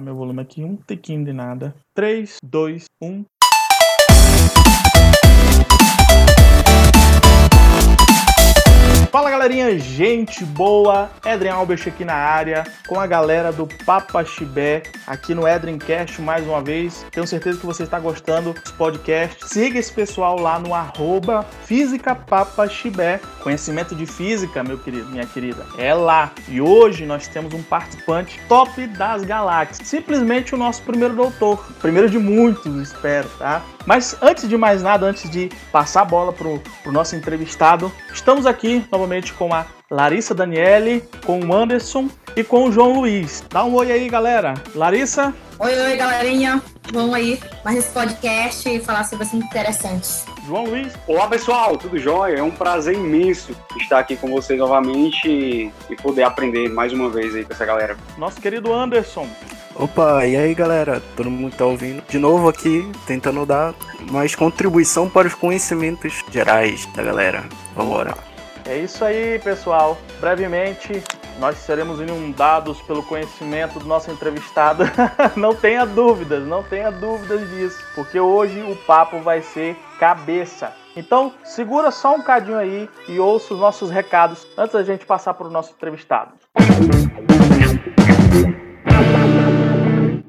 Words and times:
Meu 0.00 0.14
volume 0.14 0.42
aqui, 0.42 0.64
um 0.64 0.76
tiquinho 0.76 1.24
de 1.24 1.32
nada. 1.32 1.74
3, 1.94 2.38
2, 2.42 2.84
1. 3.02 3.24
Fala 9.10 9.30
galerinha, 9.30 9.78
gente 9.78 10.44
boa, 10.44 11.10
Edren 11.24 11.50
Albert 11.50 11.82
aqui 11.86 12.04
na 12.04 12.14
área, 12.14 12.64
com 12.86 13.00
a 13.00 13.06
galera 13.06 13.52
do 13.52 13.66
Papa 13.84 14.24
Chibé, 14.24 14.82
aqui 15.06 15.34
no 15.34 15.46
Edrencast 15.46 16.20
mais 16.20 16.46
uma 16.46 16.60
vez. 16.60 17.06
Tenho 17.10 17.26
certeza 17.26 17.58
que 17.58 17.66
você 17.66 17.84
está 17.84 17.98
gostando 17.98 18.52
dos 18.52 18.72
podcasts. 18.72 19.48
Siga 19.48 19.78
esse 19.78 19.92
pessoal 19.92 20.38
lá 20.38 20.58
no 20.58 20.74
arroba 20.74 21.44
Física 21.64 22.14
Papa 22.14 22.68
Chibé. 22.68 23.20
Conhecimento 23.42 23.94
de 23.94 24.06
física, 24.06 24.62
meu 24.62 24.78
querido, 24.78 25.08
minha 25.08 25.26
querida, 25.26 25.64
é 25.78 25.94
lá. 25.94 26.32
E 26.48 26.60
hoje 26.60 27.06
nós 27.06 27.28
temos 27.28 27.54
um 27.54 27.62
participante 27.62 28.40
top 28.48 28.86
das 28.88 29.22
galáxias. 29.24 29.86
Simplesmente 29.88 30.54
o 30.54 30.58
nosso 30.58 30.82
primeiro 30.82 31.14
doutor. 31.14 31.64
Primeiro 31.80 32.10
de 32.10 32.18
muitos, 32.18 32.76
espero, 32.76 33.28
tá? 33.38 33.62
Mas 33.86 34.16
antes 34.20 34.48
de 34.48 34.56
mais 34.56 34.82
nada, 34.82 35.06
antes 35.06 35.30
de 35.30 35.48
passar 35.70 36.02
a 36.02 36.04
bola 36.04 36.32
pro, 36.32 36.60
pro 36.82 36.92
nosso 36.92 37.14
entrevistado, 37.14 37.90
estamos 38.12 38.44
aqui 38.44 38.84
novamente 38.90 39.32
com 39.32 39.54
a 39.54 39.64
Larissa 39.88 40.34
Daniele, 40.34 41.04
com 41.24 41.38
o 41.40 41.54
Anderson 41.54 42.08
e 42.34 42.42
com 42.42 42.64
o 42.64 42.72
João 42.72 42.94
Luiz. 42.94 43.44
Dá 43.48 43.64
um 43.64 43.74
oi 43.74 43.92
aí, 43.92 44.08
galera. 44.08 44.54
Larissa? 44.74 45.32
Oi, 45.58 45.80
oi, 45.80 45.96
galerinha. 45.96 46.60
Vamos 46.92 47.14
aí 47.14 47.40
mais 47.64 47.78
esse 47.78 47.90
podcast 47.92 48.68
e 48.68 48.80
falar 48.80 49.04
sobre 49.04 49.24
assuntos 49.24 49.46
interessantes. 49.46 50.24
João 50.46 50.64
Luiz? 50.64 50.92
Olá, 51.06 51.26
pessoal. 51.28 51.76
Tudo 51.76 51.98
jóia? 51.98 52.38
É 52.38 52.42
um 52.42 52.50
prazer 52.50 52.94
imenso 52.94 53.56
estar 53.80 53.98
aqui 53.98 54.16
com 54.16 54.30
vocês 54.30 54.58
novamente 54.58 55.28
e 55.90 55.96
poder 55.96 56.22
aprender 56.22 56.68
mais 56.68 56.92
uma 56.92 57.10
vez 57.10 57.34
aí 57.34 57.44
com 57.44 57.52
essa 57.52 57.66
galera. 57.66 57.96
Nosso 58.16 58.40
querido 58.40 58.72
Anderson. 58.72 59.28
Opa, 59.74 60.24
e 60.24 60.36
aí 60.36 60.54
galera, 60.54 61.02
todo 61.16 61.30
mundo 61.30 61.54
tá 61.54 61.66
ouvindo? 61.66 62.02
De 62.08 62.18
novo 62.18 62.48
aqui, 62.48 62.90
tentando 63.06 63.44
dar 63.44 63.74
mais 64.10 64.34
contribuição 64.34 65.08
para 65.10 65.28
os 65.28 65.34
conhecimentos 65.34 66.24
gerais 66.30 66.86
da 66.94 67.02
galera. 67.02 67.44
Vambora. 67.74 68.14
É 68.64 68.78
isso 68.78 69.04
aí, 69.04 69.38
pessoal. 69.38 69.98
Brevemente, 70.20 71.02
nós 71.38 71.58
seremos 71.58 72.00
inundados 72.00 72.80
pelo 72.82 73.02
conhecimento 73.02 73.78
do 73.78 73.86
nosso 73.86 74.10
entrevistado. 74.10 74.84
não 75.36 75.54
tenha 75.54 75.84
dúvidas, 75.84 76.46
não 76.46 76.62
tenha 76.62 76.90
dúvidas 76.90 77.48
disso, 77.50 77.78
porque 77.94 78.18
hoje 78.18 78.60
o 78.62 78.76
papo 78.76 79.20
vai 79.20 79.42
ser 79.42 79.76
cabeça. 79.98 80.72
Então, 80.96 81.32
segura 81.44 81.90
só 81.90 82.14
um 82.14 82.22
cadinho 82.22 82.56
aí 82.56 82.88
e 83.06 83.18
ouça 83.18 83.52
os 83.52 83.60
nossos 83.60 83.90
recados 83.90 84.46
antes 84.56 84.72
da 84.72 84.82
gente 84.82 85.04
passar 85.04 85.34
para 85.34 85.46
o 85.46 85.50
nosso 85.50 85.72
entrevistado. 85.72 86.32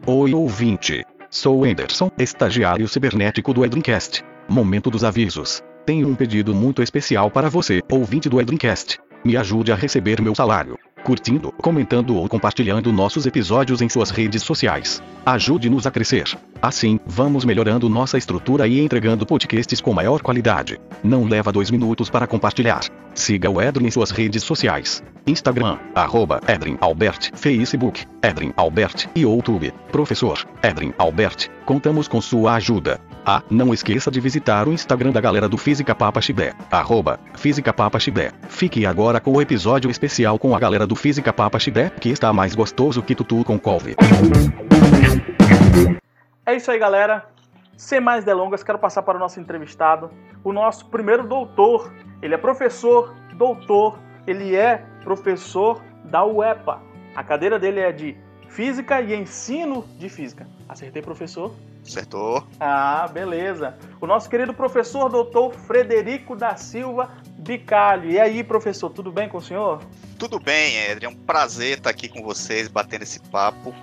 Oi, 0.06 0.34
ouvinte. 0.34 1.06
Sou 1.30 1.64
Anderson, 1.66 2.10
estagiário 2.18 2.88
cibernético 2.88 3.54
do 3.54 3.66
Edrencast. 3.66 4.24
Momento 4.48 4.90
dos 4.90 5.04
avisos. 5.04 5.62
Tenho 5.86 6.08
um 6.08 6.16
pedido 6.16 6.54
muito 6.54 6.82
especial 6.82 7.32
para 7.32 7.50
você, 7.50 7.82
ouvinte 7.90 8.28
do 8.30 8.42
Edrencast. 8.42 9.00
Me 9.24 9.36
ajude 9.38 9.72
a 9.72 9.76
receber 9.76 10.22
meu 10.22 10.36
salário 10.36 10.78
curtindo, 11.08 11.54
comentando 11.54 12.18
ou 12.18 12.28
compartilhando 12.28 12.92
nossos 12.92 13.26
episódios 13.26 13.82
em 13.82 13.88
suas 13.88 14.10
redes 14.10 14.44
sociais. 14.44 15.02
Ajude-nos 15.26 15.88
a 15.88 15.92
crescer. 15.92 16.38
Assim, 16.62 17.00
vamos 17.06 17.46
melhorando 17.46 17.88
nossa 17.88 18.18
estrutura 18.18 18.68
e 18.68 18.82
entregando 18.82 19.26
podcasts 19.26 19.80
com 19.80 19.94
maior 19.94 20.22
qualidade. 20.22 20.78
Não 21.02 21.24
leva 21.24 21.50
dois 21.50 21.72
minutos 21.72 22.10
para 22.10 22.28
compartilhar. 22.28 22.82
Siga 23.18 23.50
o 23.50 23.60
Edrin 23.60 23.88
em 23.88 23.92
suas 23.92 24.12
redes 24.12 24.44
sociais. 24.44 25.04
Instagram, 25.26 25.80
arroba 25.96 26.40
Edrin 26.48 26.78
Albert, 26.80 27.32
Facebook, 27.34 28.06
Edrin 28.22 28.54
Albert 28.56 29.10
e 29.16 29.22
YouTube, 29.22 29.74
Professor 29.92 30.48
Edrin 30.62 30.94
Albert. 31.00 31.50
Contamos 31.66 32.08
com 32.08 32.22
sua 32.22 32.54
ajuda. 32.54 33.02
Ah, 33.26 33.42
não 33.50 33.74
esqueça 33.74 34.12
de 34.12 34.22
visitar 34.22 34.68
o 34.68 34.72
Instagram 34.72 35.12
da 35.12 35.20
galera 35.20 35.50
do 35.50 35.58
Física 35.58 35.96
Papa 35.96 36.22
Chibé, 36.22 36.54
arroba 36.70 37.20
Física 37.34 37.74
Papa 37.74 38.00
Chibé. 38.00 38.32
Fique 38.50 38.86
agora 38.86 39.20
com 39.20 39.32
o 39.32 39.42
episódio 39.42 39.90
especial 39.90 40.38
com 40.38 40.56
a 40.56 40.60
galera 40.60 40.86
do 40.86 40.96
Física 40.96 41.34
Papa 41.34 41.58
Chibé, 41.58 41.90
que 41.90 42.10
está 42.10 42.32
mais 42.32 42.54
gostoso 42.54 43.02
que 43.02 43.16
tutu 43.16 43.44
com 43.44 43.58
couve. 43.58 43.96
É 46.46 46.56
isso 46.56 46.70
aí, 46.70 46.78
galera. 46.78 47.26
Sem 47.76 48.00
mais 48.00 48.24
delongas, 48.24 48.64
quero 48.64 48.78
passar 48.78 49.02
para 49.02 49.18
o 49.18 49.20
nosso 49.20 49.40
entrevistado, 49.40 50.12
o 50.44 50.54
nosso 50.54 50.86
primeiro 50.86 51.28
doutor. 51.28 51.92
Ele 52.22 52.34
é 52.34 52.38
professor, 52.38 53.14
doutor, 53.36 54.00
ele 54.26 54.56
é 54.56 54.84
professor 55.04 55.82
da 56.04 56.26
UEPA. 56.26 56.82
A 57.16 57.24
cadeira 57.24 57.60
dele 57.60 57.80
é 57.80 57.92
de 57.92 58.18
Física 58.50 59.02
e 59.02 59.14
Ensino 59.14 59.86
de 59.98 60.10
Física. 60.10 60.48
Acertei, 60.68 61.02
professor? 61.02 61.54
Acertou. 61.86 62.44
Ah, 62.60 63.08
beleza. 63.12 63.78
O 64.02 64.08
nosso 64.08 64.30
querido 64.30 64.54
professor 64.54 65.10
doutor 65.10 65.54
Frederico 65.54 66.36
da 66.36 66.56
Silva 66.58 67.10
Bicalho. 67.38 68.10
E 68.10 68.20
aí, 68.20 68.44
professor, 68.44 68.90
tudo 68.90 69.12
bem 69.12 69.30
com 69.30 69.38
o 69.38 69.42
senhor? 69.42 69.82
Tudo 70.20 70.40
bem, 70.40 70.78
Edri. 70.90 71.06
É 71.06 71.10
um 71.10 71.16
prazer 71.16 71.78
estar 71.78 71.90
aqui 71.90 72.10
com 72.10 72.22
vocês, 72.24 72.68
batendo 72.68 73.04
esse 73.04 73.20
papo. 73.20 73.74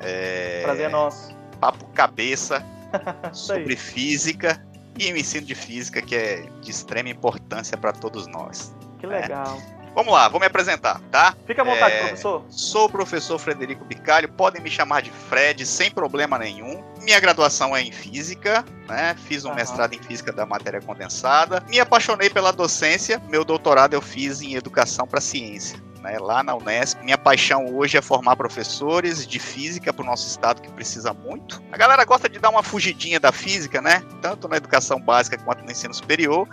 É... 0.00 0.62
Prazer 0.62 0.86
é 0.86 0.88
nosso. 0.88 1.36
Papo 1.60 1.86
cabeça 1.88 2.64
sobre 3.32 3.74
física 3.74 4.64
e 4.98 5.12
o 5.12 5.16
ensino 5.16 5.46
de 5.46 5.54
física, 5.54 6.02
que 6.02 6.14
é 6.14 6.48
de 6.60 6.70
extrema 6.70 7.08
importância 7.08 7.76
para 7.76 7.92
todos 7.92 8.26
nós. 8.26 8.74
Que 8.98 9.06
legal. 9.06 9.58
É. 9.74 9.77
Vamos 9.94 10.12
lá, 10.12 10.28
vou 10.28 10.40
me 10.40 10.46
apresentar, 10.46 11.00
tá? 11.10 11.34
Fica 11.46 11.62
à 11.62 11.64
vontade, 11.64 11.94
é, 11.94 11.98
professor. 12.00 12.44
Sou 12.48 12.86
o 12.86 12.90
professor 12.90 13.38
Frederico 13.38 13.84
Bicalho, 13.84 14.28
podem 14.28 14.62
me 14.62 14.70
chamar 14.70 15.02
de 15.02 15.10
Fred 15.10 15.64
sem 15.66 15.90
problema 15.90 16.38
nenhum. 16.38 16.82
Minha 17.02 17.18
graduação 17.20 17.76
é 17.76 17.82
em 17.82 17.90
física, 17.90 18.64
né? 18.86 19.16
Fiz 19.26 19.44
um 19.44 19.48
uhum. 19.48 19.54
mestrado 19.54 19.94
em 19.94 20.02
física 20.02 20.32
da 20.32 20.44
matéria 20.44 20.80
condensada. 20.80 21.62
Me 21.68 21.80
apaixonei 21.80 22.30
pela 22.30 22.52
docência. 22.52 23.20
Meu 23.28 23.44
doutorado 23.44 23.94
eu 23.94 24.02
fiz 24.02 24.40
em 24.42 24.54
educação 24.54 25.06
para 25.06 25.20
ciência. 25.20 25.78
Né, 26.02 26.16
lá 26.20 26.44
na 26.44 26.54
Unesp. 26.54 27.02
Minha 27.02 27.18
paixão 27.18 27.74
hoje 27.74 27.96
é 27.96 28.00
formar 28.00 28.36
professores 28.36 29.26
de 29.26 29.40
física 29.40 29.92
para 29.92 30.04
o 30.04 30.06
nosso 30.06 30.28
estado 30.28 30.62
que 30.62 30.70
precisa 30.70 31.12
muito. 31.12 31.60
A 31.72 31.76
galera 31.76 32.04
gosta 32.04 32.28
de 32.28 32.38
dar 32.38 32.50
uma 32.50 32.62
fugidinha 32.62 33.18
da 33.18 33.32
física, 33.32 33.82
né? 33.82 34.04
Tanto 34.22 34.46
na 34.46 34.56
educação 34.56 35.00
básica 35.00 35.36
quanto 35.38 35.64
no 35.64 35.72
ensino 35.72 35.92
superior. 35.92 36.48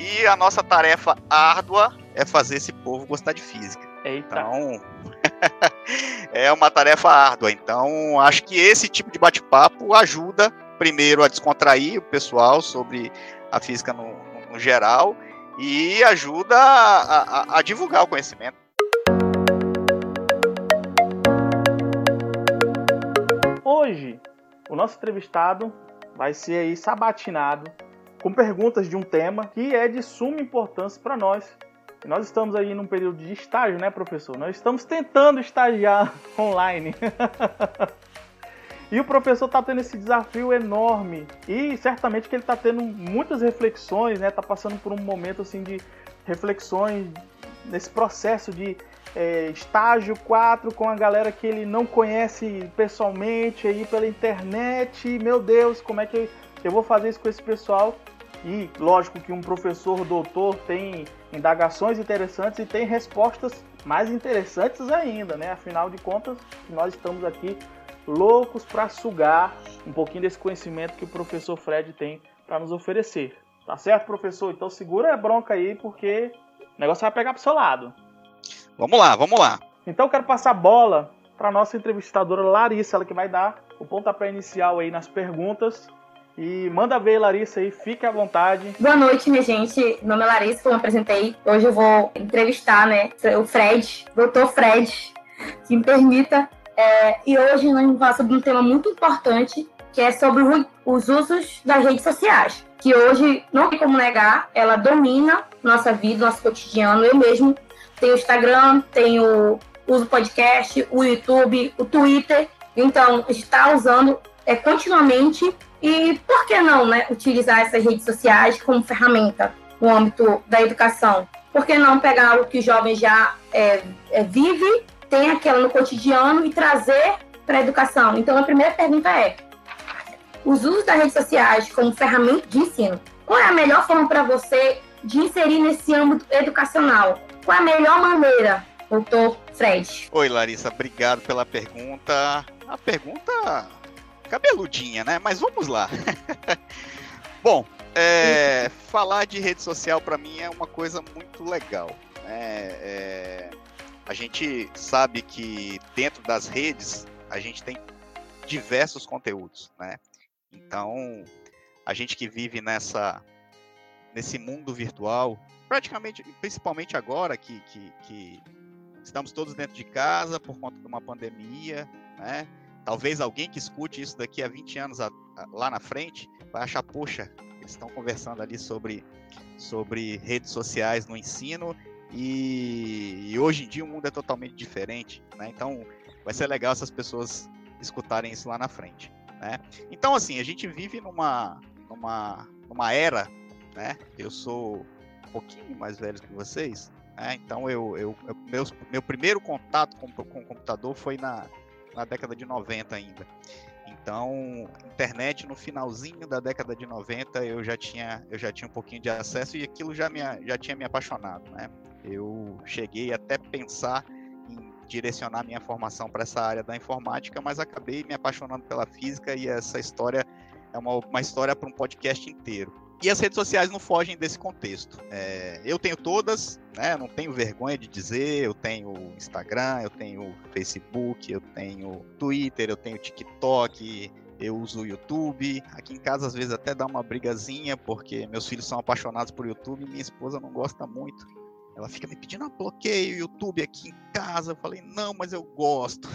E 0.00 0.26
a 0.26 0.34
nossa 0.34 0.64
tarefa 0.64 1.16
árdua 1.30 1.96
é 2.18 2.24
fazer 2.24 2.56
esse 2.56 2.72
povo 2.72 3.06
gostar 3.06 3.32
de 3.32 3.40
física. 3.40 3.88
Eita. 4.04 4.40
Então, 4.40 4.80
é 6.34 6.52
uma 6.52 6.68
tarefa 6.68 7.08
árdua. 7.08 7.52
Então, 7.52 8.18
acho 8.18 8.42
que 8.42 8.58
esse 8.58 8.88
tipo 8.88 9.08
de 9.12 9.20
bate-papo 9.20 9.94
ajuda, 9.94 10.50
primeiro, 10.78 11.22
a 11.22 11.28
descontrair 11.28 12.00
o 12.00 12.02
pessoal 12.02 12.60
sobre 12.60 13.12
a 13.52 13.60
física 13.60 13.92
no, 13.92 14.16
no 14.50 14.58
geral 14.58 15.16
e 15.60 16.02
ajuda 16.02 16.56
a, 16.56 17.22
a, 17.22 17.58
a 17.58 17.62
divulgar 17.62 18.02
o 18.02 18.08
conhecimento. 18.08 18.56
Hoje, 23.64 24.20
o 24.68 24.74
nosso 24.74 24.96
entrevistado 24.96 25.72
vai 26.16 26.34
ser 26.34 26.58
aí 26.58 26.76
sabatinado 26.76 27.70
com 28.20 28.32
perguntas 28.32 28.88
de 28.88 28.96
um 28.96 29.02
tema 29.02 29.46
que 29.46 29.72
é 29.72 29.86
de 29.86 30.02
suma 30.02 30.40
importância 30.40 31.00
para 31.00 31.16
nós. 31.16 31.56
Nós 32.06 32.26
estamos 32.26 32.54
aí 32.54 32.74
num 32.74 32.86
período 32.86 33.18
de 33.18 33.32
estágio, 33.32 33.78
né, 33.78 33.90
professor? 33.90 34.36
Nós 34.38 34.56
estamos 34.56 34.84
tentando 34.84 35.40
estagiar 35.40 36.14
online. 36.38 36.94
e 38.90 39.00
o 39.00 39.04
professor 39.04 39.46
está 39.46 39.62
tendo 39.62 39.80
esse 39.80 39.98
desafio 39.98 40.52
enorme. 40.52 41.26
E 41.48 41.76
certamente 41.76 42.28
que 42.28 42.36
ele 42.36 42.42
está 42.42 42.56
tendo 42.56 42.82
muitas 42.82 43.42
reflexões, 43.42 44.20
né? 44.20 44.28
Está 44.28 44.42
passando 44.42 44.78
por 44.80 44.92
um 44.92 44.96
momento 44.96 45.42
assim 45.42 45.62
de 45.62 45.80
reflexões 46.24 47.08
nesse 47.64 47.90
processo 47.90 48.52
de 48.52 48.76
é, 49.16 49.50
estágio 49.50 50.16
4 50.20 50.72
com 50.74 50.88
a 50.88 50.94
galera 50.94 51.32
que 51.32 51.46
ele 51.46 51.66
não 51.66 51.84
conhece 51.84 52.70
pessoalmente 52.76 53.66
aí 53.66 53.84
pela 53.86 54.06
internet. 54.06 55.18
Meu 55.18 55.42
Deus, 55.42 55.80
como 55.80 56.00
é 56.00 56.06
que 56.06 56.30
eu 56.62 56.70
vou 56.70 56.82
fazer 56.82 57.08
isso 57.08 57.18
com 57.18 57.28
esse 57.28 57.42
pessoal? 57.42 57.96
E 58.44 58.70
lógico 58.78 59.18
que 59.18 59.32
um 59.32 59.40
professor 59.40 60.04
doutor 60.04 60.54
tem 60.66 61.04
indagações 61.32 61.98
interessantes 61.98 62.58
e 62.58 62.66
tem 62.66 62.86
respostas 62.86 63.64
mais 63.84 64.10
interessantes 64.10 64.90
ainda, 64.90 65.36
né? 65.36 65.52
Afinal 65.52 65.90
de 65.90 65.98
contas, 65.98 66.38
nós 66.68 66.94
estamos 66.94 67.24
aqui 67.24 67.56
loucos 68.06 68.64
para 68.64 68.88
sugar 68.88 69.54
um 69.86 69.92
pouquinho 69.92 70.22
desse 70.22 70.38
conhecimento 70.38 70.94
que 70.94 71.04
o 71.04 71.08
professor 71.08 71.56
Fred 71.56 71.92
tem 71.92 72.20
para 72.46 72.58
nos 72.58 72.72
oferecer. 72.72 73.36
Tá 73.66 73.76
certo, 73.76 74.06
professor? 74.06 74.50
Então 74.50 74.70
segura 74.70 75.12
a 75.12 75.16
bronca 75.16 75.54
aí, 75.54 75.74
porque 75.74 76.32
o 76.60 76.80
negócio 76.80 77.02
vai 77.02 77.10
pegar 77.10 77.34
pro 77.34 77.42
seu 77.42 77.52
lado. 77.52 77.92
Vamos 78.78 78.98
lá, 78.98 79.14
vamos 79.14 79.38
lá. 79.38 79.58
Então 79.86 80.06
eu 80.06 80.10
quero 80.10 80.24
passar 80.24 80.50
a 80.50 80.54
bola 80.54 81.10
para 81.36 81.52
nossa 81.52 81.76
entrevistadora 81.76 82.42
Larissa, 82.42 82.96
ela 82.96 83.04
que 83.04 83.14
vai 83.14 83.28
dar 83.28 83.62
o 83.78 83.84
pontapé 83.84 84.28
inicial 84.30 84.78
aí 84.78 84.90
nas 84.90 85.06
perguntas 85.06 85.88
e 86.38 86.70
manda 86.70 87.00
ver, 87.00 87.18
Larissa, 87.18 87.58
aí, 87.58 87.72
fique 87.72 88.06
à 88.06 88.12
vontade. 88.12 88.72
Boa 88.78 88.94
noite, 88.94 89.28
minha 89.28 89.42
gente. 89.42 89.80
Meu 90.00 90.16
nome 90.16 90.22
é 90.22 90.26
Larissa, 90.26 90.62
como 90.62 90.76
eu 90.76 90.78
apresentei. 90.78 91.34
Hoje 91.44 91.66
eu 91.66 91.72
vou 91.72 92.12
entrevistar, 92.14 92.86
né, 92.86 93.10
o 93.36 93.44
Fred, 93.44 94.06
doutor 94.14 94.46
Fred, 94.52 95.12
que 95.66 95.76
me 95.76 95.82
permita 95.82 96.48
É, 96.80 97.18
e 97.26 97.36
hoje 97.36 97.72
nós 97.72 97.82
vamos 97.82 97.98
falar 97.98 98.14
sobre 98.14 98.36
um 98.36 98.40
tema 98.40 98.62
muito 98.62 98.88
importante, 98.88 99.68
que 99.92 100.00
é 100.00 100.12
sobre 100.12 100.44
os 100.86 101.08
usos 101.08 101.60
das 101.64 101.84
redes 101.84 102.02
sociais. 102.02 102.64
Que 102.78 102.94
hoje, 102.94 103.44
não 103.52 103.68
tem 103.68 103.80
como 103.80 103.98
negar, 103.98 104.48
ela 104.54 104.76
domina 104.76 105.42
nossa 105.60 105.92
vida, 105.92 106.26
nosso 106.26 106.40
cotidiano. 106.40 107.04
Eu 107.04 107.16
mesmo 107.16 107.56
tenho 107.98 108.14
o 108.14 108.16
Instagram, 108.16 108.80
tenho 108.92 109.58
uso 109.88 110.06
podcast, 110.06 110.86
o 110.88 111.02
YouTube, 111.02 111.74
o 111.76 111.84
Twitter. 111.84 112.46
Então, 112.76 113.24
está 113.28 113.74
usando 113.74 114.16
é, 114.46 114.54
continuamente. 114.54 115.52
E 115.82 116.18
por 116.26 116.46
que 116.46 116.60
não 116.60 116.86
né, 116.86 117.06
utilizar 117.10 117.60
essas 117.60 117.84
redes 117.84 118.04
sociais 118.04 118.60
como 118.60 118.82
ferramenta 118.82 119.54
no 119.80 119.88
âmbito 119.88 120.42
da 120.46 120.60
educação? 120.60 121.28
Por 121.52 121.64
que 121.64 121.78
não 121.78 122.00
pegar 122.00 122.32
algo 122.32 122.46
que 122.46 122.58
o 122.58 122.62
jovem 122.62 122.94
já 122.94 123.34
é, 123.52 123.82
é, 124.10 124.22
vive, 124.22 124.84
tem 125.08 125.30
aquilo 125.30 125.62
no 125.62 125.70
cotidiano 125.70 126.44
e 126.44 126.50
trazer 126.50 127.14
para 127.46 127.58
a 127.58 127.60
educação? 127.62 128.18
Então, 128.18 128.36
a 128.36 128.42
primeira 128.42 128.72
pergunta 128.72 129.08
é: 129.08 129.36
os 130.44 130.64
usos 130.64 130.84
das 130.84 130.96
redes 130.96 131.12
sociais 131.12 131.72
como 131.72 131.92
ferramenta 131.92 132.46
de 132.48 132.58
ensino, 132.58 133.00
qual 133.24 133.38
é 133.38 133.44
a 133.44 133.52
melhor 133.52 133.86
forma 133.86 134.08
para 134.08 134.22
você 134.22 134.78
de 135.04 135.18
inserir 135.18 135.60
nesse 135.60 135.94
âmbito 135.94 136.26
educacional? 136.30 137.20
Qual 137.44 137.56
é 137.56 137.60
a 137.60 137.64
melhor 137.64 138.00
maneira, 138.00 138.64
doutor 138.90 139.38
Fred? 139.54 140.08
Oi, 140.12 140.28
Larissa, 140.28 140.68
obrigado 140.68 141.20
pela 141.20 141.46
pergunta. 141.46 142.44
A 142.68 142.76
pergunta 142.76 143.77
cabeludinha, 144.28 145.04
né? 145.04 145.18
Mas 145.18 145.40
vamos 145.40 145.66
lá. 145.66 145.88
Bom, 147.42 147.64
é, 147.94 148.68
falar 148.68 149.24
de 149.24 149.40
rede 149.40 149.62
social 149.62 150.00
para 150.00 150.18
mim 150.18 150.38
é 150.38 150.48
uma 150.50 150.66
coisa 150.66 151.02
muito 151.14 151.44
legal. 151.44 151.90
Né? 152.24 152.68
É, 152.80 153.50
a 154.06 154.14
gente 154.14 154.70
sabe 154.74 155.22
que 155.22 155.80
dentro 155.94 156.22
das 156.22 156.46
redes 156.46 157.06
a 157.30 157.40
gente 157.40 157.62
tem 157.62 157.76
diversos 158.46 159.04
conteúdos, 159.04 159.70
né? 159.78 159.96
Então, 160.52 161.24
a 161.84 161.92
gente 161.92 162.16
que 162.16 162.28
vive 162.28 162.60
nessa 162.60 163.22
nesse 164.14 164.38
mundo 164.38 164.72
virtual, 164.72 165.38
praticamente, 165.68 166.24
principalmente 166.40 166.96
agora 166.96 167.36
que, 167.36 167.60
que, 167.60 167.92
que 168.04 168.42
estamos 169.04 169.30
todos 169.32 169.54
dentro 169.54 169.76
de 169.76 169.84
casa 169.84 170.40
por 170.40 170.58
conta 170.58 170.78
de 170.78 170.86
uma 170.86 171.00
pandemia, 171.00 171.88
né? 172.18 172.48
Talvez 172.88 173.20
alguém 173.20 173.50
que 173.50 173.58
escute 173.58 174.00
isso 174.00 174.16
daqui 174.16 174.42
a 174.42 174.48
20 174.48 174.78
anos 174.78 174.98
a, 174.98 175.08
a, 175.36 175.46
lá 175.52 175.70
na 175.70 175.78
frente 175.78 176.26
vai 176.50 176.62
achar, 176.62 176.82
poxa, 176.82 177.30
eles 177.58 177.72
estão 177.72 177.86
conversando 177.90 178.40
ali 178.40 178.58
sobre, 178.58 179.04
sobre 179.58 180.16
redes 180.16 180.50
sociais 180.50 181.06
no 181.06 181.14
ensino 181.14 181.76
e, 182.10 183.26
e, 183.30 183.38
hoje 183.38 183.64
em 183.64 183.68
dia 183.68 183.84
o 183.84 183.86
mundo 183.86 184.06
é 184.06 184.10
totalmente 184.10 184.54
diferente, 184.54 185.22
né? 185.36 185.50
Então 185.50 185.84
vai 186.24 186.32
ser 186.32 186.46
legal 186.46 186.72
essas 186.72 186.90
pessoas 186.90 187.46
escutarem 187.78 188.32
isso 188.32 188.48
lá 188.48 188.56
na 188.56 188.68
frente, 188.68 189.12
né? 189.38 189.58
Então 189.90 190.14
assim, 190.14 190.40
a 190.40 190.42
gente 190.42 190.66
vive 190.66 190.98
numa, 190.98 191.60
numa, 191.90 192.48
numa 192.70 192.90
era, 192.94 193.28
né? 193.76 193.98
Eu 194.16 194.30
sou 194.30 194.86
um 195.26 195.30
pouquinho 195.30 195.76
mais 195.76 195.98
velho 195.98 196.18
que 196.18 196.32
vocês, 196.32 196.90
né? 197.18 197.34
Então 197.34 197.68
eu, 197.68 197.98
eu, 197.98 198.16
eu 198.26 198.34
meus, 198.50 198.72
meu 198.90 199.02
primeiro 199.02 199.42
contato 199.42 199.94
com, 199.98 200.10
com 200.10 200.40
o 200.40 200.46
computador 200.46 200.94
foi 200.94 201.18
na, 201.18 201.46
na 201.94 202.04
década 202.04 202.34
de 202.34 202.44
90 202.44 202.94
ainda. 202.94 203.26
Então, 203.86 204.68
internet 204.86 205.46
no 205.46 205.54
finalzinho 205.54 206.26
da 206.26 206.40
década 206.40 206.74
de 206.74 206.86
90 206.86 207.44
eu 207.44 207.62
já 207.64 207.76
tinha, 207.76 208.26
eu 208.30 208.38
já 208.38 208.52
tinha 208.52 208.68
um 208.68 208.72
pouquinho 208.72 209.00
de 209.00 209.10
acesso 209.10 209.56
e 209.56 209.62
aquilo 209.62 209.94
já, 209.94 210.08
me, 210.08 210.20
já 210.46 210.56
tinha 210.56 210.76
me 210.76 210.84
apaixonado, 210.84 211.50
né? 211.50 211.68
Eu 212.04 212.58
cheguei 212.64 213.12
até 213.12 213.36
pensar 213.36 214.04
em 214.48 214.72
direcionar 214.86 215.44
minha 215.44 215.60
formação 215.60 216.08
para 216.08 216.22
essa 216.22 216.40
área 216.40 216.62
da 216.62 216.76
informática, 216.76 217.40
mas 217.40 217.58
acabei 217.58 218.04
me 218.04 218.14
apaixonando 218.14 218.64
pela 218.64 218.86
física 218.86 219.34
e 219.34 219.48
essa 219.48 219.78
história 219.78 220.24
é 220.72 220.78
uma, 220.78 220.98
uma 220.98 221.20
história 221.20 221.54
para 221.54 221.68
um 221.68 221.72
podcast 221.72 222.30
inteiro. 222.30 222.87
E 223.00 223.08
as 223.08 223.20
redes 223.20 223.36
sociais 223.36 223.70
não 223.70 223.78
fogem 223.78 224.16
desse 224.16 224.38
contexto. 224.38 224.98
É, 225.10 225.60
eu 225.64 225.78
tenho 225.78 225.96
todas, 225.96 226.60
né? 226.76 226.96
Não 226.96 227.06
tenho 227.06 227.32
vergonha 227.32 227.78
de 227.78 227.86
dizer. 227.86 228.44
Eu 228.44 228.54
tenho 228.54 228.92
Instagram, 229.16 229.82
eu 229.82 229.90
tenho 229.90 230.34
Facebook, 230.52 231.32
eu 231.32 231.40
tenho 231.40 232.04
Twitter, 232.18 232.68
eu 232.68 232.76
tenho 232.76 232.98
TikTok, 232.98 234.10
eu 234.40 234.56
uso 234.56 234.80
o 234.80 234.86
YouTube. 234.86 235.62
Aqui 235.72 235.94
em 235.94 236.00
casa, 236.00 236.26
às 236.26 236.34
vezes, 236.34 236.52
até 236.52 236.74
dá 236.74 236.86
uma 236.86 237.02
brigazinha, 237.02 237.76
porque 237.76 238.26
meus 238.26 238.48
filhos 238.48 238.66
são 238.66 238.80
apaixonados 238.80 239.30
por 239.30 239.46
YouTube 239.46 239.84
e 239.84 239.88
minha 239.88 240.02
esposa 240.02 240.40
não 240.40 240.50
gosta 240.50 240.84
muito. 240.84 241.24
Ela 241.76 241.88
fica 241.88 242.08
me 242.08 242.16
pedindo 242.16 242.46
um 242.46 242.50
bloqueio 242.50 243.18
YouTube 243.18 243.62
aqui 243.62 243.90
em 243.90 244.12
casa. 244.12 244.50
Eu 244.52 244.56
falei, 244.56 244.82
não, 244.82 245.14
mas 245.14 245.32
eu 245.32 245.44
gosto. 245.44 246.08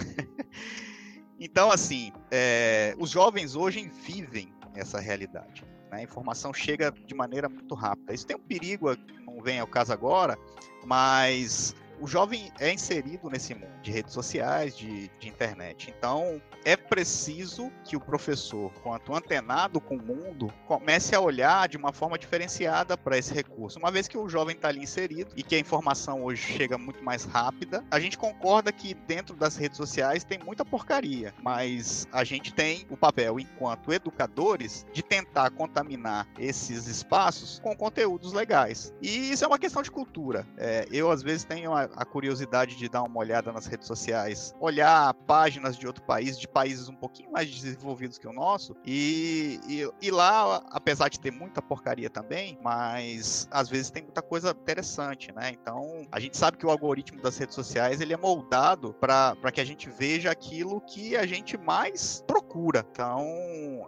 então, 1.40 1.72
assim, 1.72 2.12
é, 2.30 2.94
os 3.00 3.10
jovens 3.10 3.56
hoje 3.56 3.90
vivem 4.06 4.54
essa 4.76 5.00
realidade. 5.00 5.64
Né? 5.94 6.00
A 6.00 6.04
informação 6.04 6.52
chega 6.52 6.92
de 6.92 7.14
maneira 7.14 7.48
muito 7.48 7.76
rápida. 7.76 8.14
Isso 8.14 8.26
tem 8.26 8.36
um 8.36 8.40
perigo, 8.40 8.96
não 9.26 9.42
vem 9.42 9.60
ao 9.60 9.68
caso 9.68 9.94
agora, 9.94 10.38
mas 10.86 11.76
o 12.04 12.08
jovem 12.08 12.52
é 12.60 12.70
inserido 12.70 13.30
nesse 13.30 13.56
mundo 13.56 13.72
de 13.82 13.90
redes 13.90 14.14
sociais, 14.14 14.76
de, 14.76 15.10
de, 15.20 15.30
internet. 15.30 15.94
Então, 15.98 16.42
é 16.66 16.76
preciso 16.76 17.72
que 17.86 17.96
o 17.96 18.00
professor, 18.00 18.74
quanto 18.84 19.16
antenado 19.16 19.80
com 19.80 19.96
o 19.96 20.04
mundo, 20.04 20.54
comece 20.68 21.16
a 21.16 21.22
olhar 21.22 21.70
de 21.70 21.78
uma 21.78 21.94
forma 21.94 22.18
diferenciada 22.18 22.98
para 22.98 23.18
esse 23.18 23.34
recurso. 23.34 23.80
Uma 23.80 23.90
vez 23.90 24.10
que 24.10 24.18
o 24.18 24.28
jovem 24.28 24.54
está 24.54 24.68
ali 24.68 24.82
inserido 24.82 25.32
e 25.34 25.42
que 25.42 25.56
a 25.56 25.60
informação 25.60 26.26
hoje 26.26 26.42
chega 26.42 26.78
muito 26.78 27.02
mais 27.02 27.24
rápida, 27.24 27.82
a 27.90 28.02
gente 28.02 28.18
concorda 28.18 28.70
que 28.74 28.94
dentro 28.94 29.34
das 29.34 29.56
redes 29.56 29.78
sociais 29.78 30.26
tem 30.26 30.40
muita 30.40 30.66
porcaria, 30.66 31.34
mas 31.42 32.06
a 32.12 32.26
gente 32.26 32.54
tem 32.54 32.86
o 32.90 32.98
papel, 32.98 33.40
enquanto 33.40 33.94
educadores, 33.94 34.86
de 34.92 35.02
tentar 35.02 35.52
contaminar 35.52 36.28
esses 36.38 36.86
espaços 36.86 37.60
com 37.60 37.74
conteúdos 37.74 38.34
legais. 38.34 38.94
E 39.02 39.32
isso 39.32 39.46
é 39.46 39.48
uma 39.48 39.60
questão 39.60 39.82
de 39.82 39.90
cultura. 39.90 40.46
É, 40.58 40.86
eu, 40.92 41.10
às 41.10 41.24
vezes, 41.24 41.46
tenho 41.46 41.72
a 41.96 42.06
curiosidade 42.06 42.76
de 42.76 42.90
dar 42.90 43.04
uma 43.04 43.20
olhada 43.20 43.52
nas 43.52 43.66
redes 43.66 43.88
sociais, 43.88 44.54
olhar 44.60 45.14
páginas 45.26 45.78
de 45.78 45.88
outro 45.88 46.04
país, 46.04 46.40
de 46.40 46.48
países 46.48 46.90
um 46.90 46.96
pouquinho 46.96 47.32
mais 47.32 47.50
desenvolvidos 47.50 48.18
que 48.18 48.28
o 48.28 48.34
nosso, 48.34 48.76
e, 48.86 49.60
e, 49.68 49.90
e 50.02 50.12
lá, 50.12 50.64
apesar 50.72 51.10
de 51.10 51.20
ter 51.20 51.32
muita 51.32 51.62
porcaria 51.62 52.10
também, 52.10 52.58
mas 52.62 53.48
às 53.52 53.70
vezes 53.70 53.90
tem 53.90 54.04
muita 54.04 54.22
coisa 54.22 54.52
interessante, 54.52 55.32
né? 55.32 55.52
Então, 55.52 56.08
a 56.12 56.20
gente 56.20 56.38
sabe 56.38 56.58
que 56.58 56.66
o 56.66 56.70
algoritmo 56.70 57.22
das 57.22 57.38
redes 57.38 57.56
sociais 57.56 58.02
ele 58.02 58.14
é 58.14 58.18
moldado 58.18 58.94
para 58.94 59.52
que 59.52 59.62
a 59.62 59.66
gente 59.66 59.90
veja 59.90 60.32
aquilo 60.32 60.82
que 60.82 61.16
a 61.16 61.26
gente 61.26 61.58
mais 61.58 62.24
procura. 62.28 62.86
Então, 62.92 63.26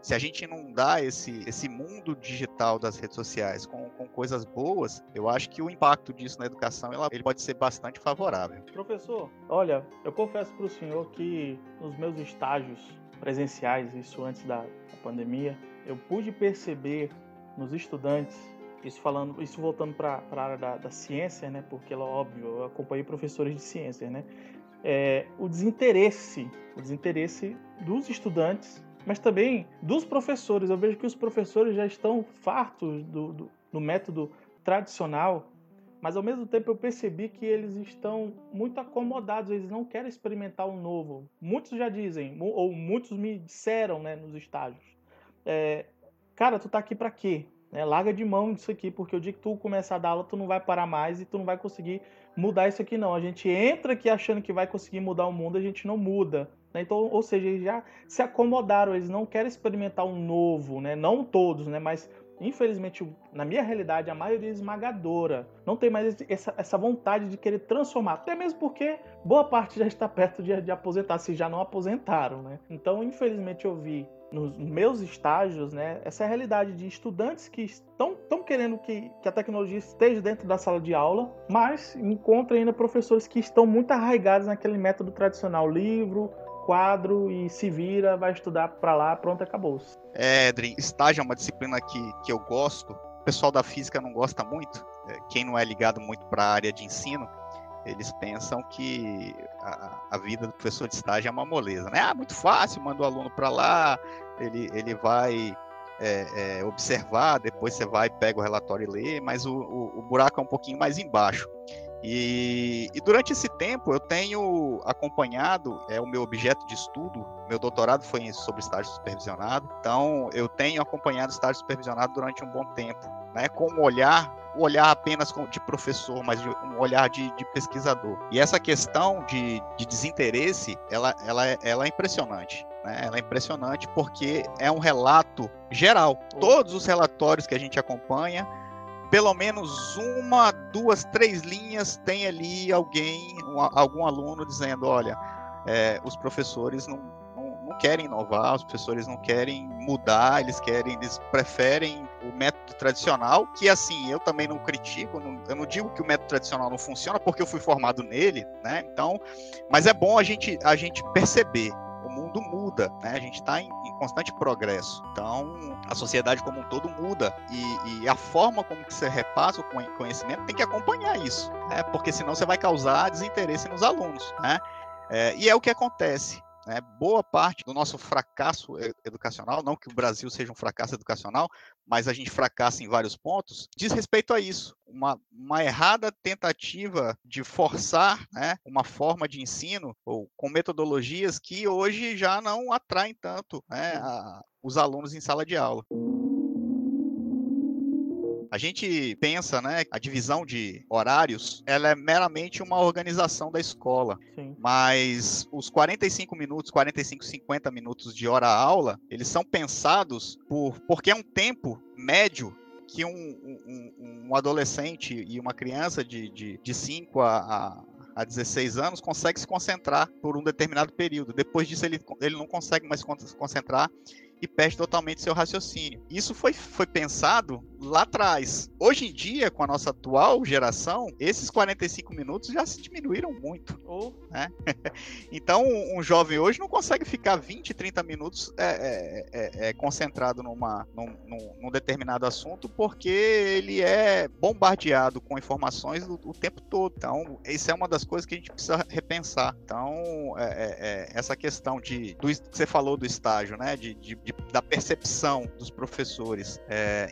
se 0.02 0.14
a 0.14 0.20
gente 0.20 0.48
dá 0.74 1.02
esse, 1.02 1.44
esse 1.48 1.68
mundo 1.68 2.16
digital 2.16 2.78
das 2.80 2.98
redes 2.98 3.16
sociais 3.16 3.66
com, 3.66 3.90
com 3.92 4.08
coisas 4.08 4.46
boas, 4.46 5.04
eu 5.14 5.30
acho 5.30 5.50
que 5.50 5.62
o 5.62 5.70
impacto 5.70 6.14
disso 6.14 6.40
na 6.40 6.46
educação 6.46 6.94
ela, 6.94 7.08
ele 7.12 7.24
pode 7.24 7.42
ser 7.42 7.54
bastante 7.54 7.95
favorável. 8.00 8.62
Professor, 8.74 9.30
olha, 9.50 9.86
eu 10.04 10.12
confesso 10.12 10.54
para 10.54 10.66
o 10.66 10.70
senhor 10.70 11.10
que 11.12 11.60
nos 11.82 11.98
meus 11.98 12.18
estágios 12.18 12.80
presenciais, 13.20 13.94
isso 13.96 14.24
antes 14.24 14.44
da, 14.44 14.58
da 14.62 14.98
pandemia, 15.04 15.58
eu 15.86 15.96
pude 15.96 16.32
perceber 16.32 17.10
nos 17.58 17.74
estudantes, 17.74 18.38
isso 18.84 19.00
falando, 19.02 19.42
isso 19.42 19.60
voltando 19.60 19.94
para 19.94 20.22
a 20.32 20.42
área 20.42 20.58
da, 20.58 20.78
da, 20.78 20.92
ciência, 20.92 21.50
né? 21.50 21.64
Porque, 21.70 21.94
ela, 21.94 22.06
óbvio, 22.06 22.46
eu 22.46 22.64
acompanhei 22.66 23.04
professores 23.04 23.56
de 23.56 23.62
ciências, 23.62 24.12
né? 24.12 24.24
É, 24.84 25.26
o 25.40 25.48
desinteresse, 25.48 26.50
o 26.78 26.82
desinteresse 26.82 27.58
dos 27.82 28.10
estudantes, 28.10 28.84
mas 29.06 29.18
também 29.18 29.68
dos 29.82 30.06
professores. 30.06 30.70
Eu 30.70 30.78
vejo 30.78 30.98
que 30.98 31.06
os 31.06 31.16
professores 31.16 31.76
já 31.76 31.86
estão 31.86 32.24
fartos 32.24 33.04
do, 33.06 33.34
do, 33.34 33.52
do 33.72 33.80
método 33.80 34.32
tradicional 34.64 35.48
mas 36.06 36.16
ao 36.16 36.22
mesmo 36.22 36.46
tempo 36.46 36.70
eu 36.70 36.76
percebi 36.76 37.28
que 37.28 37.44
eles 37.44 37.76
estão 37.78 38.32
muito 38.54 38.80
acomodados, 38.80 39.50
eles 39.50 39.72
não 39.72 39.84
querem 39.84 40.08
experimentar 40.08 40.68
o 40.70 40.80
novo. 40.80 41.28
Muitos 41.42 41.72
já 41.72 41.90
dizem, 41.90 42.38
ou 42.40 42.72
muitos 42.72 43.10
me 43.18 43.40
disseram 43.40 43.98
né, 44.04 44.16
nos 44.16 44.36
estágios: 44.36 44.86
é, 45.44 45.86
Cara, 46.36 46.60
tu 46.60 46.70
tá 46.70 46.78
aqui 46.78 46.94
para 46.94 47.10
quê? 47.10 47.46
É, 47.74 47.84
larga 47.84 48.14
de 48.14 48.24
mão 48.24 48.54
disso 48.54 48.70
aqui, 48.70 48.92
porque 48.92 49.16
o 49.16 49.20
dia 49.20 49.34
que 49.34 49.40
tu 49.40 49.58
começar 49.58 49.96
a 49.96 49.98
dar 49.98 50.10
aula, 50.10 50.24
tu 50.24 50.38
não 50.38 50.46
vai 50.46 50.60
parar 50.60 50.86
mais 50.86 51.20
e 51.20 51.26
tu 51.26 51.40
não 51.40 51.46
vai 51.46 51.58
conseguir 51.58 52.04
mudar 52.38 52.68
isso 52.68 52.84
aqui, 52.84 53.00
não. 53.00 53.16
A 53.16 53.20
gente 53.20 53.50
entra 53.50 53.94
aqui 53.94 54.08
achando 54.08 54.44
que 54.44 54.54
vai 54.54 54.68
conseguir 54.68 55.00
mudar 55.00 55.26
o 55.26 55.34
mundo, 55.34 55.58
a 55.58 55.62
gente 55.62 55.88
não 55.88 55.98
muda. 55.98 56.48
Né? 56.72 56.82
Então, 56.82 56.98
ou 56.98 57.24
seja, 57.24 57.48
eles 57.48 57.64
já 57.64 57.84
se 58.08 58.22
acomodaram, 58.22 58.94
eles 58.94 59.10
não 59.10 59.26
querem 59.26 59.48
experimentar 59.48 60.06
um 60.06 60.24
novo, 60.24 60.80
né? 60.80 60.96
Não 60.96 61.24
todos, 61.24 61.66
né? 61.66 61.80
Mas 61.80 62.08
infelizmente, 62.40 63.08
na 63.34 63.46
minha 63.46 63.64
realidade, 63.64 64.10
a 64.10 64.16
maioria 64.16 64.50
é 64.50 64.52
esmagadora 64.52 65.48
não 65.66 65.76
tem 65.76 65.90
mais 65.90 66.16
essa, 66.30 66.54
essa 66.58 66.78
vontade 66.78 67.28
de 67.30 67.38
querer 67.38 67.60
transformar, 67.60 68.14
até 68.14 68.36
mesmo 68.36 68.60
porque 68.60 68.98
boa 69.24 69.44
parte 69.44 69.80
já 69.80 69.88
está 69.88 70.08
perto 70.08 70.44
de, 70.44 70.62
de 70.62 70.72
aposentar, 70.72 71.18
se 71.18 71.34
já 71.34 71.50
não 71.50 71.60
aposentaram, 71.60 72.42
né? 72.42 72.60
Então, 72.70 73.04
infelizmente, 73.04 73.66
eu 73.66 73.76
vi 73.76 74.08
nos 74.32 74.58
meus 74.58 75.00
estágios, 75.00 75.72
né, 75.72 76.02
essa 76.04 76.26
realidade 76.26 76.74
de 76.74 76.88
estudantes 76.88 77.48
que 77.48 77.62
estão, 77.62 78.14
estão 78.14 78.44
querendo 78.44 78.78
que, 78.80 79.10
que 79.22 79.30
a 79.30 79.32
tecnologia 79.32 79.78
esteja 79.78 80.22
dentro 80.22 80.48
da 80.48 80.58
sala 80.58 80.82
de 80.82 80.94
aula, 80.94 81.32
mas 81.50 81.96
encontra 81.96 82.58
ainda 82.58 82.74
professores 82.74 83.28
que 83.28 83.40
estão 83.40 83.66
muito 83.66 83.92
arraigados 83.92 84.48
naquele 84.48 84.78
método 84.78 85.12
tradicional, 85.12 85.70
livro, 85.70 86.34
quadro 86.66 87.30
e 87.30 87.50
se 87.50 87.70
vira, 87.70 88.18
vai 88.18 88.32
estudar 88.32 88.68
para 88.68 88.96
lá, 88.96 89.16
pronto, 89.16 89.44
acabou-se. 89.44 89.98
É, 90.14 90.48
Edrin, 90.48 90.76
estágio 90.78 91.22
é 91.22 91.24
uma 91.24 91.36
disciplina 91.36 91.80
que, 91.80 92.14
que 92.24 92.32
eu 92.32 92.40
gosto. 92.40 92.92
O 92.92 93.24
pessoal 93.24 93.52
da 93.52 93.64
física 93.64 94.02
não 94.02 94.12
gosta 94.12 94.44
muito. 94.44 94.86
É, 95.08 95.18
quem 95.30 95.44
não 95.44 95.58
é 95.58 95.64
ligado 95.64 96.02
muito 96.02 96.26
para 96.26 96.44
a 96.44 96.54
área 96.54 96.74
de 96.74 96.84
ensino, 96.84 97.30
eles 97.86 98.12
pensam 98.14 98.64
que 98.64 99.36
a, 99.62 100.02
a, 100.12 100.18
vida 100.18 100.48
do 100.48 100.54
professor 100.54 100.88
de 100.88 100.96
estágio 100.96 101.28
é 101.30 101.32
uma 101.32 101.46
moleza, 101.46 101.90
né? 101.92 102.00
Ah, 102.00 102.16
muito 102.16 102.34
fácil, 102.34 102.82
manda 102.82 103.04
o 103.04 103.06
aluno 103.06 103.30
para 103.30 103.50
lá, 103.50 104.00
ele, 104.40 104.70
ele 104.74 104.96
vai 104.96 105.56
é, 106.00 106.60
é, 106.60 106.66
observar, 106.66 107.40
depois 107.40 107.76
você 107.76 107.86
vai, 107.86 108.10
pega 108.10 108.40
o 108.40 108.42
relatório 108.42 108.90
e 108.90 108.92
lê, 108.92 109.22
mas 109.22 109.46
o, 109.46 109.56
o, 109.56 110.00
o 110.00 110.02
buraco 110.02 110.40
é 110.40 110.44
um 110.44 110.48
pouquinho 110.48 110.80
mais 110.80 110.98
embaixo. 110.98 111.48
E, 112.08 112.88
e, 112.94 113.02
durante 113.02 113.34
esse 113.34 113.50
tempo 113.50 113.92
eu 113.92 114.00
tenho 114.00 114.80
acompanhado, 114.86 115.82
é 115.90 116.00
o 116.00 116.06
meu 116.06 116.22
objeto 116.22 116.64
de 116.68 116.76
estudo, 116.76 117.26
meu 117.50 117.58
doutorado 117.58 118.04
foi 118.04 118.32
sobre 118.32 118.62
estágio 118.62 118.92
supervisionado, 118.92 119.68
então 119.80 120.30
eu 120.32 120.48
tenho 120.48 120.80
acompanhado 120.84 121.32
estágio 121.32 121.56
supervisionado 121.56 122.14
durante 122.14 122.46
um 122.46 122.48
bom 122.48 122.64
tempo, 122.76 123.04
né, 123.34 123.50
com 123.50 123.72
um 123.72 123.82
olhar, 123.82 124.32
um 124.56 124.62
olhar 124.62 124.92
apenas 124.92 125.34
de 125.50 125.60
professor, 125.62 126.24
mas 126.24 126.40
de, 126.40 126.48
um 126.48 126.80
olhar 126.80 127.10
de, 127.10 127.36
de, 127.38 127.46
pesquisador. 127.46 128.20
E 128.32 128.40
essa 128.40 128.60
questão 128.60 129.26
de, 129.26 129.60
de 129.76 129.88
desinteresse, 129.88 130.78
ela, 130.92 131.16
ela, 131.26 131.48
é, 131.48 131.58
ela 131.64 131.86
é 131.86 131.88
impressionante. 131.88 132.68
Né? 132.84 133.02
Ela 133.04 133.18
é 133.18 133.20
impressionante 133.20 133.88
porque 133.90 134.44
é 134.60 134.72
um 134.72 134.80
relato 134.80 135.50
geral. 135.72 136.20
Todos 136.40 136.76
os 136.76 136.86
relatórios 136.86 137.48
que 137.48 137.56
a 137.56 137.60
gente 137.60 137.80
acompanha 137.80 138.48
pelo 139.10 139.34
menos 139.34 139.98
uma, 139.98 140.52
duas, 140.52 141.04
três 141.06 141.42
linhas 141.42 141.98
tem 142.06 142.28
ali 142.28 142.72
alguém, 142.72 143.36
um, 143.46 143.60
algum 143.60 144.06
aluno 144.06 144.46
dizendo, 144.46 144.88
olha, 144.88 145.18
é, 145.66 146.00
os 146.04 146.16
professores 146.16 146.88
não, 146.88 146.98
não, 147.36 147.58
não, 147.66 147.78
querem 147.78 148.06
inovar, 148.06 148.56
os 148.56 148.64
professores 148.64 149.08
não 149.08 149.18
querem 149.18 149.68
mudar, 149.80 150.42
eles 150.42 150.60
querem, 150.60 150.94
eles 150.94 151.20
preferem 151.32 152.08
o 152.24 152.36
método 152.36 152.74
tradicional, 152.78 153.48
que 153.54 153.70
assim, 153.70 154.12
eu 154.12 154.20
também 154.20 154.48
não 154.48 154.58
critico, 154.58 155.20
não, 155.20 155.42
eu 155.48 155.56
não 155.56 155.66
digo 155.66 155.90
que 155.92 156.02
o 156.02 156.06
método 156.06 156.30
tradicional 156.30 156.70
não 156.70 156.78
funciona, 156.78 157.20
porque 157.20 157.42
eu 157.42 157.48
fui 157.48 157.60
formado 157.60 158.04
nele, 158.04 158.46
né? 158.64 158.84
Então, 158.92 159.20
mas 159.70 159.86
é 159.86 159.94
bom 159.94 160.18
a 160.18 160.24
gente, 160.24 160.58
a 160.64 160.76
gente 160.76 161.04
perceber 161.14 161.72
mundo 162.16 162.42
muda, 162.42 162.92
né? 163.02 163.12
A 163.12 163.20
gente 163.20 163.36
está 163.36 163.62
em, 163.62 163.70
em, 163.86 163.94
constante 163.98 164.34
progresso. 164.34 165.04
Então, 165.12 165.78
a 165.90 165.94
sociedade 165.94 166.42
como 166.42 166.62
um 166.62 166.64
todo 166.64 166.90
muda 166.90 167.36
e, 167.52 168.02
e, 168.02 168.10
a 168.10 168.16
forma 168.16 168.64
como 168.64 168.84
que 168.84 168.94
você 168.94 169.10
repassa 169.10 169.62
o 169.62 169.64
conhecimento 169.98 170.46
tem 170.46 170.56
que 170.56 170.64
acompanhar 170.64 171.18
isso, 171.20 171.52
né? 171.70 171.84
Porque 171.84 172.12
senão 172.12 172.34
você 172.34 172.46
vai 172.46 172.58
causar 172.58 173.10
desinteresse 173.10 173.68
nos 173.70 173.84
alunos, 173.84 174.34
né? 174.40 174.60
É, 175.10 175.36
e 175.36 175.50
é 175.50 175.56
o 175.56 175.62
que 175.62 175.70
acontece. 175.70 176.45
Né? 176.66 176.82
Boa 177.00 177.24
parte 177.24 177.64
do 177.64 177.74
nosso 177.74 177.98
fracasso 177.98 178.74
educacional, 179.06 179.62
não 179.64 179.76
que 179.76 179.90
o 179.90 179.94
Brasil 179.94 180.30
seja 180.30 180.52
um 180.52 180.56
fracasso 180.56 180.96
educacional, 180.96 181.48
mas 181.86 182.08
a 182.08 182.14
gente 182.14 182.32
fracassa 182.32 182.84
em 182.84 182.88
vários 182.88 183.16
pontos, 183.16 183.70
diz 183.78 183.92
respeito 183.92 184.34
a 184.34 184.40
isso. 184.40 184.76
Uma, 184.88 185.20
uma 185.32 185.64
errada 185.64 186.12
tentativa 186.12 187.18
de 187.24 187.44
forçar 187.44 188.26
né, 188.32 188.58
uma 188.66 188.84
forma 188.84 189.28
de 189.28 189.42
ensino 189.42 189.96
ou 190.06 190.30
com 190.36 190.50
metodologias 190.50 191.38
que 191.38 191.68
hoje 191.68 192.18
já 192.18 192.42
não 192.42 192.72
atraem 192.72 193.14
tanto 193.14 193.64
né, 193.70 193.96
a, 193.98 194.42
os 194.64 194.78
alunos 194.78 195.14
em 195.14 195.22
sala 195.22 195.46
de 195.46 195.56
aula. 195.56 195.86
A 198.52 198.58
gente 198.58 199.16
pensa, 199.18 199.62
né, 199.62 199.84
a 199.92 200.00
divisão 200.00 200.46
de 200.46 200.86
horários, 200.90 201.62
ela 201.66 201.90
é 201.90 201.96
meramente 201.96 202.64
uma 202.64 202.80
organização 202.80 203.52
da 203.52 203.60
escola. 203.60 204.18
Sim. 204.34 204.45
Mas 204.66 205.48
os 205.52 205.70
45 205.70 206.36
minutos, 206.36 206.72
45, 206.72 207.24
50 207.24 207.70
minutos 207.70 208.16
de 208.16 208.28
hora-aula, 208.28 209.00
eles 209.12 209.28
são 209.28 209.44
pensados 209.44 210.40
por 210.50 210.80
porque 210.88 211.12
é 211.12 211.16
um 211.16 211.22
tempo 211.22 211.80
médio 211.96 212.58
que 212.88 213.06
um, 213.06 213.12
um, 213.12 214.26
um 214.28 214.36
adolescente 214.36 215.24
e 215.30 215.40
uma 215.40 215.54
criança 215.54 216.04
de, 216.04 216.30
de, 216.30 216.60
de 216.64 216.74
5 216.74 217.22
a, 217.22 217.38
a 217.38 217.84
a 218.16 218.24
16 218.24 218.78
anos 218.78 219.02
consegue 219.02 219.38
se 219.38 219.46
concentrar 219.46 220.10
por 220.22 220.38
um 220.38 220.44
determinado 220.44 220.94
período. 220.94 221.34
Depois 221.34 221.68
disso, 221.68 221.86
ele, 221.86 222.00
ele 222.22 222.38
não 222.38 222.48
consegue 222.48 222.88
mais 222.88 223.02
se 223.02 223.36
concentrar 223.36 223.92
e 224.42 224.48
perde 224.48 224.78
totalmente 224.78 225.22
seu 225.22 225.34
raciocínio. 225.34 226.02
Isso 226.10 226.34
foi, 226.34 226.54
foi 226.54 226.88
pensado 226.88 227.62
lá 227.80 228.02
atrás. 228.02 228.70
Hoje 228.80 229.08
em 229.08 229.14
dia, 229.14 229.52
com 229.52 229.64
a 229.64 229.68
nossa 229.68 229.90
atual 229.90 230.44
geração, 230.44 231.08
esses 231.20 231.50
45 231.50 232.14
minutos 232.14 232.50
já 232.50 232.66
se 232.66 232.82
diminuíram 232.82 233.32
muito. 233.34 233.80
Oh. 233.86 234.14
Né? 234.32 234.50
então, 235.32 235.64
um 235.96 236.02
jovem 236.02 236.40
hoje 236.40 236.60
não 236.60 236.68
consegue 236.68 237.06
ficar 237.06 237.36
20, 237.36 237.74
30 237.74 238.04
minutos 238.04 238.54
é, 238.58 238.66
é, 238.66 239.26
é, 239.32 239.70
é, 239.70 239.74
concentrado 239.74 240.44
numa, 240.44 240.88
num, 240.96 241.16
num, 241.26 241.56
num, 241.62 241.72
determinado 241.72 242.26
assunto 242.26 242.68
porque 242.70 243.10
ele 243.10 243.82
é 243.82 244.28
bombardeado 244.28 245.22
com 245.22 245.38
informações 245.38 246.08
o, 246.08 246.20
o, 246.24 246.34
tempo 246.34 246.62
todo. 246.62 246.94
Então, 246.98 247.40
isso 247.46 247.70
é 247.70 247.74
uma 247.74 247.88
das 247.88 248.04
coisas 248.04 248.26
que 248.26 248.36
a 248.36 248.38
gente 248.38 248.52
precisa 248.52 248.86
repensar. 248.90 249.56
Então, 249.64 250.36
é, 250.38 251.08
é, 251.08 251.10
essa 251.14 251.36
questão 251.36 251.80
de 251.80 252.16
do, 252.16 252.28
que 252.28 252.58
você 252.58 252.66
falou 252.66 252.98
do 252.98 253.06
estágio, 253.06 253.58
né? 253.58 253.76
de, 253.76 253.94
de 253.94 254.16
de, 254.16 254.34
da 254.52 254.62
percepção 254.62 255.50
dos 255.58 255.70
professores 255.70 256.60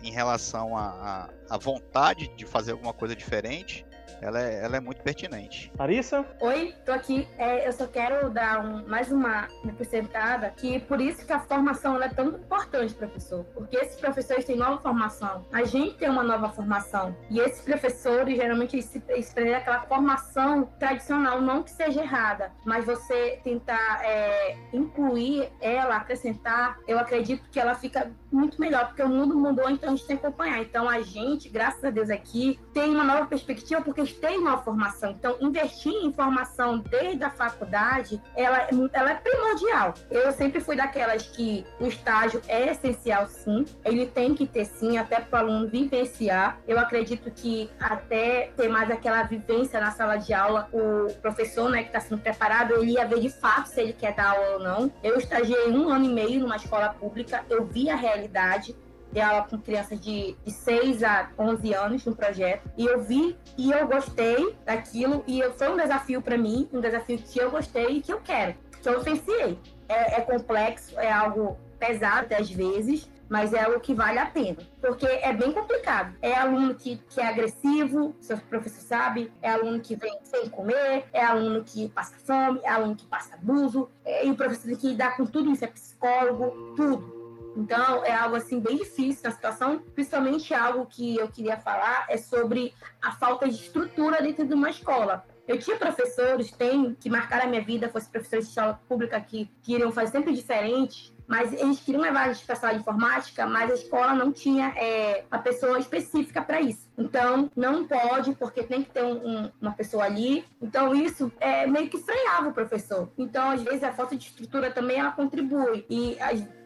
em 0.01 0.11
relação 0.11 0.52
à 0.57 1.57
vontade 1.59 2.27
de 2.35 2.45
fazer 2.45 2.71
alguma 2.71 2.93
coisa 2.93 3.15
diferente 3.15 3.85
ela 4.21 4.41
é, 4.41 4.63
ela 4.63 4.77
é 4.77 4.79
muito 4.79 5.01
pertinente. 5.01 5.71
Larissa? 5.77 6.25
Oi, 6.39 6.73
tô 6.85 6.91
aqui. 6.91 7.27
É, 7.37 7.67
eu 7.67 7.73
só 7.73 7.87
quero 7.87 8.29
dar 8.29 8.63
um, 8.63 8.87
mais 8.87 9.11
uma 9.11 9.47
acrescentada, 9.65 10.49
que 10.51 10.79
por 10.79 11.01
isso 11.01 11.25
que 11.25 11.33
a 11.33 11.39
formação 11.39 12.01
é 12.01 12.09
tão 12.09 12.27
importante, 12.29 12.93
professor. 12.93 13.43
Porque 13.53 13.77
esses 13.77 13.99
professores 13.99 14.45
têm 14.45 14.55
nova 14.55 14.81
formação. 14.81 15.45
A 15.51 15.63
gente 15.63 15.97
tem 15.97 16.09
uma 16.09 16.23
nova 16.23 16.49
formação. 16.49 17.15
E 17.29 17.39
esses 17.39 17.61
professores, 17.61 18.35
geralmente, 18.35 18.75
eles, 18.75 19.01
eles 19.09 19.33
prendem 19.33 19.55
aquela 19.55 19.81
formação 19.81 20.65
tradicional, 20.79 21.41
não 21.41 21.63
que 21.63 21.71
seja 21.71 22.01
errada, 22.01 22.51
mas 22.65 22.85
você 22.85 23.39
tentar 23.43 24.01
é, 24.03 24.57
incluir 24.71 25.49
ela, 25.61 25.97
acrescentar, 25.97 26.77
eu 26.87 26.99
acredito 26.99 27.49
que 27.49 27.59
ela 27.59 27.75
fica 27.75 28.11
muito 28.31 28.59
melhor, 28.59 28.87
porque 28.87 29.03
o 29.03 29.09
mundo 29.09 29.35
mudou, 29.35 29.69
então 29.69 29.89
a 29.89 29.95
gente 29.95 30.07
tem 30.07 30.17
que 30.17 30.25
acompanhar. 30.25 30.61
Então 30.61 30.89
a 30.89 31.01
gente, 31.01 31.49
graças 31.49 31.83
a 31.83 31.89
Deus 31.89 32.09
aqui, 32.09 32.59
tem 32.73 32.89
uma 32.89 33.03
nova 33.03 33.25
perspectiva, 33.27 33.81
porque 33.81 34.01
eles 34.13 34.19
têm 34.19 34.37
uma 34.37 34.57
formação. 34.57 35.11
Então, 35.11 35.37
investir 35.41 35.93
em 35.93 36.11
formação 36.11 36.79
desde 36.79 37.23
a 37.23 37.29
faculdade, 37.29 38.21
ela, 38.35 38.67
ela 38.93 39.11
é 39.11 39.15
primordial. 39.15 39.93
Eu 40.09 40.31
sempre 40.31 40.59
fui 40.59 40.75
daquelas 40.75 41.23
que 41.23 41.65
o 41.79 41.87
estágio 41.87 42.41
é 42.47 42.71
essencial, 42.71 43.27
sim. 43.27 43.65
Ele 43.83 44.05
tem 44.05 44.35
que 44.35 44.45
ter, 44.45 44.65
sim, 44.65 44.97
até 44.97 45.19
para 45.19 45.45
o 45.45 45.49
aluno 45.49 45.67
vivenciar. 45.67 46.59
Eu 46.67 46.79
acredito 46.79 47.31
que 47.31 47.69
até 47.79 48.51
ter 48.55 48.67
mais 48.67 48.89
aquela 48.91 49.23
vivência 49.23 49.79
na 49.79 49.91
sala 49.91 50.17
de 50.17 50.33
aula, 50.33 50.69
o 50.71 51.13
professor, 51.21 51.69
né, 51.69 51.83
que 51.83 51.87
está 51.87 51.99
sendo 51.99 52.21
preparado, 52.21 52.73
ele 52.75 52.93
ia 52.93 53.05
ver 53.05 53.19
de 53.19 53.29
fato 53.29 53.67
se 53.67 53.81
ele 53.81 53.93
quer 53.93 54.13
dar 54.13 54.31
aula 54.31 54.53
ou 54.53 54.59
não. 54.59 54.91
Eu 55.03 55.17
estagiei 55.17 55.69
um 55.69 55.89
ano 55.89 56.05
e 56.05 56.09
meio 56.09 56.39
numa 56.39 56.55
escola 56.55 56.89
pública, 56.89 57.43
eu 57.49 57.65
vi 57.65 57.89
a 57.89 57.95
realidade 57.95 58.75
dei 59.13 59.21
aula 59.21 59.43
com 59.43 59.57
crianças 59.59 59.99
de, 59.99 60.35
de 60.43 60.51
6 60.51 61.03
a 61.03 61.29
11 61.37 61.73
anos 61.73 62.05
no 62.05 62.15
projeto. 62.15 62.69
E 62.77 62.85
eu 62.85 63.01
vi 63.01 63.37
e 63.57 63.71
eu 63.71 63.87
gostei 63.87 64.55
daquilo. 64.65 65.23
E 65.27 65.41
foi 65.51 65.71
um 65.71 65.77
desafio 65.77 66.21
para 66.21 66.37
mim, 66.37 66.67
um 66.73 66.81
desafio 66.81 67.17
que 67.17 67.39
eu 67.39 67.51
gostei 67.51 67.97
e 67.97 68.01
que 68.01 68.11
eu 68.11 68.19
quero, 68.19 68.55
que 68.81 68.89
eu 68.89 68.99
vivenciei. 68.99 69.57
É, 69.87 70.19
é 70.19 70.21
complexo, 70.21 70.99
é 70.99 71.11
algo 71.11 71.57
pesado 71.77 72.33
às 72.33 72.49
vezes, 72.49 73.09
mas 73.29 73.53
é 73.53 73.63
algo 73.63 73.79
que 73.79 73.93
vale 73.93 74.17
a 74.17 74.25
pena. 74.25 74.57
Porque 74.81 75.05
é 75.05 75.31
bem 75.33 75.51
complicado. 75.51 76.15
É 76.21 76.33
aluno 76.33 76.73
que, 76.73 76.97
que 77.09 77.21
é 77.21 77.27
agressivo, 77.27 78.15
seu 78.19 78.37
professor 78.37 78.81
sabe, 78.81 79.31
é 79.41 79.49
aluno 79.49 79.79
que 79.79 79.95
vem 79.95 80.17
sem 80.23 80.49
comer, 80.49 81.05
é 81.13 81.23
aluno 81.23 81.63
que 81.63 81.89
passa 81.89 82.15
fome, 82.25 82.59
é 82.63 82.69
aluno 82.69 82.95
que 82.95 83.05
passa 83.05 83.35
abuso, 83.35 83.89
é, 84.03 84.25
e 84.25 84.31
o 84.31 84.35
professor 84.35 84.67
tem 84.67 84.75
que 84.75 84.87
lidar 84.87 85.17
com 85.17 85.25
tudo 85.25 85.51
isso, 85.51 85.63
é 85.63 85.67
psicólogo, 85.67 86.73
tudo. 86.75 87.22
Então, 87.55 88.03
é 88.03 88.13
algo 88.13 88.35
assim 88.35 88.59
bem 88.59 88.77
difícil 88.77 89.21
na 89.23 89.31
situação, 89.31 89.79
principalmente 89.93 90.53
algo 90.53 90.85
que 90.85 91.17
eu 91.17 91.27
queria 91.27 91.57
falar 91.57 92.05
é 92.09 92.17
sobre 92.17 92.73
a 93.01 93.11
falta 93.11 93.47
de 93.47 93.55
estrutura 93.55 94.21
dentro 94.21 94.45
de 94.45 94.53
uma 94.53 94.69
escola. 94.69 95.25
Eu 95.47 95.59
tinha 95.59 95.75
professores, 95.77 96.51
tem, 96.51 96.95
que 96.95 97.09
marcaram 97.09 97.45
a 97.45 97.47
minha 97.47 97.61
vida, 97.61 97.89
fossem 97.89 98.09
professores 98.09 98.45
de 98.45 98.51
escola 98.51 98.79
pública 98.87 99.19
que 99.19 99.51
queriam 99.61 99.91
fazer 99.91 100.11
sempre 100.11 100.33
diferente, 100.33 101.13
mas 101.27 101.53
eles 101.53 101.79
queriam 101.79 102.01
levar 102.01 102.29
a 102.29 102.33
gente 102.33 102.45
para 102.45 102.55
a 102.55 102.57
sala 102.57 102.73
de 102.73 102.79
informática, 102.79 103.45
mas 103.45 103.71
a 103.71 103.73
escola 103.73 104.13
não 104.13 104.31
tinha 104.31 104.73
é, 104.77 105.25
pessoa 105.43 105.77
específica 105.77 106.41
para 106.41 106.61
isso. 106.61 106.87
Então, 106.97 107.49
não 107.55 107.87
pode, 107.87 108.33
porque 108.35 108.63
tem 108.63 108.83
que 108.83 108.91
ter 108.91 109.03
um, 109.03 109.27
um, 109.27 109.51
uma 109.61 109.71
pessoa 109.71 110.03
ali. 110.05 110.45
Então, 110.61 110.93
isso 110.93 111.31
é 111.39 111.65
meio 111.65 111.89
que 111.89 111.97
freava 111.97 112.49
o 112.49 112.53
professor. 112.53 113.09
Então, 113.17 113.51
às 113.51 113.61
vezes, 113.61 113.83
a 113.83 113.91
falta 113.91 114.15
de 114.15 114.27
estrutura 114.27 114.71
também 114.71 114.99
ela 114.99 115.11
contribui. 115.11 115.85
E 115.89 116.17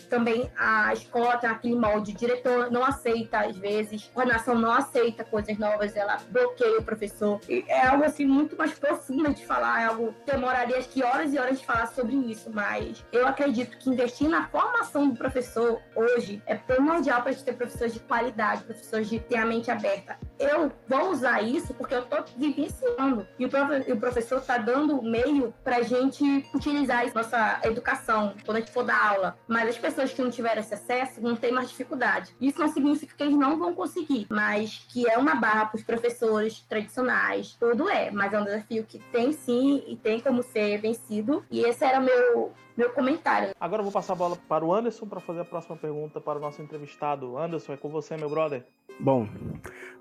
também 0.10 0.50
a 0.58 0.94
escola 0.94 1.38
tem 1.38 1.50
aquele 1.50 1.76
molde, 1.76 2.12
o 2.12 2.16
diretor 2.16 2.72
não 2.72 2.84
aceita, 2.84 3.40
às 3.40 3.58
vezes, 3.58 4.10
a 4.10 4.14
coordenação 4.14 4.56
não 4.56 4.72
aceita 4.72 5.24
coisas 5.24 5.58
novas, 5.58 5.96
ela 5.96 6.18
bloqueia 6.30 6.80
o 6.80 6.84
professor. 6.84 7.40
E 7.48 7.64
é 7.68 7.88
algo 7.88 8.04
assim 8.04 8.26
muito 8.26 8.56
mais 8.58 8.72
profundo 8.74 9.34
de 9.34 9.46
falar, 9.46 9.82
é 9.82 9.86
algo 9.86 10.14
demoraria 10.26 10.82
que 10.84 11.04
horas 11.04 11.34
e 11.34 11.40
horas 11.40 11.60
de 11.60 11.66
falar 11.66 11.88
sobre 11.88 12.16
isso, 12.16 12.50
mas 12.54 13.06
eu 13.12 13.28
acredito 13.28 13.78
que 13.78 13.90
investir 13.90 14.30
na 14.30 14.48
formação 14.48 15.10
do 15.10 15.16
professor 15.16 15.82
hoje 15.96 16.42
é 16.46 16.56
primordial 16.56 17.22
para 17.22 17.32
a 17.32 17.34
gente 17.34 17.44
ter 17.44 17.54
professores 17.54 17.94
de 17.94 18.00
qualidade, 18.00 18.64
professores 18.64 19.10
de 19.10 19.20
ter 19.20 19.38
a 19.38 19.46
mente 19.46 19.70
aberta. 19.70 20.17
that 20.20 20.27
Eu 20.40 20.72
vou 20.88 21.12
usar 21.12 21.42
isso 21.42 21.74
porque 21.74 21.96
eu 21.96 22.02
estou 22.02 22.24
vivenciando 22.36 23.28
e 23.40 23.46
o, 23.46 23.50
prof, 23.50 23.92
o 23.92 24.00
professor 24.00 24.38
está 24.38 24.58
dando 24.58 25.02
meio 25.02 25.54
para 25.64 25.78
a 25.78 25.82
gente 25.82 26.24
utilizar 26.54 27.06
isso, 27.06 27.16
nossa 27.16 27.60
educação 27.64 28.36
quando 28.46 28.58
a 28.58 28.60
gente 28.60 28.72
for 28.72 28.84
dar 28.84 29.14
aula. 29.14 29.38
Mas 29.48 29.70
as 29.70 29.78
pessoas 29.78 30.14
que 30.14 30.22
não 30.22 30.30
tiveram 30.30 30.62
esse 30.62 30.74
acesso 30.74 31.20
vão 31.22 31.36
ter 31.36 31.52
mais 31.52 31.70
dificuldade. 31.70 32.36
Isso 32.40 32.60
não 32.60 32.68
significa 32.68 33.16
que 33.16 33.24
eles 33.24 33.36
não 33.36 33.58
vão 33.58 33.74
conseguir, 33.74 34.28
mas 34.30 34.86
que 34.90 35.10
é 35.10 35.18
uma 35.18 35.36
barra 35.36 35.66
para 35.66 35.78
os 35.78 35.84
professores 35.84 36.60
tradicionais, 36.62 37.56
tudo 37.60 37.90
é, 37.90 38.12
mas 38.12 38.34
é 38.34 38.40
um 38.40 38.44
desafio 38.44 38.84
que 38.84 39.00
tem 39.12 39.32
sim 39.32 39.84
e 39.88 39.96
tem 39.96 40.20
como 40.20 40.44
ser 40.44 40.78
vencido. 40.80 41.44
E 41.50 41.62
esse 41.62 41.84
era 41.84 42.00
meu 42.00 42.54
meu 42.78 42.92
comentário. 42.92 43.56
Agora 43.60 43.80
eu 43.80 43.84
vou 43.84 43.92
passar 43.92 44.14
a 44.14 44.16
bola 44.16 44.38
para 44.48 44.64
o 44.64 44.72
Anderson 44.72 45.08
para 45.08 45.20
fazer 45.20 45.40
a 45.40 45.46
próxima 45.46 45.76
pergunta 45.76 46.22
para 46.22 46.38
o 46.38 46.42
nosso 46.42 46.62
entrevistado. 46.62 47.36
Anderson, 47.36 47.74
é 47.74 47.78
com 47.78 47.90
você, 47.90 48.16
meu 48.16 48.30
brother. 48.30 48.64
Bom, 49.00 49.28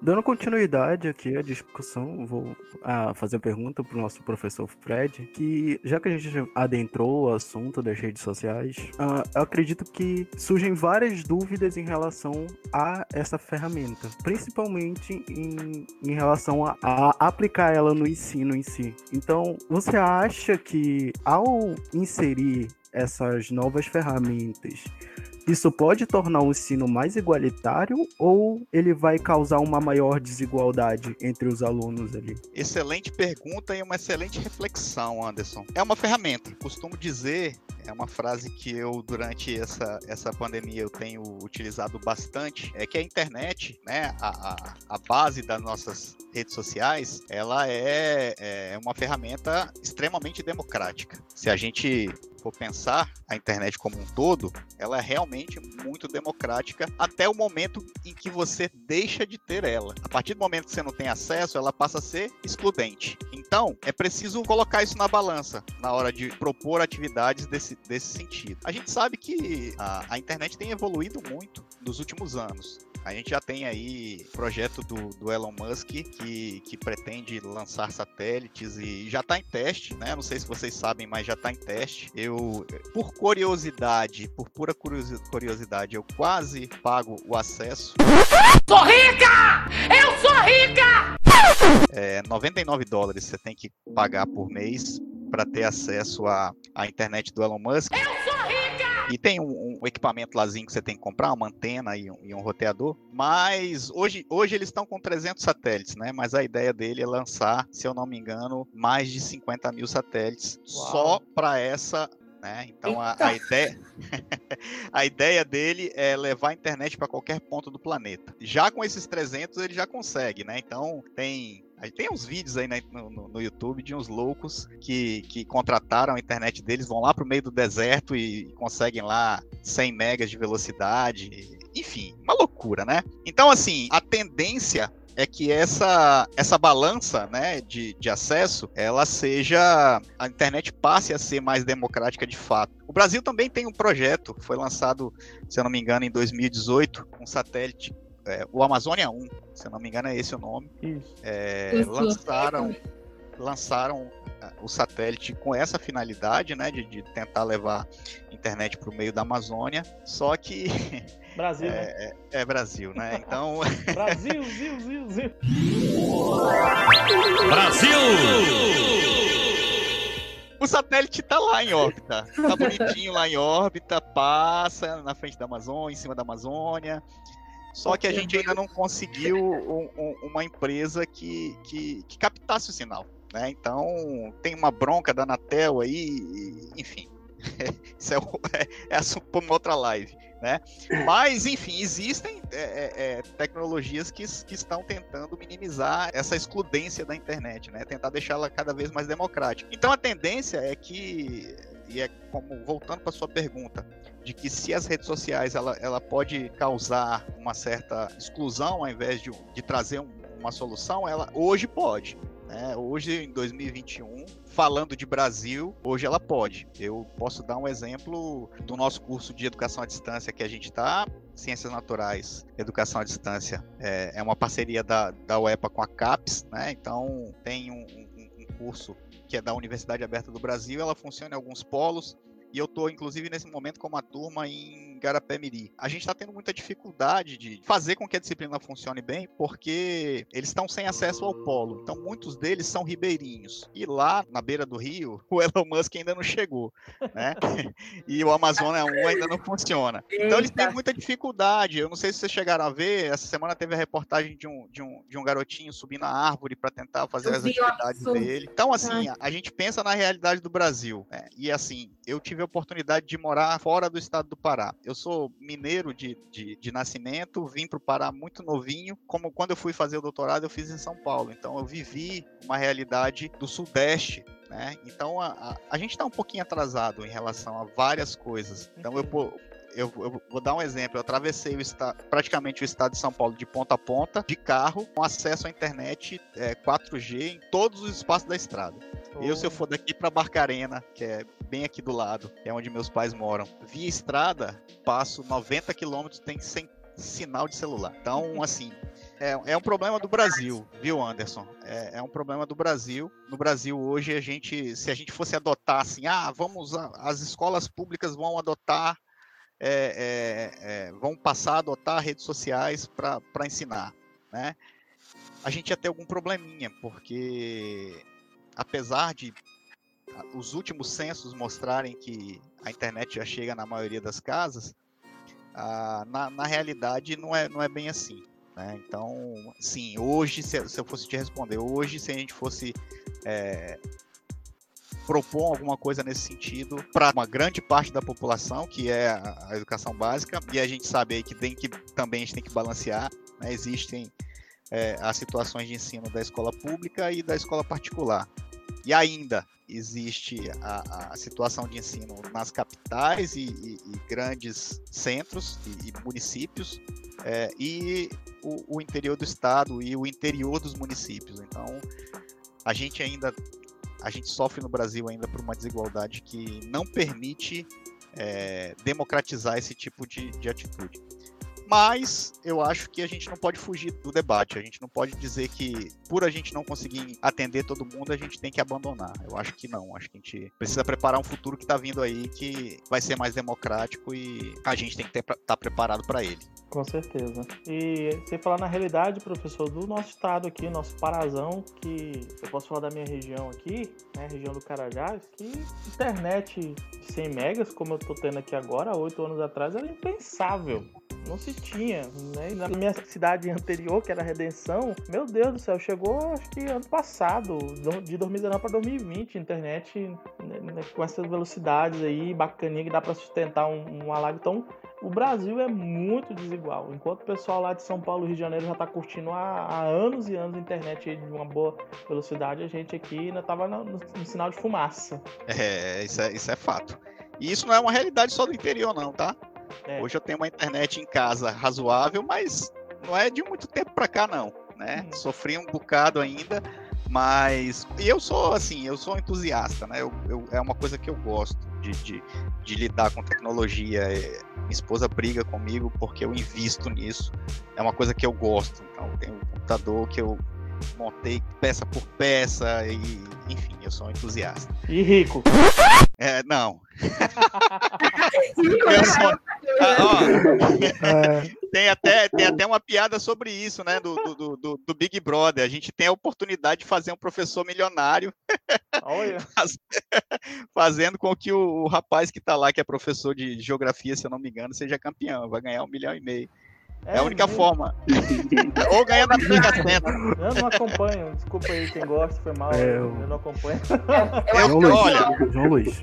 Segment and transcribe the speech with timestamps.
[0.01, 5.25] dando continuidade aqui à discussão, vou ah, fazer a pergunta para o nosso professor Fred,
[5.33, 10.27] que já que a gente adentrou o assunto das redes sociais, ah, eu acredito que
[10.37, 17.73] surgem várias dúvidas em relação a essa ferramenta, principalmente em, em relação a, a aplicar
[17.73, 18.97] ela no ensino em si.
[19.13, 21.47] Então, você acha que ao
[21.95, 24.83] inserir essas novas ferramentas,
[25.47, 31.49] isso pode tornar o ensino mais igualitário ou ele vai causar uma maior desigualdade entre
[31.49, 32.37] os alunos ali?
[32.53, 35.65] Excelente pergunta e uma excelente reflexão, Anderson.
[35.75, 36.51] É uma ferramenta.
[36.57, 42.73] Costumo dizer é uma frase que eu, durante essa, essa pandemia, eu tenho utilizado bastante,
[42.75, 48.35] é que a internet, né, a, a, a base das nossas redes sociais, ela é,
[48.39, 51.19] é uma ferramenta extremamente democrática.
[51.35, 52.09] Se a gente
[52.47, 57.85] for pensar a internet como um todo, ela é realmente muito democrática até o momento
[58.05, 59.95] em que você deixa de ter ela.
[60.03, 63.19] A partir do momento que você não tem acesso, ela passa a ser excludente.
[63.33, 68.59] Então, é preciso colocar isso na balança na hora de propor atividades desse, desse sentido.
[68.65, 72.79] A gente sabe que a, a internet tem evoluído muito nos últimos anos.
[73.05, 78.77] A gente já tem aí projeto do, do Elon Musk que, que pretende lançar satélites
[78.79, 80.13] e já está em teste, né?
[80.13, 82.11] Não sei se vocês sabem, mas já está em teste.
[82.17, 87.95] Eu, por curiosidade, por pura curiosidade, eu quase pago o acesso.
[88.69, 89.71] Sou rica!
[89.89, 91.17] Eu sou rica!
[91.93, 97.33] É, 99 dólares você tem que pagar por mês para ter acesso à, à internet
[97.33, 97.93] do Elon Musk.
[97.93, 98.37] Eu sou
[99.11, 102.19] e tem um, um, equipamento lázinho que você tem que comprar, uma antena e um,
[102.23, 102.97] e um roteador.
[103.13, 106.13] Mas hoje, hoje eles estão com 300 satélites, né?
[106.13, 109.87] Mas a ideia dele é lançar, se eu não me engano, mais de 50 mil
[109.87, 110.91] satélites Uau.
[110.91, 112.11] só para essa
[112.43, 112.67] né?
[112.69, 113.81] Então a, a, ideia
[114.93, 118.37] a ideia dele é levar a internet para qualquer ponto do planeta.
[118.39, 120.59] Já com esses 300 ele já consegue, né?
[120.59, 125.45] Então tem Aí tem uns vídeos aí no, no, YouTube de uns loucos que, que
[125.45, 130.31] contrataram a internet deles, vão lá pro meio do deserto e conseguem lá 100 megas
[130.31, 131.31] de velocidade.
[131.75, 133.03] Enfim, uma loucura, né?
[133.27, 140.01] Então, assim, a tendência é que essa, essa balança né, de, de acesso ela seja
[140.19, 142.73] a internet passe a ser mais democrática de fato.
[142.87, 145.13] O Brasil também tem um projeto, foi lançado,
[145.49, 147.95] se eu não me engano, em 2018, um satélite
[148.27, 150.71] é, o Amazônia 1, se eu não me engano é esse o nome.
[151.23, 152.75] É, lançaram
[153.39, 154.11] lançaram
[154.41, 157.87] é, o satélite com essa finalidade, né, de, de tentar levar
[158.31, 159.83] internet para o meio da Amazônia.
[160.05, 160.67] Só que
[161.37, 162.13] Brasil, é, né?
[162.33, 163.23] é, é Brasil, né?
[163.27, 163.61] Então
[163.93, 165.31] Brasil, Zil, Zil, Zil.
[167.49, 167.99] Brasil!
[170.59, 172.27] O satélite tá lá em órbita.
[172.35, 177.03] Tá bonitinho lá em órbita, passa na frente da Amazônia, em cima da Amazônia.
[177.77, 182.71] Só que a gente ainda não conseguiu um, um, uma empresa que, que, que, captasse
[182.71, 183.05] o sinal.
[183.35, 183.51] Né?
[183.51, 187.07] Então, tem uma bronca da Anatel aí, enfim.
[187.99, 190.17] Isso é, é, é assunto para uma outra live.
[190.41, 190.59] Né?
[191.05, 197.15] Mas, enfim, existem é, é, é, tecnologias que, que estão tentando minimizar essa excludência da
[197.15, 197.85] internet, né?
[197.85, 199.69] tentar deixá-la cada vez mais democrática.
[199.71, 201.55] Então, a tendência é que
[201.89, 203.87] e é como voltando para sua pergunta,
[204.25, 209.21] de que se as redes sociais ela, ela pode causar uma certa exclusão ao invés
[209.21, 212.19] de, de trazer um, uma solução, ela hoje pode.
[212.47, 212.77] Né?
[212.77, 216.69] Hoje, em 2021, falando de Brasil, hoje ela pode.
[216.79, 220.67] Eu posso dar um exemplo do nosso curso de educação à distância que a gente
[220.67, 223.65] está, Ciências Naturais, Educação à Distância.
[223.79, 226.71] É, é uma parceria da, da UEPA com a CAPES, né?
[226.71, 228.97] Então tem um, um, um curso
[229.27, 232.17] que é da Universidade Aberta do Brasil, ela funciona em alguns polos,
[232.53, 235.73] e eu estou, inclusive, nesse momento com uma turma em Garapé-Miri.
[235.79, 240.27] A gente está tendo muita dificuldade de fazer com que a disciplina funcione bem, porque
[240.33, 241.81] eles estão sem acesso ao polo.
[241.83, 243.71] Então, muitos deles são ribeirinhos.
[243.73, 246.73] E lá, na beira do rio, o Elon Musk ainda não chegou,
[247.15, 247.35] né?
[248.09, 250.05] e o Amazônia 1 ainda não funciona.
[250.11, 251.79] Então, eles têm muita dificuldade.
[251.79, 254.67] Eu não sei se vocês chegaram a ver, essa semana teve a reportagem de um,
[254.71, 258.49] de um, de um garotinho subindo a árvore para tentar fazer as atividades dele.
[258.53, 261.07] Então, assim, a, a, gente pensa na realidade do Brasil.
[261.11, 261.29] Né?
[261.37, 264.75] E, assim, eu tive a oportunidade de morar fora do estado do Pará.
[264.85, 268.97] Eu sou mineiro de, de, de nascimento, vim para o Pará muito novinho.
[269.07, 271.31] Como quando eu fui fazer o doutorado, eu fiz em São Paulo.
[271.31, 274.77] Então, eu vivi uma realidade do Sudeste né?
[274.87, 278.71] Então a, a, a gente está um pouquinho atrasado em relação a várias coisas.
[278.79, 279.05] Então eu,
[279.75, 280.97] eu, eu, vou dar um exemplo.
[280.97, 284.37] Eu atravessei o estado, praticamente o estado de São Paulo de ponta a ponta, de
[284.37, 288.77] carro, com acesso à internet é, 4G em todos os espaços da estrada.
[289.21, 292.71] Eu, se eu for daqui para Barcarena, que é bem aqui do lado, é onde
[292.71, 297.95] meus pais moram, via estrada, passo 90 quilômetros, tem sem sinal de celular.
[298.01, 298.73] Então, assim,
[299.19, 301.47] é, é, um problema do Brasil, viu, Anderson?
[301.65, 303.11] É, é, um problema do Brasil.
[303.31, 307.67] No Brasil hoje a gente, se a gente fosse adotar assim, ah, vamos, as escolas
[307.69, 308.99] públicas vão adotar
[309.59, 313.95] é, é, é, vão passar a adotar redes sociais para ensinar,
[314.33, 314.55] né?
[315.43, 318.05] A gente ia ter algum probleminha, porque
[318.57, 319.33] apesar de
[320.35, 324.75] os últimos censos mostrarem que a internet já chega na maioria das casas,
[326.07, 328.23] na, na realidade não é, não é bem assim.
[328.57, 328.81] Né?
[328.87, 329.15] Então,
[329.61, 332.73] sim, hoje, se, se, eu fosse te responder, hoje, se a gente fosse
[333.25, 333.79] é,
[335.07, 339.95] propor alguma coisa nesse sentido para uma grande parte da população, que é a, educação
[339.95, 343.53] básica, e a gente sabe que tem que também a gente tem que balancear, né?
[343.53, 344.11] existem
[344.71, 348.29] é, as situações de ensino da escola pública e da escola particular.
[348.87, 355.59] E ainda existe a, a situação de ensino nas capitais e, e, e grandes centros
[355.67, 356.81] e, e municípios,
[357.25, 358.09] é, e
[358.45, 361.41] o, o interior do estado e o interior dos municípios.
[361.41, 361.67] Então,
[362.65, 363.35] a gente ainda
[364.03, 367.67] a gente sofre no Brasil ainda por uma desigualdade que não permite
[368.13, 371.03] é, democratizar esse tipo de, de atitude.
[371.69, 374.59] Mas eu acho que a gente não pode fugir do debate.
[374.59, 378.17] A gente não pode dizer que, por a gente não conseguir atender todo mundo, a
[378.17, 379.13] gente tem que abandonar.
[379.29, 379.97] Eu acho que não.
[379.97, 383.17] Acho que a gente precisa preparar um futuro que está vindo aí que vai ser
[383.17, 386.39] mais democrático e a gente tem que estar tá preparado para ele.
[386.71, 387.47] Com certeza.
[387.67, 392.69] E sem falar na realidade, professor, do nosso estado aqui, nosso Parazão, que eu posso
[392.69, 395.53] falar da minha região aqui, né, região do Carajás, que
[395.87, 400.85] internet de 100 megas, como eu tô tendo aqui agora, oito anos atrás, era impensável
[401.27, 402.03] não se tinha.
[402.35, 402.55] Né?
[402.55, 406.87] Na minha cidade anterior, que era Redenção, meu Deus do céu, chegou acho que ano
[406.87, 407.59] passado,
[408.03, 409.99] de 2019 para 2020, internet
[410.43, 414.39] né, né, com essas velocidades aí, bacaninha, que dá para sustentar um, um alago.
[414.41, 414.65] Então,
[415.03, 416.93] o Brasil é muito desigual.
[416.95, 419.67] Enquanto o pessoal lá de São Paulo e Rio de Janeiro já está curtindo há,
[419.67, 421.77] há, anos e anos a internet de uma boa
[422.09, 425.21] velocidade, a gente aqui ainda estava no, no, no, sinal de fumaça.
[425.47, 426.99] É, isso é, isso é fato.
[427.39, 429.37] E isso não é uma realidade só do interior, não, tá?
[429.87, 430.01] É.
[430.01, 432.73] Hoje eu tenho uma internet em casa razoável, mas
[433.07, 434.53] não é de muito tempo para cá, não.
[434.77, 435.07] Né?
[435.07, 435.13] Hum.
[435.17, 436.63] Sofri um bocado ainda,
[437.09, 437.87] mas.
[437.99, 440.03] E eu sou, assim, eu sou entusiasta, né?
[440.03, 442.23] Eu, eu, é uma coisa que eu gosto de, de,
[442.63, 444.03] de lidar com tecnologia.
[444.03, 447.33] É, minha esposa briga comigo porque eu invisto nisso.
[447.77, 448.83] É uma coisa que eu gosto.
[448.93, 450.39] Então, eu tenho um computador que eu
[450.97, 452.97] montei peça por peça e,
[453.53, 454.75] enfim, eu sou um entusiasta.
[454.89, 455.43] E rico?
[456.19, 456.81] É, não.
[458.57, 459.39] Meu sonho,
[459.81, 460.21] ah, ó,
[461.07, 461.55] é.
[461.71, 464.01] tem, até, tem até uma piada sobre isso, né?
[464.01, 465.63] Do, do, do, do, Big Brother.
[465.63, 468.33] A gente tem a oportunidade de fazer um professor milionário
[469.55, 469.79] Faz,
[470.75, 474.27] fazendo com que o, o rapaz que está lá, que é professor de geografia, se
[474.27, 475.49] eu não me engano, seja campeão.
[475.49, 476.49] Vai ganhar um milhão e meio.
[477.07, 477.57] É, é a única mesmo.
[477.57, 477.95] forma.
[478.91, 480.09] Ou ganha na Mega Sena.
[480.39, 482.73] Eu não acompanho, desculpa aí quem gosta, foi mal.
[482.73, 483.17] É, eu...
[483.21, 483.29] eu...
[483.29, 483.81] não acompanho.
[484.55, 486.03] Eu, eu, olha, João Luiz.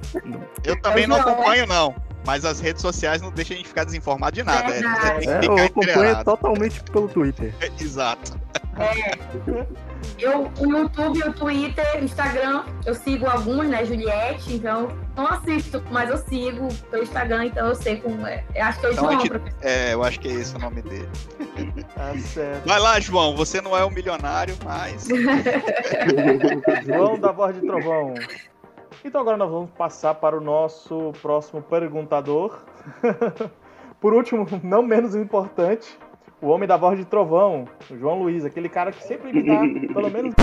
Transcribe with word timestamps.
Eu 0.64 0.82
também 0.82 1.06
não 1.06 1.18
acompanho, 1.18 1.68
não. 1.68 1.94
Mas 2.26 2.46
as 2.46 2.60
redes 2.60 2.82
sociais 2.82 3.22
não 3.22 3.32
deixam 3.32 3.56
a 3.56 3.58
gente 3.58 3.68
ficar 3.68 3.84
desinformado 3.84 4.34
de 4.34 4.44
nada. 4.44 4.74
É, 4.74 4.80
é, 4.80 5.46
eu 5.46 5.58
acompanho 5.58 6.24
totalmente 6.24 6.82
pelo 6.84 7.10
Twitter. 7.10 7.54
Exato. 7.80 8.40
É. 8.80 9.18
Eu, 10.18 10.50
o 10.60 10.66
YouTube, 10.66 11.22
o 11.22 11.34
Twitter, 11.34 11.86
o 11.96 12.04
Instagram, 12.04 12.64
eu 12.86 12.96
sigo 12.96 13.26
alguns, 13.26 13.68
né, 13.68 13.86
Juliette, 13.86 14.54
então 14.54 14.88
não 15.16 15.28
assisto, 15.28 15.84
mas 15.92 16.10
eu 16.10 16.18
sigo 16.18 16.68
pelo 16.90 17.04
Instagram, 17.04 17.46
então 17.46 17.68
eu 17.68 17.76
sei 17.76 17.98
como 17.98 18.26
é. 18.26 18.44
Eu 18.56 18.66
acho 18.66 18.80
que 18.80 18.86
é 18.86 18.90
o 18.90 18.92
então, 18.94 19.04
João, 19.06 19.20
gente, 19.20 19.56
É, 19.62 19.94
eu 19.94 20.04
acho 20.04 20.20
que 20.20 20.28
é 20.28 20.32
esse 20.32 20.56
o 20.56 20.60
nome 20.60 20.82
dele. 20.82 21.10
Tá 21.94 22.18
certo. 22.18 22.68
Vai 22.68 22.80
lá, 22.80 23.00
João, 23.00 23.36
você 23.36 23.62
não 23.62 23.78
é 23.78 23.86
um 23.86 23.90
milionário, 23.92 24.56
mas. 24.66 25.08
João 26.86 27.20
da 27.20 27.32
voz 27.32 27.56
de 27.56 27.66
trovão. 27.66 28.16
Então 29.06 29.22
agora 29.22 29.38
nós 29.38 29.52
vamos 29.52 29.70
passar 29.72 30.16
para 30.16 30.36
o 30.36 30.42
nosso 30.42 31.12
próximo 31.22 31.62
perguntador. 31.62 32.60
Por 34.02 34.14
último, 34.14 34.48
não 34.64 34.82
menos 34.82 35.16
importante, 35.16 35.98
o 36.44 36.50
homem 36.50 36.68
da 36.68 36.76
voz 36.76 37.00
de 37.00 37.06
trovão, 37.06 37.64
o 37.90 37.98
João 37.98 38.22
Luiz, 38.22 38.44
aquele 38.44 38.68
cara 38.68 38.92
que 38.92 39.02
sempre 39.02 39.32
me 39.32 39.42
dá 39.44 39.62
pelo 39.94 40.12
menos 40.12 40.34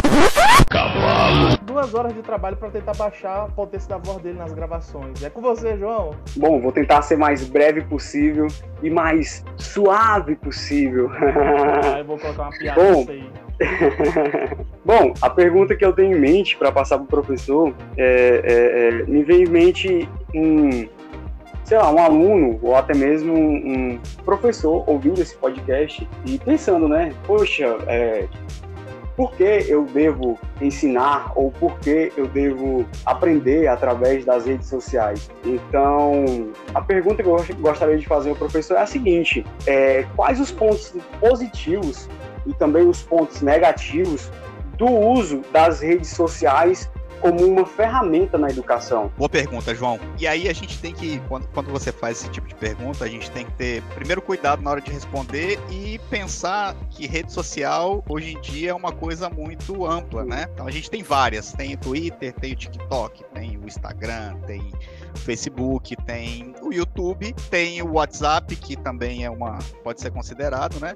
Duas 1.62 1.94
horas 1.94 2.14
de 2.14 2.22
trabalho 2.22 2.56
pra 2.56 2.70
tentar 2.70 2.94
baixar 2.96 3.44
a 3.44 3.48
potência 3.48 3.88
da 3.90 3.98
voz 3.98 4.18
dele 4.18 4.38
nas 4.38 4.52
gravações. 4.52 5.22
É 5.22 5.28
com 5.28 5.40
você, 5.42 5.76
João. 5.76 6.12
Bom, 6.36 6.58
vou 6.60 6.72
tentar 6.72 7.02
ser 7.02 7.16
mais 7.16 7.46
breve 7.46 7.82
possível 7.82 8.46
e 8.82 8.88
mais 8.88 9.44
suave 9.56 10.36
possível. 10.36 11.10
Ah, 11.12 11.98
eu 11.98 12.04
vou 12.04 12.18
colocar 12.18 12.44
uma 12.44 12.50
piada 12.58 12.80
Bom. 12.82 12.98
nisso 13.00 13.10
aí. 13.10 13.30
Bom, 14.84 15.12
a 15.20 15.28
pergunta 15.28 15.76
que 15.76 15.84
eu 15.84 15.92
tenho 15.92 16.16
em 16.16 16.20
mente 16.20 16.56
para 16.56 16.72
passar 16.72 16.96
para 16.96 17.04
o 17.04 17.08
professor 17.08 17.74
é, 17.96 18.40
é- 18.42 18.88
é, 18.88 19.04
me 19.04 19.22
vem 19.22 19.42
em 19.42 19.48
mente 19.48 20.08
um, 20.34 20.88
sei 21.70 21.78
lá, 21.78 21.88
um 21.88 21.98
aluno 22.00 22.58
ou 22.62 22.74
até 22.74 22.92
mesmo 22.92 23.32
um, 23.32 23.96
professor 24.24 24.82
ouvindo 24.88 25.22
esse 25.22 25.36
podcast 25.36 26.08
e 26.26 26.36
pensando, 26.36 26.88
né? 26.88 27.12
Poxa, 27.24 27.78
é, 27.86 28.26
por 29.16 29.30
que 29.36 29.66
eu 29.68 29.84
devo 29.84 30.36
ensinar 30.60 31.30
ou 31.36 31.52
por 31.52 31.78
que 31.78 32.12
eu 32.16 32.26
devo 32.26 32.84
aprender 33.06 33.68
através 33.68 34.24
das 34.24 34.46
redes 34.46 34.66
sociais? 34.66 35.30
Então, 35.44 36.50
a 36.74 36.82
pergunta 36.82 37.22
que 37.22 37.28
eu 37.28 37.36
gost- 37.36 37.52
gostaria 37.60 37.98
de 37.98 38.06
fazer 38.08 38.30
ao 38.30 38.36
professor 38.36 38.74
é 38.74 38.80
a 38.80 38.86
seguinte: 38.86 39.46
é, 39.64 40.04
quais 40.16 40.40
os 40.40 40.50
pontos 40.50 40.92
positivos 41.20 42.08
e 42.48 42.52
também 42.52 42.88
os 42.88 43.00
pontos 43.00 43.42
negativos 43.42 44.28
do 44.76 44.90
uso 44.90 45.42
das 45.52 45.78
redes 45.78 46.10
sociais 46.10 46.90
como 47.20 47.44
uma 47.44 47.66
ferramenta 47.66 48.38
na 48.38 48.48
educação? 48.48 49.12
Boa 49.16 49.28
pergunta, 49.28 49.74
João. 49.74 50.00
E 50.18 50.26
aí 50.26 50.48
a 50.48 50.52
gente 50.52 50.78
tem 50.80 50.94
que, 50.94 51.20
quando, 51.28 51.46
quando 51.48 51.70
você 51.70 51.92
faz 51.92 52.20
esse 52.20 52.30
tipo 52.30 52.48
de 52.48 52.54
pergunta, 52.54 53.04
a 53.04 53.08
gente 53.08 53.30
tem 53.30 53.44
que 53.44 53.52
ter 53.52 53.82
primeiro 53.94 54.22
cuidado 54.22 54.62
na 54.62 54.70
hora 54.70 54.80
de 54.80 54.90
responder 54.90 55.58
e 55.70 55.98
pensar 56.10 56.74
que 56.90 57.06
rede 57.06 57.32
social 57.32 58.02
hoje 58.08 58.32
em 58.32 58.40
dia 58.40 58.70
é 58.70 58.74
uma 58.74 58.92
coisa 58.92 59.28
muito 59.28 59.86
ampla, 59.86 60.24
né? 60.24 60.46
Então 60.52 60.66
a 60.66 60.70
gente 60.70 60.90
tem 60.90 61.02
várias, 61.02 61.52
tem 61.52 61.74
o 61.74 61.78
Twitter, 61.78 62.32
tem 62.34 62.52
o 62.52 62.56
TikTok, 62.56 63.24
tem 63.34 63.58
o 63.58 63.66
Instagram, 63.66 64.36
tem 64.46 64.72
o 65.14 65.18
Facebook, 65.18 65.96
tem 66.04 66.54
o 66.62 66.72
YouTube, 66.72 67.34
tem 67.50 67.82
o 67.82 67.92
WhatsApp, 67.92 68.54
que 68.56 68.76
também 68.76 69.24
é 69.24 69.30
uma 69.30 69.58
pode 69.84 70.00
ser 70.00 70.10
considerado, 70.10 70.80
né? 70.80 70.94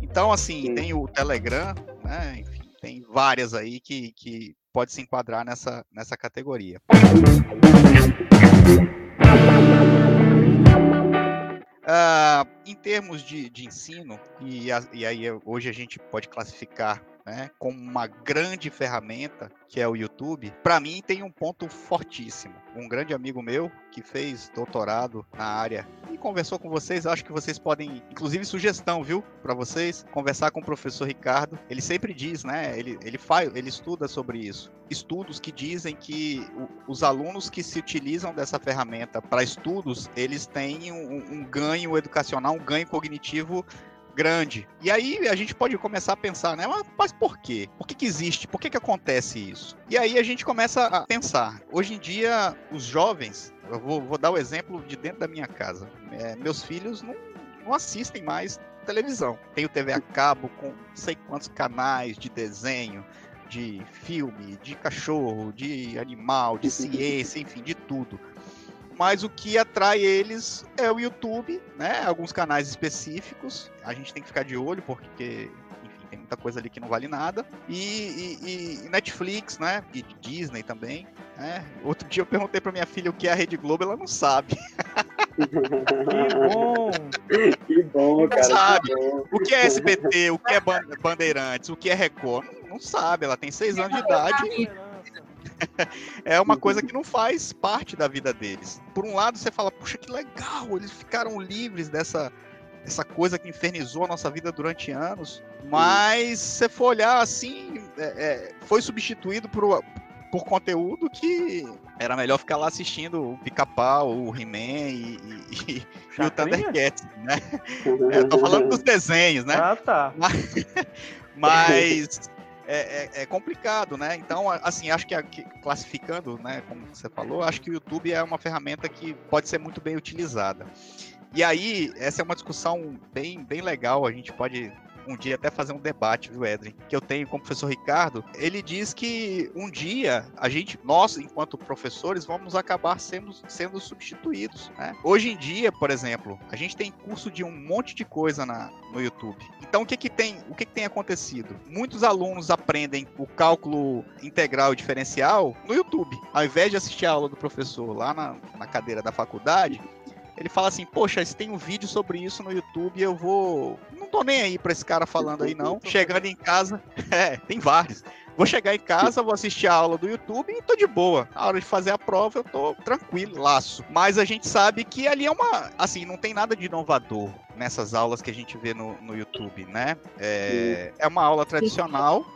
Então 0.00 0.32
assim, 0.32 0.62
Sim. 0.62 0.74
tem 0.74 0.94
o 0.94 1.06
Telegram, 1.06 1.74
né? 2.02 2.38
Enfim, 2.40 2.62
tem 2.80 3.02
várias 3.02 3.52
aí 3.52 3.80
que, 3.80 4.12
que 4.12 4.54
pode 4.76 4.92
se 4.92 5.00
enquadrar 5.00 5.42
nessa, 5.42 5.86
nessa 5.90 6.18
categoria. 6.18 6.78
Ah, 11.88 12.44
em 12.66 12.74
termos 12.74 13.22
de, 13.22 13.48
de 13.48 13.64
ensino, 13.66 14.20
e, 14.40 14.70
a- 14.70 14.84
e 14.92 15.06
aí 15.06 15.22
hoje 15.46 15.70
a 15.70 15.72
gente 15.72 15.98
pode 15.98 16.28
classificar 16.28 17.02
né, 17.26 17.50
como 17.58 17.76
uma 17.76 18.06
grande 18.06 18.70
ferramenta, 18.70 19.50
que 19.68 19.80
é 19.80 19.88
o 19.88 19.96
YouTube, 19.96 20.54
para 20.62 20.78
mim 20.78 21.02
tem 21.04 21.24
um 21.24 21.30
ponto 21.30 21.68
fortíssimo. 21.68 22.54
Um 22.76 22.88
grande 22.88 23.12
amigo 23.12 23.42
meu 23.42 23.70
que 23.90 24.00
fez 24.00 24.48
doutorado 24.54 25.26
na 25.36 25.44
área 25.44 25.88
e 26.12 26.16
conversou 26.16 26.56
com 26.58 26.70
vocês, 26.70 27.04
acho 27.04 27.24
que 27.24 27.32
vocês 27.32 27.58
podem, 27.58 28.00
inclusive 28.10 28.44
sugestão, 28.44 29.02
viu, 29.02 29.22
para 29.42 29.54
vocês, 29.54 30.06
conversar 30.12 30.52
com 30.52 30.60
o 30.60 30.64
professor 30.64 31.06
Ricardo. 31.08 31.58
Ele 31.68 31.82
sempre 31.82 32.14
diz, 32.14 32.44
né, 32.44 32.78
ele, 32.78 32.96
ele 33.02 33.18
faz, 33.18 33.54
ele 33.56 33.68
estuda 33.68 34.06
sobre 34.06 34.38
isso. 34.38 34.70
Estudos 34.88 35.40
que 35.40 35.50
dizem 35.50 35.96
que 35.96 36.46
o- 36.54 36.92
os 36.92 37.02
alunos 37.02 37.50
que 37.50 37.62
se 37.62 37.78
utilizam 37.80 38.32
dessa 38.32 38.58
ferramenta 38.60 39.20
para 39.20 39.42
estudos, 39.42 40.08
eles 40.16 40.46
têm 40.46 40.92
um, 40.92 41.16
um 41.32 41.44
ganho 41.44 41.98
educacional, 41.98 42.54
um 42.54 42.64
ganho 42.64 42.86
cognitivo 42.86 43.66
grande. 44.16 44.66
E 44.80 44.90
aí 44.90 45.28
a 45.28 45.36
gente 45.36 45.54
pode 45.54 45.76
começar 45.76 46.14
a 46.14 46.16
pensar, 46.16 46.56
né? 46.56 46.66
Mas, 46.66 46.82
mas 46.98 47.12
por 47.12 47.36
quê? 47.38 47.68
Por 47.76 47.86
que, 47.86 47.94
que 47.94 48.06
existe? 48.06 48.48
Por 48.48 48.58
que, 48.58 48.70
que 48.70 48.76
acontece 48.76 49.38
isso? 49.38 49.76
E 49.90 49.98
aí 49.98 50.18
a 50.18 50.22
gente 50.22 50.44
começa 50.44 50.86
a 50.86 51.06
pensar. 51.06 51.60
Hoje 51.70 51.94
em 51.94 51.98
dia, 51.98 52.56
os 52.72 52.84
jovens, 52.84 53.52
eu 53.70 53.78
vou, 53.78 54.00
vou 54.00 54.16
dar 54.16 54.30
o 54.30 54.38
exemplo 54.38 54.82
de 54.86 54.96
dentro 54.96 55.20
da 55.20 55.28
minha 55.28 55.46
casa. 55.46 55.88
É, 56.12 56.34
meus 56.36 56.64
filhos 56.64 57.02
não, 57.02 57.14
não 57.64 57.74
assistem 57.74 58.22
mais 58.22 58.58
televisão. 58.86 59.38
Tenho 59.54 59.68
TV 59.68 59.92
a 59.92 60.00
cabo 60.00 60.48
com 60.60 60.68
não 60.68 60.96
sei 60.96 61.14
quantos 61.28 61.48
canais 61.48 62.16
de 62.16 62.30
desenho, 62.30 63.04
de 63.50 63.82
filme, 63.92 64.58
de 64.62 64.74
cachorro, 64.76 65.52
de 65.52 65.98
animal, 65.98 66.56
de 66.56 66.70
ciência, 66.72 67.38
enfim, 67.38 67.62
de 67.62 67.74
tudo 67.74 68.18
mas 68.98 69.22
o 69.22 69.28
que 69.28 69.58
atrai 69.58 70.00
eles 70.00 70.64
é 70.76 70.90
o 70.90 70.98
YouTube, 70.98 71.60
né? 71.78 72.02
Alguns 72.04 72.32
canais 72.32 72.68
específicos. 72.68 73.70
A 73.84 73.92
gente 73.92 74.12
tem 74.12 74.22
que 74.22 74.28
ficar 74.28 74.42
de 74.44 74.56
olho 74.56 74.82
porque, 74.82 75.50
enfim, 75.84 76.06
tem 76.10 76.18
muita 76.18 76.36
coisa 76.36 76.58
ali 76.60 76.70
que 76.70 76.80
não 76.80 76.88
vale 76.88 77.06
nada. 77.08 77.46
E, 77.68 77.76
e- 78.42 78.84
e 78.86 78.88
Netflix, 78.88 79.58
né? 79.58 79.82
E 79.92 80.02
Disney 80.20 80.62
também. 80.62 81.06
Né? 81.36 81.62
Outro 81.84 82.08
dia 82.08 82.22
eu 82.22 82.26
perguntei 82.26 82.60
pra 82.60 82.72
minha 82.72 82.86
filha 82.86 83.10
o 83.10 83.12
que 83.12 83.28
é 83.28 83.32
a 83.32 83.34
Rede 83.34 83.58
Globo, 83.58 83.84
ela 83.84 83.96
não 83.96 84.06
sabe. 84.06 84.56
Que 85.34 85.46
bom! 85.46 86.90
Que 87.66 87.82
bom, 87.82 88.20
Não 88.22 88.28
cara. 88.28 88.44
sabe. 88.44 88.88
que 88.88 88.94
bom. 88.94 89.24
O 89.32 89.38
que 89.40 89.54
é 89.54 89.66
SBT, 89.66 90.30
o 90.30 90.38
que 90.38 90.54
é 90.54 90.60
Ban- 90.60 90.86
Bandeirantes, 91.02 91.68
o 91.68 91.76
que 91.76 91.90
é 91.90 91.94
Record, 91.94 92.46
não, 92.62 92.68
não 92.70 92.80
sabe. 92.80 93.24
Ela 93.26 93.36
tem 93.36 93.50
seis 93.50 93.76
anos 93.78 93.92
de 93.98 93.98
idade 94.04 94.70
é 96.24 96.40
uma 96.40 96.56
coisa 96.56 96.82
que 96.82 96.92
não 96.92 97.02
faz 97.04 97.52
parte 97.52 97.96
da 97.96 98.08
vida 98.08 98.32
deles. 98.32 98.80
Por 98.94 99.04
um 99.04 99.14
lado, 99.14 99.38
você 99.38 99.50
fala, 99.50 99.70
puxa, 99.70 99.98
que 99.98 100.10
legal, 100.10 100.68
eles 100.76 100.90
ficaram 100.90 101.40
livres 101.40 101.88
dessa, 101.88 102.32
dessa 102.84 103.04
coisa 103.04 103.38
que 103.38 103.48
infernizou 103.48 104.04
a 104.04 104.08
nossa 104.08 104.30
vida 104.30 104.52
durante 104.52 104.90
anos. 104.90 105.42
Mas 105.64 106.38
se 106.38 106.58
você 106.58 106.68
for 106.68 106.86
olhar 106.88 107.18
assim, 107.20 107.82
é, 107.98 108.04
é, 108.04 108.54
foi 108.66 108.80
substituído 108.82 109.48
por, 109.48 109.82
por 110.30 110.44
conteúdo 110.44 111.08
que 111.10 111.66
era 111.98 112.14
melhor 112.16 112.38
ficar 112.38 112.56
lá 112.58 112.68
assistindo 112.68 113.32
o 113.32 113.38
Pica-Pau, 113.38 114.14
o 114.14 114.36
He-Man 114.36 114.58
e, 114.58 115.16
e- 115.16 115.78
e- 115.78 115.86
o? 116.22 116.30
Thundercats, 116.30 117.04
né? 117.24 117.36
É, 118.12 118.18
eu 118.18 118.28
tô 118.28 118.38
falando 118.38 118.68
dos 118.68 118.82
desenhos, 118.82 119.44
né? 119.44 119.56
Ah, 119.56 119.76
tá. 119.76 120.12
Mas 121.34 122.30
é, 122.66 123.04
é- 123.14 123.22
é 123.22 123.26
complicado, 123.26 123.96
né? 123.96 124.16
Então, 124.16 124.50
assim, 124.50 124.90
acho 124.90 125.06
que 125.06 125.14
classificando, 125.62 126.38
né, 126.38 126.62
como 126.68 126.86
você 126.92 127.08
falou, 127.08 127.42
acho 127.42 127.60
que 127.60 127.70
o 127.70 127.74
YouTube 127.74 128.12
é 128.12 128.22
uma 128.22 128.38
ferramenta 128.38 128.88
que 128.88 129.14
pode 129.30 129.48
ser 129.48 129.58
muito 129.58 129.80
bem 129.80 129.96
utilizada. 129.96 130.66
E 131.34 131.42
aí, 131.44 131.92
essa 131.96 132.22
é 132.22 132.24
uma 132.24 132.34
discussão 132.34 132.98
bem, 133.12 133.44
bem 133.44 133.60
legal, 133.60 134.06
a 134.06 134.12
gente 134.12 134.32
pode 134.32 134.72
um 135.06 135.16
dia 135.16 135.34
até 135.36 135.50
fazer 135.50 135.72
um 135.72 135.78
debate, 135.78 136.30
viu, 136.30 136.44
Edrin? 136.44 136.74
Que 136.88 136.96
eu 136.96 137.00
tenho 137.00 137.26
com 137.26 137.36
o 137.36 137.40
professor 137.40 137.68
Ricardo. 137.68 138.24
Ele 138.34 138.62
diz 138.62 138.92
que 138.92 139.50
um 139.54 139.70
dia 139.70 140.26
a 140.36 140.48
gente, 140.48 140.78
nós, 140.84 141.16
enquanto 141.16 141.56
professores, 141.56 142.24
vamos 142.24 142.54
acabar 142.54 142.98
sendo, 142.98 143.32
sendo 143.48 143.80
substituídos. 143.80 144.70
Né? 144.78 144.96
Hoje 145.02 145.30
em 145.30 145.36
dia, 145.36 145.70
por 145.72 145.90
exemplo, 145.90 146.38
a 146.50 146.56
gente 146.56 146.76
tem 146.76 146.90
curso 146.90 147.30
de 147.30 147.44
um 147.44 147.50
monte 147.50 147.94
de 147.94 148.04
coisa 148.04 148.44
na, 148.44 148.70
no 148.92 149.00
YouTube. 149.00 149.44
Então, 149.60 149.82
o 149.82 149.86
que, 149.86 149.96
que 149.96 150.10
tem, 150.10 150.38
o 150.48 150.54
que, 150.54 150.64
que 150.64 150.72
tem 150.72 150.84
acontecido? 150.84 151.56
Muitos 151.66 152.02
alunos 152.02 152.50
aprendem 152.50 153.06
o 153.18 153.26
cálculo 153.26 154.04
integral 154.22 154.72
e 154.72 154.76
diferencial 154.76 155.56
no 155.66 155.74
YouTube. 155.74 156.18
Ao 156.32 156.44
invés 156.44 156.70
de 156.70 156.76
assistir 156.76 157.06
a 157.06 157.12
aula 157.12 157.28
do 157.28 157.36
professor 157.36 157.96
lá 157.96 158.12
na, 158.12 158.36
na 158.58 158.66
cadeira 158.66 159.02
da 159.02 159.12
faculdade, 159.12 159.80
ele 160.36 160.48
fala 160.48 160.68
assim, 160.68 160.84
poxa, 160.84 161.24
se 161.24 161.34
tem 161.34 161.50
um 161.50 161.56
vídeo 161.56 161.88
sobre 161.88 162.18
isso 162.18 162.42
no 162.42 162.52
YouTube, 162.52 163.00
eu 163.00 163.14
vou. 163.14 163.78
Não 163.98 164.06
tô 164.06 164.22
nem 164.22 164.42
aí 164.42 164.58
pra 164.58 164.72
esse 164.72 164.84
cara 164.84 165.06
falando 165.06 165.44
aí, 165.44 165.54
não. 165.54 165.80
Chegando 165.84 166.26
em 166.26 166.36
casa. 166.36 166.82
É, 167.10 167.36
tem 167.36 167.60
vários. 167.60 168.02
Vou 168.36 168.44
chegar 168.44 168.74
em 168.74 168.78
casa, 168.78 169.22
vou 169.22 169.32
assistir 169.32 169.66
a 169.66 169.72
aula 169.72 169.96
do 169.96 170.08
YouTube 170.08 170.52
e 170.52 170.60
tô 170.60 170.76
de 170.76 170.86
boa. 170.86 171.28
A 171.34 171.46
hora 171.46 171.60
de 171.60 171.64
fazer 171.64 171.90
a 171.90 171.96
prova, 171.96 172.40
eu 172.40 172.44
tô 172.44 172.74
tranquilo, 172.84 173.40
laço. 173.40 173.82
Mas 173.88 174.18
a 174.18 174.24
gente 174.24 174.46
sabe 174.46 174.84
que 174.84 175.08
ali 175.08 175.24
é 175.24 175.30
uma. 175.30 175.70
Assim, 175.78 176.04
não 176.04 176.18
tem 176.18 176.34
nada 176.34 176.54
de 176.54 176.66
inovador 176.66 177.30
nessas 177.56 177.94
aulas 177.94 178.20
que 178.20 178.30
a 178.30 178.34
gente 178.34 178.58
vê 178.58 178.74
no, 178.74 179.00
no 179.00 179.16
YouTube, 179.16 179.64
né? 179.66 179.96
É, 180.18 180.92
é 180.98 181.06
uma 181.06 181.22
aula 181.22 181.46
tradicional 181.46 182.26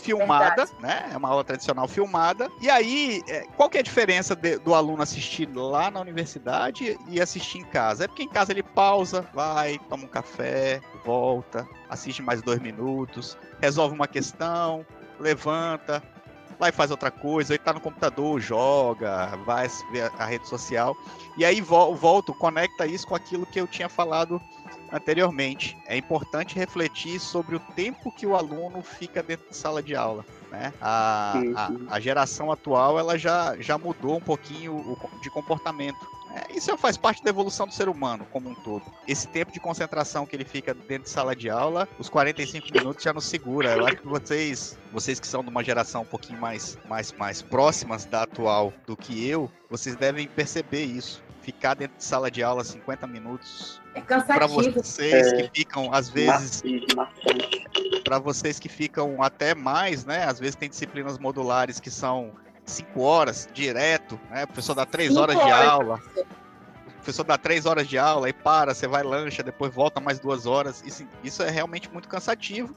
filmada, 0.00 0.66
né? 0.80 1.10
É 1.12 1.16
uma 1.16 1.28
aula 1.28 1.44
tradicional 1.44 1.86
filmada. 1.86 2.50
E 2.60 2.68
aí, 2.70 3.22
é, 3.28 3.46
qual 3.56 3.68
que 3.68 3.76
é 3.76 3.80
a 3.80 3.84
diferença 3.84 4.34
de- 4.34 4.58
do 4.58 4.74
aluno 4.74 5.02
assistir 5.02 5.48
lá 5.54 5.90
na 5.90 6.00
universidade 6.00 6.98
e 7.08 7.20
assistir 7.20 7.58
em 7.58 7.64
casa? 7.64 8.04
É 8.04 8.08
porque 8.08 8.22
em 8.22 8.28
casa 8.28 8.52
ele 8.52 8.62
pausa, 8.62 9.24
vai, 9.34 9.78
toma 9.88 10.04
um 10.04 10.08
café, 10.08 10.80
volta, 11.04 11.66
assiste 11.88 12.22
mais 12.22 12.42
dois 12.42 12.58
minutos, 12.60 13.36
resolve 13.60 13.94
uma 13.94 14.08
questão, 14.08 14.84
levanta, 15.18 16.02
vai 16.60 16.70
faz 16.70 16.90
outra 16.90 17.10
coisa, 17.10 17.54
aí 17.54 17.58
tá 17.58 17.72
no 17.72 17.80
computador, 17.80 18.38
joga, 18.38 19.34
vai 19.46 19.66
ver 19.90 20.12
a 20.18 20.26
rede 20.26 20.46
social. 20.46 20.94
E 21.36 21.44
aí 21.44 21.58
vol 21.58 21.96
volto, 21.96 22.34
conecta 22.34 22.86
isso 22.86 23.06
com 23.06 23.14
aquilo 23.14 23.46
que 23.46 23.58
eu 23.58 23.66
tinha 23.66 23.88
falado 23.88 24.40
anteriormente. 24.92 25.76
É 25.86 25.96
importante 25.96 26.56
refletir 26.56 27.18
sobre 27.18 27.56
o 27.56 27.60
tempo 27.74 28.12
que 28.12 28.26
o 28.26 28.36
aluno 28.36 28.82
fica 28.82 29.22
dentro 29.22 29.48
de 29.48 29.56
sala 29.56 29.82
de 29.82 29.96
aula. 29.96 30.22
Né? 30.50 30.72
A, 30.82 31.40
a, 31.56 31.94
a 31.94 32.00
geração 32.00 32.52
atual 32.52 32.98
ela 32.98 33.16
já, 33.16 33.56
já 33.58 33.78
mudou 33.78 34.18
um 34.18 34.20
pouquinho 34.20 34.98
de 35.22 35.30
comportamento. 35.30 36.06
É, 36.34 36.56
isso 36.56 36.76
faz 36.78 36.96
parte 36.96 37.22
da 37.24 37.30
evolução 37.30 37.66
do 37.66 37.74
ser 37.74 37.88
humano 37.88 38.26
como 38.32 38.48
um 38.50 38.54
todo. 38.54 38.84
Esse 39.08 39.26
tempo 39.28 39.50
de 39.52 39.58
concentração 39.58 40.24
que 40.24 40.36
ele 40.36 40.44
fica 40.44 40.72
dentro 40.72 41.04
de 41.04 41.10
sala 41.10 41.34
de 41.34 41.50
aula, 41.50 41.88
os 41.98 42.08
45 42.08 42.68
minutos 42.72 43.02
já 43.02 43.12
nos 43.12 43.24
segura. 43.24 43.74
Eu 43.76 43.86
acho 43.86 43.96
que 43.96 44.06
vocês, 44.06 44.78
vocês 44.92 45.18
que 45.18 45.26
são 45.26 45.42
de 45.42 45.48
uma 45.50 45.64
geração 45.64 46.02
um 46.02 46.06
pouquinho 46.06 46.40
mais, 46.40 46.78
mais, 46.88 47.12
mais 47.12 47.42
próximas 47.42 48.04
da 48.04 48.22
atual 48.22 48.72
do 48.86 48.96
que 48.96 49.26
eu, 49.28 49.50
vocês 49.68 49.96
devem 49.96 50.26
perceber 50.28 50.84
isso. 50.84 51.22
Ficar 51.42 51.74
dentro 51.74 51.96
de 51.96 52.04
sala 52.04 52.30
de 52.30 52.42
aula 52.42 52.62
50 52.62 53.06
minutos. 53.06 53.80
É 53.94 54.00
Para 54.02 54.20
cansativo. 54.20 54.74
vocês 54.82 55.32
É. 55.32 55.42
que 55.48 55.58
ficam, 55.60 55.92
às 55.92 56.10
vezes, 56.10 56.62
para 58.04 58.18
vocês 58.18 58.58
que 58.58 58.68
ficam 58.68 59.22
até 59.22 59.54
mais, 59.54 60.04
né? 60.04 60.24
Às 60.24 60.38
vezes 60.38 60.54
tem 60.54 60.68
disciplinas 60.68 61.18
modulares 61.18 61.80
que 61.80 61.90
são 61.90 62.32
5 62.70 63.00
horas 63.00 63.48
direto, 63.52 64.18
né? 64.30 64.44
O 64.44 64.46
professor 64.46 64.74
dá 64.74 64.86
3 64.86 65.08
Cinco 65.08 65.20
horas 65.20 65.36
de 65.36 65.42
horas. 65.42 65.68
aula. 65.68 66.00
O 66.86 66.92
professor 67.02 67.24
dá 67.24 67.38
3 67.38 67.66
horas 67.66 67.88
de 67.88 67.98
aula 67.98 68.28
e 68.28 68.32
para, 68.32 68.74
você 68.74 68.86
vai 68.86 69.02
lancha, 69.02 69.42
depois 69.42 69.72
volta 69.74 70.00
mais 70.00 70.18
duas 70.18 70.46
horas. 70.46 70.82
Isso, 70.84 71.06
isso 71.24 71.42
é 71.42 71.50
realmente 71.50 71.90
muito 71.90 72.08
cansativo. 72.08 72.76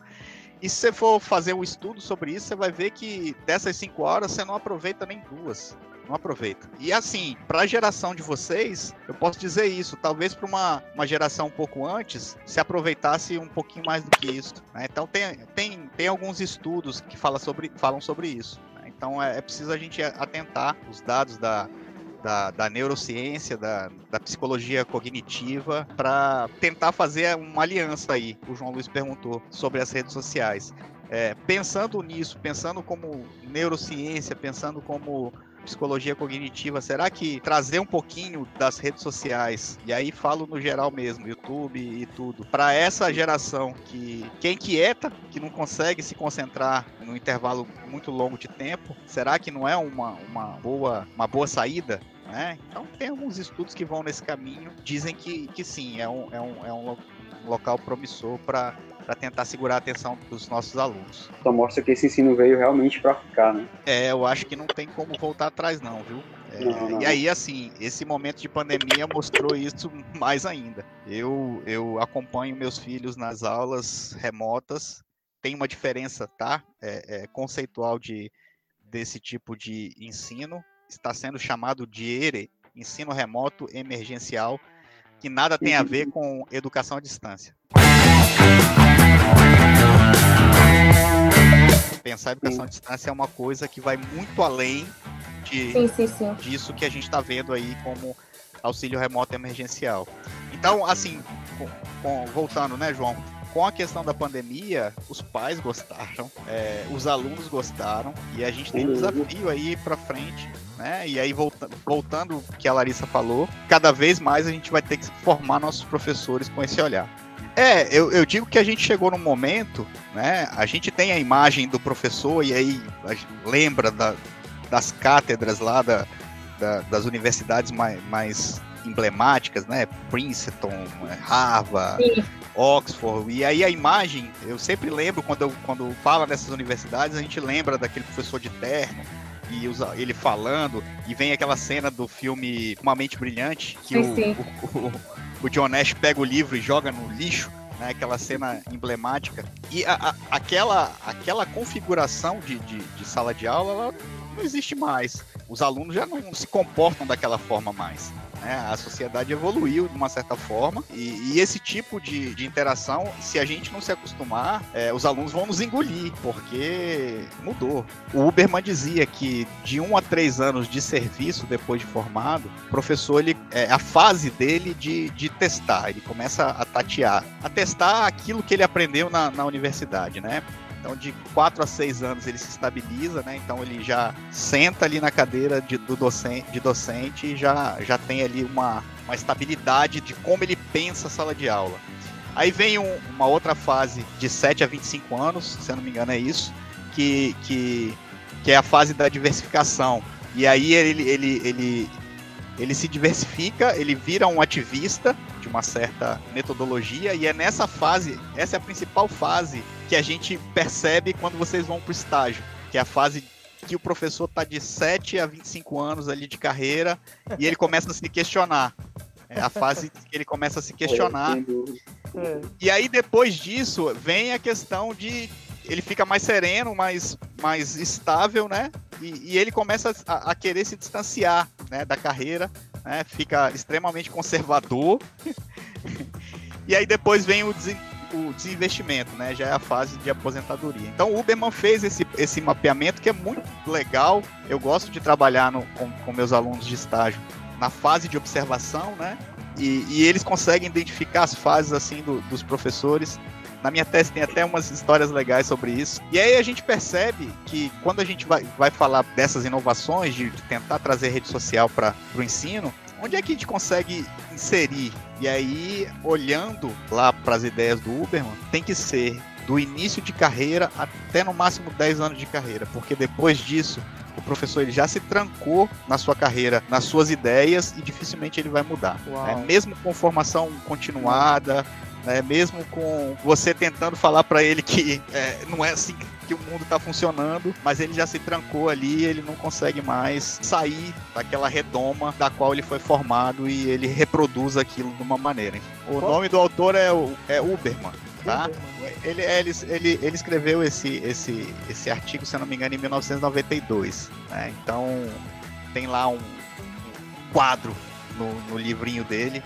E 0.61 0.69
se 0.69 0.75
você 0.77 0.91
for 0.93 1.19
fazer 1.19 1.53
um 1.53 1.61
estudo 1.61 1.99
sobre 1.99 2.31
isso, 2.31 2.47
você 2.47 2.55
vai 2.55 2.71
ver 2.71 2.91
que 2.91 3.35
dessas 3.45 3.75
5 3.75 4.01
horas 4.01 4.31
você 4.31 4.45
não 4.45 4.55
aproveita 4.55 5.05
nem 5.05 5.21
duas. 5.29 5.77
Não 6.07 6.15
aproveita. 6.15 6.69
E 6.79 6.91
assim, 6.91 7.37
para 7.47 7.61
a 7.61 7.65
geração 7.65 8.13
de 8.13 8.21
vocês, 8.21 8.93
eu 9.07 9.13
posso 9.13 9.39
dizer 9.39 9.65
isso. 9.67 9.95
Talvez 9.97 10.33
para 10.33 10.45
uma, 10.47 10.83
uma 10.95 11.07
geração 11.07 11.47
um 11.47 11.49
pouco 11.51 11.85
antes, 11.87 12.37
se 12.45 12.59
aproveitasse 12.59 13.37
um 13.37 13.47
pouquinho 13.47 13.85
mais 13.85 14.03
do 14.03 14.09
que 14.11 14.29
isso. 14.29 14.55
né? 14.73 14.85
Então 14.89 15.07
tem, 15.07 15.35
tem, 15.55 15.89
tem 15.95 16.07
alguns 16.07 16.41
estudos 16.41 16.99
que 17.01 17.15
fala 17.17 17.39
sobre, 17.39 17.71
falam 17.75 18.01
sobre 18.01 18.27
isso. 18.27 18.59
né? 18.75 18.82
Então 19.03 19.21
é, 19.21 19.37
é 19.37 19.41
preciso 19.41 19.69
a 19.69 19.77
gente 19.77 20.01
atentar 20.01 20.77
os 20.89 21.01
dados 21.01 21.37
da, 21.37 21.67
da, 22.23 22.51
da 22.51 22.69
neurociência, 22.69 23.57
da, 23.57 23.91
da 24.09 24.17
psicologia 24.17 24.85
cognitiva, 24.85 25.85
para 25.97 26.47
tentar 26.61 26.93
fazer 26.93 27.35
uma 27.35 27.63
aliança 27.63 28.13
aí. 28.13 28.37
O 28.47 28.55
João 28.55 28.71
Luiz 28.71 28.87
perguntou 28.87 29.43
sobre 29.49 29.81
as 29.81 29.91
redes 29.91 30.13
sociais. 30.13 30.73
É, 31.09 31.35
pensando 31.45 32.01
nisso, 32.01 32.39
pensando 32.39 32.81
como 32.81 33.25
neurociência, 33.43 34.37
pensando 34.37 34.81
como 34.81 35.33
psicologia 35.63 36.15
cognitiva, 36.15 36.81
será 36.81 37.09
que 37.09 37.39
trazer 37.39 37.79
um 37.79 37.85
pouquinho 37.85 38.47
das 38.57 38.77
redes 38.77 39.01
sociais, 39.01 39.79
e 39.85 39.93
aí 39.93 40.11
falo 40.11 40.45
no 40.45 40.59
geral 40.59 40.91
mesmo, 40.91 41.27
YouTube 41.27 41.79
e 41.79 42.05
tudo, 42.05 42.45
para 42.45 42.73
essa 42.73 43.13
geração 43.13 43.73
que, 43.85 44.25
que 44.39 44.47
é 44.47 44.51
inquieta, 44.51 45.11
que 45.31 45.39
não 45.39 45.49
consegue 45.49 46.03
se 46.03 46.15
concentrar 46.15 46.85
num 47.01 47.15
intervalo 47.15 47.67
muito 47.87 48.11
longo 48.11 48.37
de 48.37 48.47
tempo, 48.47 48.95
será 49.05 49.39
que 49.39 49.51
não 49.51 49.67
é 49.67 49.75
uma, 49.75 50.11
uma, 50.29 50.45
boa, 50.61 51.07
uma 51.15 51.27
boa 51.27 51.47
saída? 51.47 51.99
Né? 52.25 52.57
Então 52.69 52.85
tem 52.97 53.09
alguns 53.09 53.37
estudos 53.37 53.73
que 53.73 53.85
vão 53.85 54.01
nesse 54.01 54.23
caminho, 54.23 54.71
dizem 54.83 55.13
que, 55.13 55.47
que 55.47 55.63
sim, 55.63 55.99
é 55.99 56.07
um, 56.07 56.27
é 56.31 56.39
um, 56.41 56.65
é 56.65 56.73
um 56.73 56.85
lo- 56.85 56.97
um 57.45 57.49
local 57.49 57.77
promissor 57.77 58.39
para 58.39 58.73
para 59.03 59.15
tentar 59.15 59.45
segurar 59.45 59.75
a 59.75 59.77
atenção 59.77 60.17
dos 60.29 60.47
nossos 60.47 60.77
alunos. 60.77 61.29
Só 61.41 61.51
mostra 61.51 61.83
que 61.83 61.91
esse 61.91 62.07
ensino 62.07 62.35
veio 62.35 62.57
realmente 62.57 62.99
para 62.99 63.15
ficar, 63.15 63.53
né? 63.53 63.67
É, 63.85 64.11
eu 64.11 64.25
acho 64.25 64.45
que 64.45 64.55
não 64.55 64.67
tem 64.67 64.87
como 64.87 65.13
voltar 65.19 65.47
atrás, 65.47 65.81
não, 65.81 66.01
viu? 66.03 66.23
É, 66.51 66.63
Não, 66.63 66.89
não. 66.89 67.01
E 67.01 67.05
aí, 67.05 67.27
assim, 67.27 67.71
esse 67.79 68.05
momento 68.05 68.41
de 68.41 68.47
pandemia 68.47 69.07
mostrou 69.11 69.55
isso 69.55 69.91
mais 70.17 70.45
ainda. 70.45 70.85
Eu, 71.07 71.61
eu 71.65 71.99
acompanho 71.99 72.55
meus 72.55 72.77
filhos 72.77 73.15
nas 73.15 73.43
aulas 73.43 74.13
remotas, 74.19 75.03
tem 75.41 75.55
uma 75.55 75.67
diferença, 75.67 76.27
tá? 76.27 76.63
É, 76.81 77.23
é, 77.23 77.27
conceitual 77.27 77.99
de, 77.99 78.31
desse 78.79 79.19
tipo 79.19 79.57
de 79.57 79.93
ensino. 79.99 80.63
Está 80.87 81.13
sendo 81.13 81.39
chamado 81.39 81.87
de 81.87 82.05
ERE, 82.05 82.51
ensino 82.75 83.11
remoto 83.11 83.67
emergencial, 83.73 84.59
que 85.19 85.29
nada 85.29 85.57
tem 85.57 85.75
a 85.75 85.83
ver 85.83 86.07
com 86.09 86.45
educação 86.51 86.97
à 86.97 87.01
distância. 87.01 87.55
Pensar 92.03 92.31
em 92.31 92.33
educação 92.33 92.63
à 92.63 92.67
distância 92.67 93.09
é 93.09 93.13
uma 93.13 93.27
coisa 93.27 93.67
que 93.67 93.79
vai 93.79 93.97
muito 93.97 94.43
além 94.43 94.85
de, 95.45 95.71
Sim, 95.71 95.87
sim, 95.87 96.07
sim. 96.07 96.33
disso 96.35 96.73
que 96.73 96.85
a 96.85 96.89
gente 96.89 97.03
está 97.03 97.21
vendo 97.21 97.53
aí 97.53 97.75
como 97.83 98.15
auxílio 98.61 98.99
remoto 98.99 99.33
emergencial. 99.35 100.07
Então, 100.53 100.85
assim, 100.85 101.21
com- 101.57 101.69
com- 102.01 102.25
voltando, 102.27 102.77
né, 102.77 102.93
João? 102.93 103.15
Com 103.53 103.65
a 103.65 103.71
questão 103.71 104.03
da 104.03 104.13
pandemia, 104.13 104.93
os 105.07 105.21
pais 105.21 105.59
gostaram, 105.59 106.31
é, 106.47 106.85
os 106.91 107.05
alunos 107.05 107.47
gostaram, 107.47 108.13
e 108.35 108.43
a 108.43 108.49
gente 108.51 108.71
tem 108.71 108.85
um 108.85 108.87
Uhum. 108.89 108.93
desafio 108.93 109.49
aí 109.49 109.75
para 109.77 109.95
frente, 109.95 110.49
né? 110.77 111.07
E 111.07 111.19
aí, 111.19 111.31
volta, 111.33 111.69
voltando 111.85 112.37
o 112.37 112.43
que 112.57 112.67
a 112.67 112.73
Larissa 112.73 113.05
falou, 113.05 113.47
cada 113.69 113.91
vez 113.91 114.19
mais 114.19 114.47
a 114.47 114.51
gente 114.51 114.71
vai 114.71 114.81
ter 114.81 114.97
que 114.97 115.05
formar 115.23 115.59
nossos 115.59 115.83
professores 115.83 116.49
com 116.49 116.63
esse 116.63 116.81
olhar. 116.81 117.07
É, 117.55 117.87
eu, 117.95 118.11
eu 118.11 118.25
digo 118.25 118.45
que 118.45 118.57
a 118.57 118.63
gente 118.63 118.81
chegou 118.81 119.11
num 119.11 119.17
momento, 119.17 119.85
né? 120.13 120.47
A 120.51 120.65
gente 120.65 120.89
tem 120.89 121.11
a 121.11 121.19
imagem 121.19 121.67
do 121.67 121.79
professor, 121.79 122.43
e 122.43 122.53
aí 122.53 122.81
a 123.03 123.13
gente 123.13 123.27
lembra 123.45 123.91
da, 123.91 124.15
das 124.71 124.91
cátedras 124.91 125.59
lá 125.59 125.81
da, 125.83 126.07
da- 126.59 126.81
das 126.81 127.05
universidades 127.05 127.71
mais, 127.71 128.03
mais 128.09 128.61
emblemáticas, 128.85 129.65
né? 129.67 129.85
Princeton, 130.09 130.71
eh, 131.09 131.17
Harvard, 131.21 132.03
Sim. 132.03 132.23
Oxford. 132.55 133.31
E 133.31 133.45
aí 133.45 133.63
a 133.63 133.69
imagem, 133.69 134.31
eu 134.47 134.57
sempre 134.57 134.89
lembro 134.89 135.21
quando, 135.21 135.43
eu, 135.43 135.53
quando 135.63 135.95
fala 136.03 136.25
nessas 136.25 136.49
universidades, 136.49 137.15
a 137.15 137.21
gente 137.21 137.39
lembra 137.39 137.77
daquele 137.77 138.05
professor 138.05 138.39
de 138.39 138.49
terno 138.49 139.03
e 139.51 139.67
usa 139.67 139.93
ele 139.95 140.13
falando, 140.13 140.83
e 141.07 141.13
vem 141.13 141.31
aquela 141.31 141.55
cena 141.55 141.91
do 141.91 142.07
filme 142.07 142.75
Uma 142.81 142.95
Mente 142.95 143.17
Brilhante, 143.17 143.77
que 143.83 143.93
Sim, 143.93 144.11
o, 144.11 144.15
sim. 144.15 144.35
o, 144.73 144.77
o, 144.87 144.91
o 145.43 145.49
John 145.49 145.67
Nash 145.67 145.93
pega 145.93 146.19
o 146.19 146.23
livro 146.23 146.55
e 146.55 146.61
joga 146.61 146.91
no 146.91 147.11
lixo. 147.13 147.51
Né, 147.79 147.89
aquela 147.89 148.19
cena 148.19 148.61
emblemática. 148.71 149.43
E 149.71 149.83
a- 149.83 149.95
a- 149.95 150.15
aquela, 150.29 150.91
aquela 151.07 151.43
configuração 151.43 152.39
de, 152.39 152.59
de, 152.59 152.77
de 152.77 153.03
sala 153.03 153.33
de 153.33 153.47
aula, 153.47 153.71
ela 153.73 153.93
não 154.33 154.43
existe 154.43 154.75
mais. 154.75 155.23
Os 155.47 155.61
alunos 155.61 155.93
já 155.95 156.05
não 156.05 156.33
se 156.33 156.47
comportam 156.47 157.05
daquela 157.05 157.37
forma 157.37 157.71
mais. 157.71 158.11
né? 158.41 158.55
A 158.69 158.77
sociedade 158.77 159.31
evoluiu 159.31 159.87
de 159.87 159.95
uma 159.95 160.09
certa 160.09 160.35
forma 160.35 160.83
e, 160.91 161.33
e 161.33 161.39
esse 161.39 161.59
tipo 161.59 161.99
de, 161.99 162.33
de 162.35 162.45
interação, 162.45 163.11
se 163.19 163.39
a 163.39 163.45
gente 163.45 163.71
não 163.71 163.81
se 163.81 163.91
acostumar, 163.91 164.63
é, 164.73 164.93
os 164.93 165.05
alunos 165.05 165.31
vão 165.31 165.45
nos 165.45 165.61
engolir, 165.61 166.11
porque 166.21 167.25
mudou. 167.43 167.85
O 168.13 168.27
Uberman 168.27 168.61
dizia 168.61 169.05
que 169.05 169.47
de 169.63 169.79
um 169.79 169.97
a 169.97 170.01
três 170.01 170.39
anos 170.39 170.67
de 170.67 170.81
serviço 170.81 171.45
depois 171.45 171.81
de 171.81 171.87
formado, 171.87 172.49
o 172.67 172.69
professor, 172.69 173.19
ele, 173.19 173.37
é 173.51 173.71
a 173.71 173.79
fase 173.79 174.29
dele 174.31 174.73
de, 174.73 175.09
de 175.11 175.29
testar, 175.29 175.89
ele 175.89 176.01
começa 176.01 176.47
a 176.47 176.65
tatear, 176.65 177.23
a 177.43 177.49
testar 177.49 178.07
aquilo 178.07 178.43
que 178.43 178.53
ele 178.53 178.63
aprendeu 178.63 179.09
na, 179.09 179.31
na 179.31 179.45
universidade, 179.45 180.19
né? 180.19 180.43
Então, 180.83 180.97
de 180.97 181.13
4 181.33 181.63
a 181.63 181.65
6 181.65 182.03
anos 182.03 182.27
ele 182.27 182.37
se 182.37 182.49
estabiliza, 182.49 183.23
né? 183.25 183.37
Então 183.37 183.63
ele 183.63 183.81
já 183.81 184.13
senta 184.29 184.83
ali 184.83 184.99
na 184.99 185.09
cadeira 185.09 185.61
de, 185.61 185.77
do 185.77 185.95
docente, 185.95 186.51
de 186.51 186.59
docente 186.59 187.27
e 187.27 187.37
já, 187.37 187.77
já 187.79 187.97
tem 187.97 188.21
ali 188.21 188.43
uma, 188.43 188.83
uma 189.05 189.15
estabilidade 189.15 190.01
de 190.01 190.13
como 190.15 190.43
ele 190.43 190.57
pensa 190.73 191.07
a 191.07 191.09
sala 191.09 191.33
de 191.33 191.47
aula. 191.47 191.79
Aí 192.35 192.51
vem 192.51 192.77
um- 192.79 192.97
uma 193.11 193.25
outra 193.25 193.55
fase 193.55 194.05
de 194.19 194.27
7 194.27 194.61
a 194.61 194.67
25 194.67 195.21
anos, 195.21 195.57
se 195.61 195.69
eu 195.71 195.77
não 195.77 195.83
me 195.83 195.89
engano 195.89 196.11
é 196.11 196.17
isso, 196.17 196.53
que, 196.93 197.33
que, 197.43 197.97
que 198.43 198.51
é 198.51 198.57
a 198.57 198.63
fase 198.63 198.93
da 198.93 199.07
diversificação. 199.07 200.03
E 200.35 200.45
aí 200.45 200.73
ele, 200.73 201.03
ele, 201.03 201.41
ele, 201.45 201.89
ele 202.59 202.75
se 202.75 202.89
diversifica, 202.89 203.73
ele 203.77 203.95
vira 203.95 204.27
um 204.27 204.41
ativista 204.41 205.15
de 205.43 205.49
uma 205.49 205.61
certa 205.61 206.19
metodologia, 206.33 207.13
e 207.13 207.27
é 207.27 207.33
nessa 207.33 207.67
fase, 207.67 208.17
essa 208.35 208.55
é 208.55 208.57
a 208.57 208.61
principal 208.61 209.09
fase 209.09 209.61
que 209.89 209.95
a 209.95 210.01
gente 210.01 210.37
percebe 210.53 211.13
quando 211.13 211.37
vocês 211.37 211.65
vão 211.65 211.81
para 211.81 211.89
o 211.89 211.91
estágio, 211.91 212.41
que 212.71 212.77
é 212.77 212.81
a 212.81 212.85
fase 212.85 213.23
que 213.67 213.75
o 213.75 213.79
professor 213.79 214.25
está 214.25 214.43
de 214.43 214.59
7 214.59 215.19
a 215.19 215.25
25 215.25 215.79
anos 215.79 216.09
ali 216.09 216.27
de 216.27 216.37
carreira 216.37 216.97
e 217.37 217.45
ele 217.45 217.55
começa 217.55 217.91
a 217.91 217.93
se 217.93 218.07
questionar. 218.09 218.73
É 219.29 219.41
a 219.41 219.49
fase 219.49 219.89
que 219.89 220.15
ele 220.15 220.25
começa 220.25 220.59
a 220.59 220.61
se 220.61 220.73
questionar. 220.73 221.37
E 222.59 222.69
aí, 222.69 222.87
depois 222.87 223.33
disso, 223.35 223.93
vem 223.95 224.33
a 224.33 224.39
questão 224.39 224.93
de. 224.93 225.29
Ele 225.65 225.81
fica 225.81 226.05
mais 226.05 226.21
sereno, 226.21 226.75
mais, 226.75 227.17
mais 227.41 227.75
estável, 227.75 228.47
né? 228.49 228.69
E, 229.01 229.33
e 229.33 229.37
ele 229.37 229.51
começa 229.51 229.95
a, 230.05 230.31
a 230.31 230.35
querer 230.35 230.65
se 230.65 230.75
distanciar 230.75 231.49
né, 231.71 231.85
da 231.85 231.95
carreira, 231.95 232.51
né? 232.83 233.03
Fica 233.05 233.51
extremamente 233.51 234.09
conservador. 234.09 234.99
e 236.67 236.75
aí 236.75 236.85
depois 236.85 237.25
vem 237.25 237.43
o, 237.43 237.53
desen- 237.53 237.77
o 238.13 238.33
desinvestimento, 238.33 239.11
né? 239.15 239.33
Já 239.35 239.47
é 239.47 239.51
a 239.51 239.59
fase 239.59 239.97
de 239.97 240.09
aposentadoria. 240.09 240.87
Então 240.89 241.11
o 241.11 241.19
Uberman 241.19 241.51
fez 241.51 241.83
esse, 241.83 242.05
esse 242.17 242.41
mapeamento 242.41 243.01
que 243.01 243.09
é 243.09 243.13
muito 243.13 243.41
legal. 243.67 244.21
Eu 244.49 244.59
gosto 244.59 244.91
de 244.91 244.99
trabalhar 244.99 245.51
no- 245.51 245.65
com, 245.77 245.89
com 245.91 246.13
meus 246.13 246.31
alunos 246.31 246.65
de 246.65 246.75
estágio 246.75 247.19
na 247.59 247.69
fase 247.69 248.07
de 248.07 248.17
observação, 248.17 248.95
né? 248.97 249.17
E, 249.57 249.85
e 249.87 250.03
eles 250.03 250.23
conseguem 250.23 250.67
identificar 250.67 251.23
as 251.23 251.33
fases 251.35 251.73
assim 251.73 252.01
do- 252.01 252.21
dos 252.21 252.41
professores. 252.43 253.19
Na 253.63 253.71
minha 253.71 253.85
tese 253.85 254.11
tem 254.11 254.21
até 254.21 254.43
umas 254.43 254.69
histórias 254.69 255.09
legais 255.09 255.47
sobre 255.47 255.71
isso. 255.71 256.01
E 256.11 256.19
aí 256.19 256.35
a 256.35 256.41
gente 256.41 256.61
percebe 256.61 257.31
que 257.45 257.71
quando 257.81 258.01
a 258.01 258.05
gente 258.05 258.25
vai, 258.25 258.45
vai 258.57 258.69
falar 258.69 259.03
dessas 259.15 259.45
inovações, 259.45 260.13
de, 260.13 260.29
de 260.29 260.41
tentar 260.43 260.79
trazer 260.79 261.09
rede 261.09 261.29
social 261.29 261.69
para 261.69 261.95
o 262.13 262.21
ensino, 262.21 262.73
onde 263.01 263.15
é 263.15 263.21
que 263.21 263.31
a 263.31 263.35
gente 263.35 263.47
consegue 263.47 264.05
inserir? 264.33 264.91
E 265.21 265.27
aí, 265.27 265.89
olhando 266.03 266.71
lá 266.91 267.13
para 267.13 267.35
as 267.35 267.43
ideias 267.43 267.79
do 267.79 267.89
Uberman, 268.01 268.33
tem 268.51 268.61
que 268.61 268.75
ser 268.75 269.21
do 269.47 269.57
início 269.57 270.01
de 270.01 270.11
carreira 270.11 270.69
até 270.77 271.23
no 271.23 271.33
máximo 271.33 271.69
10 271.71 271.99
anos 272.01 272.17
de 272.17 272.25
carreira, 272.25 272.65
porque 272.71 272.95
depois 272.95 273.37
disso 273.37 273.81
o 274.15 274.21
professor 274.21 274.61
ele 274.61 274.71
já 274.71 274.87
se 274.87 274.99
trancou 274.99 275.69
na 275.87 275.97
sua 275.97 276.15
carreira, 276.15 276.63
nas 276.69 276.83
suas 276.83 277.09
ideias 277.09 277.73
e 277.77 277.81
dificilmente 277.81 278.39
ele 278.39 278.49
vai 278.49 278.61
mudar. 278.61 278.99
Né? 279.05 279.43
Mesmo 279.47 279.75
com 279.77 279.93
formação 279.93 280.51
continuada, 280.65 281.65
né? 282.03 282.21
mesmo 282.21 282.63
com 282.65 283.15
você 283.23 283.53
tentando 283.53 283.95
falar 283.95 284.23
para 284.23 284.43
ele 284.43 284.61
que 284.61 285.01
é, 285.13 285.39
não 285.47 285.63
é 285.63 285.71
assim 285.71 285.95
que 286.27 286.33
o 286.33 286.39
mundo 286.49 286.63
está 286.63 286.79
funcionando, 286.79 287.53
mas 287.65 287.81
ele 287.81 287.93
já 287.93 288.07
se 288.07 288.17
trancou 288.17 288.69
ali, 288.69 289.03
ele 289.03 289.21
não 289.21 289.35
consegue 289.35 289.81
mais 289.81 290.39
sair 290.41 290.93
daquela 291.13 291.49
redoma 291.49 292.15
da 292.17 292.29
qual 292.29 292.53
ele 292.53 292.61
foi 292.61 292.79
formado 292.79 293.49
e 293.49 293.69
ele 293.69 293.87
reproduz 293.87 294.55
aquilo 294.55 294.93
de 294.93 295.03
uma 295.03 295.17
maneira. 295.17 295.59
O 295.87 295.99
nome 295.99 296.29
do 296.29 296.37
autor 296.39 296.75
é, 296.75 296.87
é 297.27 297.41
Uberman 297.41 297.91
tá? 298.23 298.49
Ele, 299.03 299.21
ele, 299.21 299.51
ele, 299.67 299.99
ele 300.01 300.15
escreveu 300.15 300.63
esse, 300.63 300.97
esse, 300.97 301.53
esse 301.69 301.89
artigo, 301.89 302.25
se 302.25 302.37
não 302.37 302.45
me 302.45 302.55
engano, 302.55 302.73
em 302.75 302.77
1992. 302.77 304.09
Né? 304.29 304.53
Então 304.61 304.87
tem 305.73 305.87
lá 305.87 306.07
um, 306.07 306.15
um 306.15 306.19
quadro 307.31 307.75
no, 308.17 308.33
no, 308.49 308.57
livrinho 308.57 309.03
dele 309.03 309.43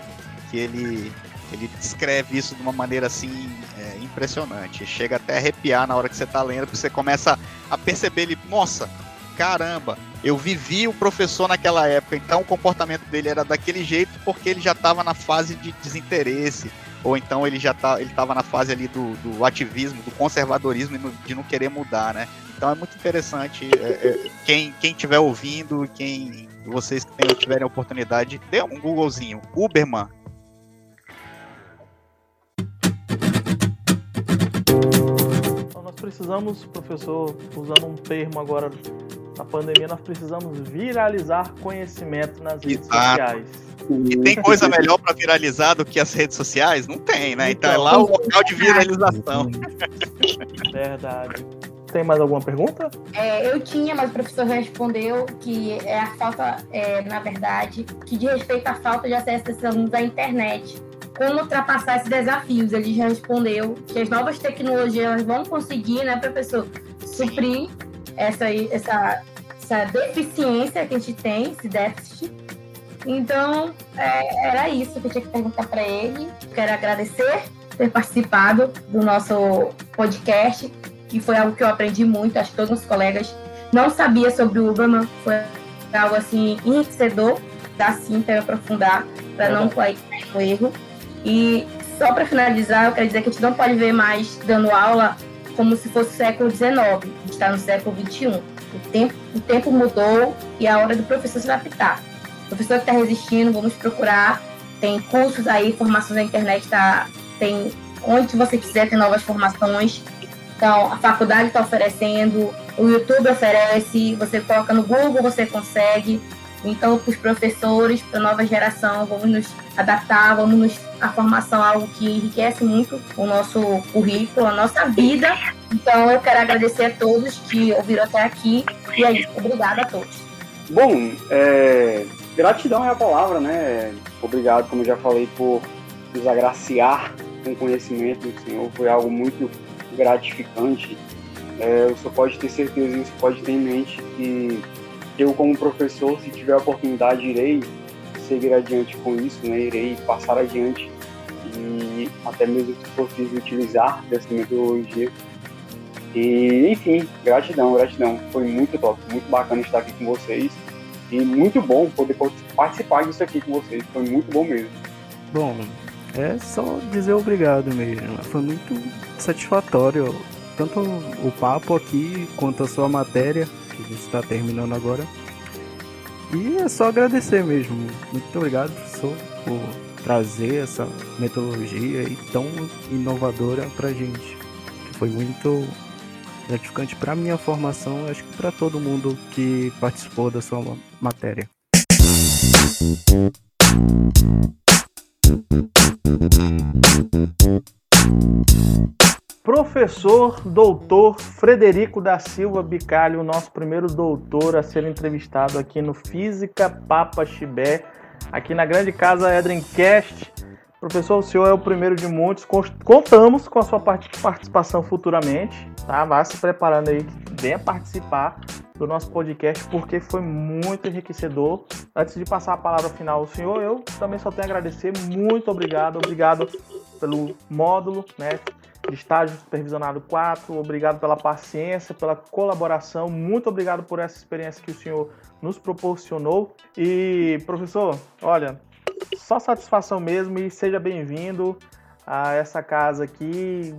que 0.50 0.58
ele, 0.58 1.12
ele 1.54 1.68
descreve 1.78 2.36
isso 2.36 2.54
de 2.54 2.62
uma 2.62 2.72
maneira 2.72 3.06
assim 3.06 3.50
é, 3.78 3.98
impressionante. 4.02 4.84
Chega 4.86 5.16
até 5.16 5.34
a 5.34 5.36
arrepiar 5.36 5.86
na 5.86 5.96
hora 5.96 6.08
que 6.08 6.16
você 6.16 6.24
está 6.24 6.42
lendo, 6.42 6.66
porque 6.66 6.76
você 6.76 6.90
começa 6.90 7.38
a 7.70 7.78
perceber 7.78 8.22
ele, 8.22 8.38
nossa, 8.48 8.88
caramba, 9.36 9.98
eu 10.22 10.36
vivi 10.36 10.88
o 10.88 10.92
professor 10.92 11.48
naquela 11.48 11.86
época, 11.86 12.16
então 12.16 12.40
o 12.40 12.44
comportamento 12.44 13.02
dele 13.02 13.28
era 13.28 13.44
daquele 13.44 13.84
jeito 13.84 14.10
porque 14.24 14.48
ele 14.48 14.60
já 14.60 14.72
estava 14.72 15.04
na 15.04 15.14
fase 15.14 15.54
de 15.54 15.72
desinteresse, 15.82 16.70
ou 17.04 17.16
então 17.16 17.46
ele 17.46 17.58
já 17.58 17.72
tá, 17.72 18.00
estava 18.02 18.34
na 18.34 18.42
fase 18.42 18.72
ali 18.72 18.88
do, 18.88 19.14
do 19.22 19.44
ativismo, 19.44 20.02
do 20.02 20.10
conservadorismo 20.10 20.96
e 20.96 21.26
de 21.26 21.34
não 21.34 21.44
querer 21.44 21.68
mudar, 21.68 22.12
né? 22.12 22.26
Então 22.56 22.70
é 22.70 22.74
muito 22.74 22.96
interessante. 22.96 23.70
É, 23.78 24.08
é, 24.08 24.30
quem 24.44 24.74
quem 24.80 24.90
estiver 24.90 25.20
ouvindo, 25.20 25.88
quem 25.94 26.48
vocês 26.66 27.04
que 27.04 27.34
tiverem 27.36 27.62
a 27.62 27.66
oportunidade, 27.66 28.40
dê 28.50 28.60
um 28.62 28.80
Googlezinho, 28.80 29.40
Uberman. 29.54 30.08
Precisamos, 36.00 36.64
professor, 36.66 37.36
usando 37.56 37.86
um 37.86 37.94
termo 37.94 38.40
agora 38.40 38.70
na 39.36 39.44
pandemia, 39.44 39.86
nós 39.86 40.00
precisamos 40.00 40.58
viralizar 40.68 41.52
conhecimento 41.60 42.42
nas 42.42 42.62
redes 42.62 42.88
Exato. 42.88 43.10
sociais. 43.10 43.68
E 44.10 44.16
tem 44.18 44.36
coisa 44.36 44.68
melhor 44.68 44.98
para 44.98 45.14
viralizar 45.14 45.74
do 45.74 45.84
que 45.84 46.00
as 46.00 46.12
redes 46.12 46.36
sociais? 46.36 46.86
Não 46.86 46.98
tem, 46.98 47.36
né? 47.36 47.52
Então, 47.52 47.70
é 47.70 47.76
lá 47.76 47.96
o 47.96 48.10
local 48.10 48.42
de 48.44 48.54
viralização. 48.54 49.50
Verdade. 50.72 51.46
Tem 51.92 52.04
mais 52.04 52.20
alguma 52.20 52.40
pergunta? 52.40 52.90
É, 53.14 53.50
eu 53.50 53.60
tinha, 53.60 53.94
mas 53.94 54.10
o 54.10 54.12
professor 54.12 54.44
respondeu 54.44 55.24
que 55.40 55.72
é 55.86 56.00
a 56.00 56.14
falta, 56.16 56.58
é, 56.70 57.02
na 57.02 57.20
verdade, 57.20 57.84
que 58.04 58.18
de 58.18 58.26
respeito 58.26 58.66
à 58.66 58.74
falta 58.74 59.08
de 59.08 59.14
acesso 59.14 59.44
desses 59.44 59.64
alunos 59.64 59.94
à 59.94 60.02
internet. 60.02 60.82
Como 61.18 61.42
ultrapassar 61.42 61.96
esses 61.96 62.08
desafios? 62.08 62.72
Ele 62.72 62.94
já 62.94 63.08
respondeu 63.08 63.74
que 63.86 63.98
as 64.00 64.08
novas 64.08 64.38
tecnologias 64.38 65.22
vão 65.22 65.44
conseguir, 65.44 66.04
né, 66.04 66.16
professor, 66.16 66.66
suprir 67.04 67.68
essa, 68.16 68.50
essa, 68.50 69.22
essa 69.60 69.84
deficiência 69.86 70.86
que 70.86 70.94
a 70.94 70.98
gente 70.98 71.12
tem, 71.14 71.52
esse 71.52 71.68
déficit 71.68 72.32
então, 73.06 73.70
é, 73.96 74.48
era 74.48 74.68
isso 74.68 75.00
que 75.00 75.06
eu 75.06 75.10
tinha 75.10 75.24
que 75.24 75.30
perguntar 75.30 75.66
para 75.66 75.82
ele. 75.82 76.28
Quero 76.54 76.72
agradecer 76.72 77.42
por 77.70 77.76
ter 77.76 77.90
participado 77.90 78.68
do 78.88 79.02
nosso 79.02 79.70
podcast, 79.92 80.70
que 81.08 81.20
foi 81.20 81.36
algo 81.36 81.56
que 81.56 81.62
eu 81.62 81.68
aprendi 81.68 82.04
muito, 82.04 82.38
acho 82.38 82.50
que 82.50 82.56
todos 82.56 82.80
os 82.80 82.86
colegas 82.86 83.34
não 83.72 83.88
sabiam 83.88 84.30
sobre 84.30 84.58
o 84.58 84.70
Uberman, 84.70 85.08
foi 85.24 85.36
algo 85.92 86.16
assim 86.16 86.58
enriquecedor, 86.64 87.40
dá 87.76 87.92
sim 87.92 88.20
para 88.20 88.40
aprofundar, 88.40 89.06
para 89.36 89.48
não 89.50 89.68
cair 89.68 89.96
no 90.34 90.40
erro. 90.40 90.72
E 91.28 91.66
só 91.98 92.14
para 92.14 92.24
finalizar, 92.24 92.86
eu 92.86 92.92
quero 92.92 93.06
dizer 93.06 93.22
que 93.22 93.28
a 93.28 93.32
gente 93.32 93.42
não 93.42 93.52
pode 93.52 93.74
ver 93.74 93.92
mais 93.92 94.38
dando 94.46 94.70
aula 94.70 95.14
como 95.54 95.76
se 95.76 95.90
fosse 95.90 96.14
o 96.14 96.16
século 96.16 96.50
XIX, 96.50 96.78
a 96.78 96.94
gente 96.94 97.30
está 97.30 97.50
no 97.50 97.58
século 97.58 97.94
XXI. 98.00 98.28
O 98.28 98.88
tempo, 98.90 99.14
o 99.34 99.40
tempo 99.40 99.70
mudou 99.70 100.34
e 100.58 100.66
é 100.66 100.70
a 100.70 100.78
hora 100.78 100.96
do 100.96 101.02
professor 101.02 101.40
se 101.40 101.50
adaptar. 101.50 102.00
Professor 102.48 102.76
que 102.76 102.88
está 102.88 102.92
resistindo, 102.92 103.52
vamos 103.52 103.74
procurar. 103.74 104.40
Tem 104.80 105.00
cursos 105.00 105.46
aí, 105.46 105.72
formações 105.72 106.16
na 106.16 106.22
internet, 106.22 106.66
tá, 106.68 107.08
tem 107.38 107.72
onde 108.04 108.36
você 108.36 108.56
quiser, 108.56 108.88
tem 108.88 108.96
novas 108.96 109.22
formações. 109.22 110.02
Então, 110.56 110.92
a 110.92 110.96
faculdade 110.96 111.48
está 111.48 111.60
oferecendo, 111.60 112.54
o 112.78 112.88
YouTube 112.88 113.28
oferece, 113.28 114.14
você 114.14 114.40
coloca 114.40 114.72
no 114.72 114.82
Google, 114.82 115.20
você 115.22 115.44
consegue. 115.44 116.20
Então, 116.64 116.98
para 116.98 117.10
os 117.10 117.16
professores, 117.16 118.00
para 118.00 118.18
a 118.18 118.22
nova 118.22 118.46
geração, 118.46 119.04
vamos 119.04 119.28
nos 119.28 119.46
adaptar, 119.76 120.36
vamos 120.36 120.58
nos. 120.58 120.87
A 121.00 121.08
formação 121.08 121.64
é 121.64 121.68
algo 121.74 121.88
que 121.88 122.06
enriquece 122.06 122.64
muito 122.64 123.00
o 123.16 123.26
nosso 123.26 123.60
currículo, 123.92 124.46
a 124.46 124.52
nossa 124.52 124.86
vida. 124.86 125.36
Então, 125.72 126.10
eu 126.10 126.20
quero 126.20 126.40
agradecer 126.40 126.86
a 126.86 126.90
todos 126.90 127.38
que 127.38 127.72
ouviram 127.72 128.04
até 128.04 128.22
aqui. 128.22 128.64
E 128.96 129.04
é 129.04 129.12
isso. 129.12 129.28
Obrigada 129.36 129.82
a 129.82 129.84
todos. 129.84 130.18
Bom, 130.70 131.12
é, 131.30 132.04
Gratidão 132.38 132.84
é 132.84 132.90
a 132.90 132.94
palavra, 132.94 133.40
né? 133.40 133.92
Obrigado, 134.22 134.70
como 134.70 134.84
já 134.84 134.96
falei, 134.96 135.28
por 135.36 135.60
nos 136.14 136.24
agraciar 136.24 137.12
com 137.42 137.52
conhecimento 137.54 138.28
do 138.28 138.40
Senhor. 138.42 138.70
Foi 138.74 138.88
algo 138.88 139.10
muito 139.10 139.50
gratificante. 139.96 140.96
É, 141.58 141.88
você 141.88 142.08
pode 142.10 142.38
ter 142.38 142.48
certeza, 142.48 142.96
você 142.96 143.12
pode 143.18 143.42
ter 143.42 143.50
em 143.50 143.58
mente 143.58 143.96
que 144.16 144.62
eu, 145.18 145.34
como 145.34 145.58
professor, 145.58 146.20
se 146.20 146.30
tiver 146.30 146.52
a 146.52 146.58
oportunidade, 146.58 147.26
irei 147.26 147.60
seguir 148.28 148.52
adiante 148.52 148.96
com 148.98 149.16
isso, 149.16 149.38
né? 149.46 149.60
Irei 149.60 149.96
passar 150.06 150.38
adiante 150.38 150.90
e 151.56 152.08
até 152.24 152.46
mesmo 152.46 152.74
se 152.74 152.90
possível 152.90 153.38
utilizar 153.38 154.04
dessa 154.08 154.32
metodologia. 154.32 155.10
E, 156.14 156.68
enfim, 156.70 157.08
gratidão, 157.24 157.74
gratidão. 157.74 158.18
Foi 158.30 158.44
muito 158.44 158.78
top, 158.78 159.00
muito 159.10 159.28
bacana 159.28 159.60
estar 159.60 159.78
aqui 159.78 159.92
com 159.92 160.06
vocês. 160.06 160.52
E 161.10 161.20
muito 161.20 161.62
bom 161.62 161.88
poder 161.90 162.16
participar 162.54 163.04
disso 163.04 163.22
aqui 163.22 163.40
com 163.40 163.52
vocês. 163.52 163.82
Foi 163.92 164.02
muito 164.02 164.30
bom 164.30 164.44
mesmo. 164.44 164.68
Bom, 165.32 165.56
é 166.14 166.38
só 166.38 166.78
dizer 166.92 167.14
obrigado 167.14 167.74
mesmo. 167.74 168.18
Foi 168.24 168.42
muito 168.42 168.74
satisfatório. 169.18 170.14
Tanto 170.56 170.80
o 170.80 171.32
papo 171.38 171.76
aqui 171.76 172.28
quanto 172.36 172.64
a 172.64 172.68
sua 172.68 172.88
matéria, 172.88 173.46
que 173.70 173.82
a 173.82 173.86
gente 173.86 174.00
está 174.00 174.20
terminando 174.20 174.74
agora. 174.74 175.04
E 176.34 176.56
é 176.56 176.68
só 176.68 176.88
agradecer 176.88 177.42
mesmo. 177.42 177.74
Muito 178.12 178.36
obrigado, 178.36 178.70
professor, 178.72 179.16
por 179.44 179.60
trazer 180.04 180.62
essa 180.62 180.86
metodologia 181.18 182.04
tão 182.32 182.46
inovadora 182.90 183.66
pra 183.76 183.92
gente. 183.92 184.36
Foi 184.98 185.08
muito 185.08 185.66
gratificante 186.48 186.96
para 186.96 187.14
minha 187.14 187.38
formação, 187.38 188.06
acho 188.08 188.24
que 188.24 188.36
para 188.36 188.50
todo 188.52 188.80
mundo 188.80 189.16
que 189.32 189.72
participou 189.80 190.30
da 190.30 190.42
sua 190.42 190.76
matéria. 191.00 191.48
Professor 199.48 200.42
Doutor 200.44 201.18
Frederico 201.18 202.02
da 202.02 202.18
Silva 202.18 202.62
Bicalho, 202.62 203.24
nosso 203.24 203.50
primeiro 203.50 203.86
doutor 203.86 204.54
a 204.54 204.62
ser 204.62 204.84
entrevistado 204.84 205.58
aqui 205.58 205.80
no 205.80 205.94
Física 205.94 206.68
Papa 206.68 207.24
Chibé, 207.24 207.82
aqui 208.30 208.52
na 208.52 208.66
grande 208.66 208.92
casa 208.92 209.34
Edrencast. 209.34 210.30
Professor, 210.78 211.16
o 211.16 211.22
senhor 211.22 211.46
é 211.46 211.52
o 211.54 211.58
primeiro 211.58 211.96
de 211.96 212.06
muitos. 212.06 212.46
Contamos 212.84 213.48
com 213.48 213.58
a 213.58 213.62
sua 213.62 213.80
participação 213.80 214.82
futuramente, 214.82 215.66
tá? 215.86 216.04
Vá 216.04 216.22
se 216.26 216.36
preparando 216.36 216.90
aí, 216.90 217.06
venha 217.40 217.58
participar 217.58 218.38
do 218.76 218.86
nosso 218.86 219.10
podcast, 219.10 219.64
porque 219.70 219.98
foi 219.98 220.20
muito 220.20 220.88
enriquecedor. 220.88 221.64
Antes 221.96 222.16
de 222.16 222.24
passar 222.26 222.52
a 222.52 222.58
palavra 222.58 222.90
final 222.90 223.20
ao 223.20 223.26
senhor, 223.26 223.62
eu 223.62 223.76
também 223.98 224.18
só 224.18 224.30
tenho 224.30 224.42
a 224.42 224.50
agradecer. 224.50 224.92
Muito 225.08 225.50
obrigado, 225.50 225.96
obrigado 225.96 226.46
pelo 227.00 227.34
módulo, 227.48 228.04
né? 228.18 228.38
Estágio 228.90 229.36
supervisionado 229.36 230.00
4, 230.00 230.56
obrigado 230.58 230.98
pela 230.98 231.16
paciência, 231.16 231.94
pela 231.94 232.16
colaboração, 232.16 233.08
muito 233.08 233.48
obrigado 233.48 233.82
por 233.82 233.98
essa 233.98 234.16
experiência 234.16 234.62
que 234.64 234.70
o 234.70 234.74
senhor 234.74 235.10
nos 235.42 235.58
proporcionou. 235.58 236.54
E, 236.76 237.42
professor, 237.44 237.98
olha, 238.22 238.60
só 239.16 239.38
satisfação 239.38 240.00
mesmo 240.00 240.38
e 240.38 240.50
seja 240.50 240.80
bem-vindo 240.80 241.56
a 242.06 242.32
essa 242.32 242.62
casa 242.62 243.04
aqui 243.04 243.74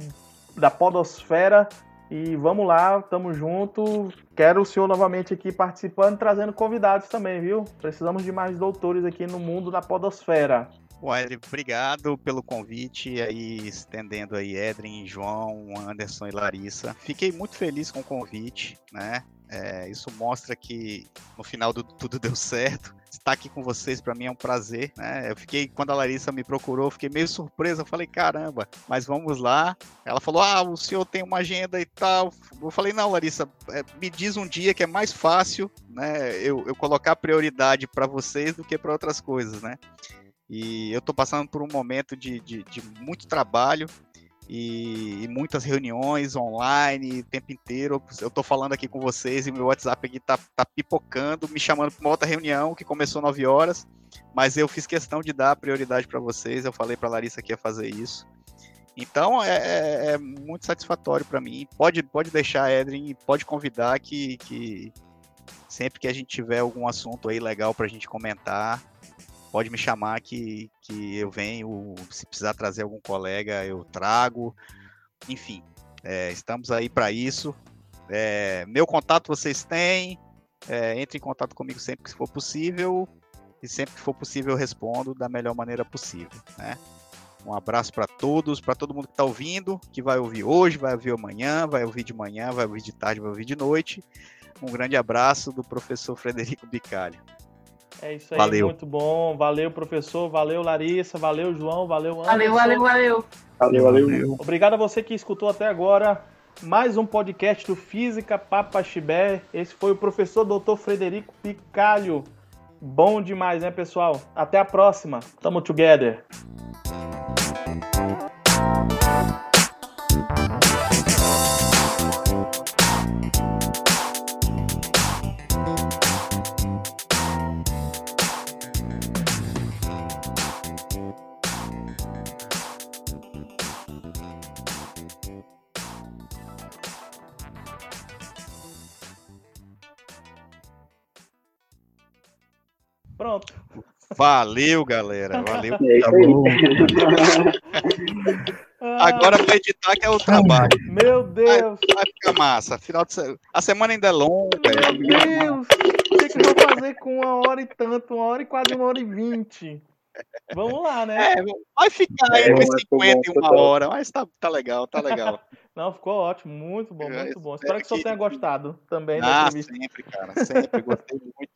da 0.55 0.69
Podosfera 0.69 1.67
E 2.11 2.35
vamos 2.35 2.67
lá, 2.67 3.01
tamo 3.01 3.33
junto. 3.33 4.11
Quero 4.35 4.61
o 4.61 4.65
senhor 4.65 4.87
novamente 4.87 5.33
aqui 5.33 5.51
participando, 5.51 6.17
trazendo 6.17 6.53
convidados 6.53 7.07
também, 7.07 7.39
viu? 7.39 7.65
Precisamos 7.79 8.23
de 8.23 8.31
mais 8.31 8.57
doutores 8.57 9.05
aqui 9.05 9.25
no 9.27 9.39
mundo 9.39 9.71
da 9.71 9.81
podosfera. 9.81 10.69
Wilder, 11.01 11.39
obrigado 11.47 12.17
pelo 12.17 12.43
convite 12.43 13.21
aí, 13.21 13.67
estendendo 13.67 14.35
aí 14.35 14.55
Edrin, 14.55 15.05
João, 15.05 15.73
Anderson 15.77 16.27
e 16.27 16.31
Larissa. 16.31 16.95
Fiquei 16.99 17.31
muito 17.31 17.55
feliz 17.55 17.89
com 17.89 18.01
o 18.01 18.03
convite, 18.03 18.77
né? 18.91 19.23
É, 19.51 19.89
isso 19.89 20.11
mostra 20.11 20.55
que 20.55 21.07
no 21.35 21.43
final 21.43 21.73
do, 21.73 21.83
tudo 21.83 22.19
deu 22.19 22.35
certo. 22.35 22.95
Estar 23.11 23.31
aqui 23.31 23.49
com 23.49 23.63
vocês 23.63 23.99
para 23.99 24.13
mim 24.13 24.25
é 24.25 24.31
um 24.31 24.35
prazer, 24.35 24.91
né? 24.95 25.31
Eu 25.31 25.35
fiquei 25.35 25.67
quando 25.67 25.89
a 25.89 25.95
Larissa 25.95 26.31
me 26.31 26.43
procurou, 26.43 26.91
fiquei 26.91 27.09
meio 27.09 27.27
surpresa. 27.27 27.81
Eu 27.81 27.85
falei 27.85 28.05
caramba, 28.05 28.69
mas 28.87 29.07
vamos 29.07 29.39
lá. 29.39 29.75
Ela 30.05 30.21
falou: 30.21 30.43
Ah, 30.43 30.61
o 30.61 30.77
senhor 30.77 31.03
tem 31.05 31.23
uma 31.23 31.39
agenda 31.39 31.81
e 31.81 31.85
tal. 31.85 32.31
Eu 32.61 32.69
falei: 32.69 32.93
Não, 32.93 33.09
Larissa, 33.09 33.49
é, 33.69 33.83
me 33.99 34.11
diz 34.11 34.37
um 34.37 34.47
dia 34.47 34.75
que 34.75 34.83
é 34.83 34.87
mais 34.87 35.11
fácil, 35.11 35.71
né? 35.89 36.35
Eu, 36.37 36.63
eu 36.67 36.75
colocar 36.75 37.15
prioridade 37.15 37.87
para 37.87 38.05
vocês 38.05 38.53
do 38.53 38.63
que 38.63 38.77
para 38.77 38.91
outras 38.91 39.19
coisas, 39.19 39.59
né? 39.63 39.79
E 40.49 40.91
eu 40.91 40.99
estou 40.99 41.13
passando 41.13 41.47
por 41.47 41.61
um 41.61 41.67
momento 41.71 42.17
de, 42.17 42.39
de, 42.39 42.63
de 42.63 42.81
muito 42.99 43.27
trabalho 43.27 43.87
e, 44.47 45.23
e, 45.23 45.27
muitas 45.27 45.63
reuniões 45.63 46.35
online 46.35 47.19
o 47.19 47.23
tempo 47.23 47.51
inteiro. 47.51 48.01
Eu 48.19 48.29
estou 48.29 48.43
falando 48.43 48.73
aqui 48.73 48.87
com 48.87 48.99
vocês 48.99 49.45
e 49.45 49.51
meu 49.51 49.67
WhatsApp 49.67 50.07
aqui 50.07 50.19
tá, 50.19 50.39
tá 50.55 50.65
pipocando, 50.65 51.47
me 51.47 51.59
chamando 51.59 51.91
para 51.91 52.01
uma 52.01 52.09
outra 52.09 52.27
reunião 52.27 52.73
que 52.73 52.83
começou 52.83 53.21
9 53.21 53.45
horas, 53.45 53.87
mas 54.33 54.57
eu 54.57 54.67
fiz 54.67 54.87
questão 54.87 55.21
de 55.21 55.31
dar 55.31 55.55
prioridade 55.55 56.07
para 56.07 56.19
vocês. 56.19 56.65
Eu 56.65 56.73
falei 56.73 56.97
para 56.97 57.09
Larissa 57.09 57.43
que 57.43 57.53
ia 57.53 57.57
fazer 57.57 57.87
isso. 57.87 58.25
Então 58.97 59.41
é, 59.43 59.57
é, 59.57 60.05
é 60.13 60.17
muito 60.17 60.65
satisfatório 60.65 61.25
para 61.25 61.39
mim. 61.39 61.67
Pode, 61.77 62.01
pode 62.01 62.31
deixar, 62.31 62.71
Edrin, 62.71 63.15
pode 63.27 63.45
convidar 63.45 63.99
que, 63.99 64.37
que 64.37 64.91
sempre 65.69 65.99
que 65.99 66.07
a 66.07 66.13
gente 66.13 66.27
tiver 66.27 66.59
algum 66.59 66.87
assunto 66.87 67.29
aí 67.29 67.39
legal 67.39 67.73
para 67.73 67.85
a 67.85 67.89
gente 67.89 68.09
comentar, 68.09 68.81
pode 69.51 69.69
me 69.69 69.77
chamar 69.77 70.21
que, 70.21 70.69
que 70.81 71.17
eu 71.17 71.29
venho. 71.29 71.95
Se 72.09 72.25
precisar 72.25 72.53
trazer 72.53 72.83
algum 72.83 72.99
colega, 72.99 73.65
eu 73.65 73.83
trago. 73.85 74.55
Enfim, 75.27 75.63
é, 76.03 76.31
estamos 76.31 76.71
aí 76.71 76.89
para 76.89 77.11
isso. 77.11 77.53
É, 78.09 78.65
meu 78.67 78.85
contato 78.85 79.27
vocês 79.27 79.63
têm. 79.63 80.17
É, 80.67 80.99
entre 80.99 81.17
em 81.17 81.21
contato 81.21 81.55
comigo 81.55 81.79
sempre 81.79 82.03
que 82.03 82.17
for 82.17 82.29
possível. 82.29 83.07
E 83.61 83.67
sempre 83.67 83.95
que 83.95 84.01
for 84.01 84.13
possível 84.13 84.51
eu 84.51 84.57
respondo 84.57 85.13
da 85.13 85.27
melhor 85.27 85.53
maneira 85.53 85.83
possível. 85.83 86.41
Né? 86.57 86.77
Um 87.45 87.53
abraço 87.53 87.93
para 87.93 88.07
todos, 88.07 88.59
para 88.59 88.75
todo 88.75 88.93
mundo 88.93 89.07
que 89.07 89.13
está 89.13 89.23
ouvindo, 89.23 89.79
que 89.91 90.01
vai 90.01 90.17
ouvir 90.17 90.43
hoje, 90.43 90.77
vai 90.77 90.93
ouvir 90.93 91.11
amanhã, 91.11 91.67
vai 91.67 91.83
ouvir 91.83 92.03
de 92.03 92.13
manhã, 92.13 92.51
vai 92.51 92.65
ouvir 92.65 92.81
de 92.81 92.91
tarde, 92.91 93.19
vai 93.21 93.29
ouvir 93.29 93.45
de 93.45 93.55
noite. 93.55 94.03
Um 94.61 94.71
grande 94.71 94.97
abraço 94.97 95.51
do 95.51 95.63
professor 95.63 96.15
Frederico 96.15 96.67
Bicalho. 96.67 97.19
É 98.01 98.13
isso 98.13 98.33
aí, 98.33 98.37
valeu. 98.37 98.67
muito 98.67 98.85
bom. 98.85 99.35
Valeu, 99.35 99.71
professor. 99.71 100.29
Valeu, 100.29 100.61
Larissa. 100.61 101.17
Valeu, 101.17 101.53
João. 101.53 101.87
Valeu, 101.87 102.13
Anderson. 102.13 102.31
Valeu, 102.31 102.53
valeu, 102.53 102.81
valeu. 102.81 103.25
Valeu, 103.59 103.83
valeu. 103.83 104.35
Obrigado 104.39 104.73
a 104.73 104.77
você 104.77 105.03
que 105.03 105.13
escutou 105.13 105.49
até 105.49 105.67
agora. 105.67 106.23
Mais 106.61 106.97
um 106.97 107.05
podcast 107.05 107.65
do 107.65 107.75
Física 107.75 108.37
Papa 108.37 108.83
Chibé. 108.83 109.41
Esse 109.53 109.73
foi 109.73 109.91
o 109.91 109.95
professor 109.95 110.43
Dr. 110.43 110.75
Frederico 110.75 111.33
Picalho. 111.41 112.23
Bom 112.81 113.21
demais, 113.21 113.61
né, 113.61 113.71
pessoal? 113.71 114.21
Até 114.35 114.57
a 114.59 114.65
próxima. 114.65 115.19
Tamo 115.41 115.61
together. 115.61 116.23
Valeu, 144.19 144.83
galera. 144.83 145.41
Valeu. 145.41 145.77
É 145.81 145.97
isso 145.97 146.09
aí. 146.13 146.25
Agora 148.99 149.41
para 149.41 149.55
editar 149.55 149.95
que 149.95 150.05
é 150.05 150.09
o 150.09 150.17
trabalho. 150.17 150.77
Meu 150.89 151.23
Deus. 151.23 151.79
Vai 151.95 152.03
ficar 152.05 152.33
massa. 152.37 152.77
Final 152.77 153.05
de 153.05 153.13
se... 153.13 153.39
A 153.53 153.61
semana 153.61 153.93
ainda 153.93 154.09
é 154.09 154.11
longa. 154.11 154.57
Meu 154.97 155.63
Deus. 155.63 155.67
O 156.11 156.17
que, 156.17 156.27
que 156.27 156.37
eu 156.37 156.43
vou 156.53 156.75
fazer 156.75 156.95
com 156.95 157.19
uma 157.21 157.47
hora 157.47 157.61
e 157.61 157.65
tanto? 157.65 158.13
Uma 158.13 158.25
hora 158.25 158.41
e 158.41 158.45
quase 158.45 158.73
uma 158.75 158.83
hora 158.85 158.99
e 158.99 159.05
vinte. 159.05 159.81
Vamos 160.53 160.83
lá, 160.83 161.05
né? 161.05 161.33
É, 161.33 161.35
vai 161.77 161.89
ficar 161.89 162.33
aí 162.33 162.43
É, 162.51 162.57
ficou 162.57 162.77
50 162.77 163.21
e 163.25 163.37
uma 163.37 163.55
hora, 163.55 163.87
mas 163.87 164.11
tá, 164.11 164.27
tá 164.37 164.49
legal, 164.49 164.85
tá 164.85 164.99
legal. 164.99 165.39
Não, 165.73 165.93
ficou 165.93 166.13
ótimo. 166.13 166.53
Muito 166.53 166.93
bom, 166.93 167.05
É, 167.05 167.23
muito 167.23 167.39
bom. 167.39 167.55
espero 167.55 167.77
que 167.79 167.85
o 167.85 167.87
senhor 167.87 168.03
tenha 168.03 168.15
gostado 168.17 168.77
também 168.89 169.21
Ah, 169.23 169.49
sempre, 169.49 170.03
cara, 170.03 170.33
sempre. 170.43 170.81
Gostei 170.81 171.19
muito. 171.19 171.47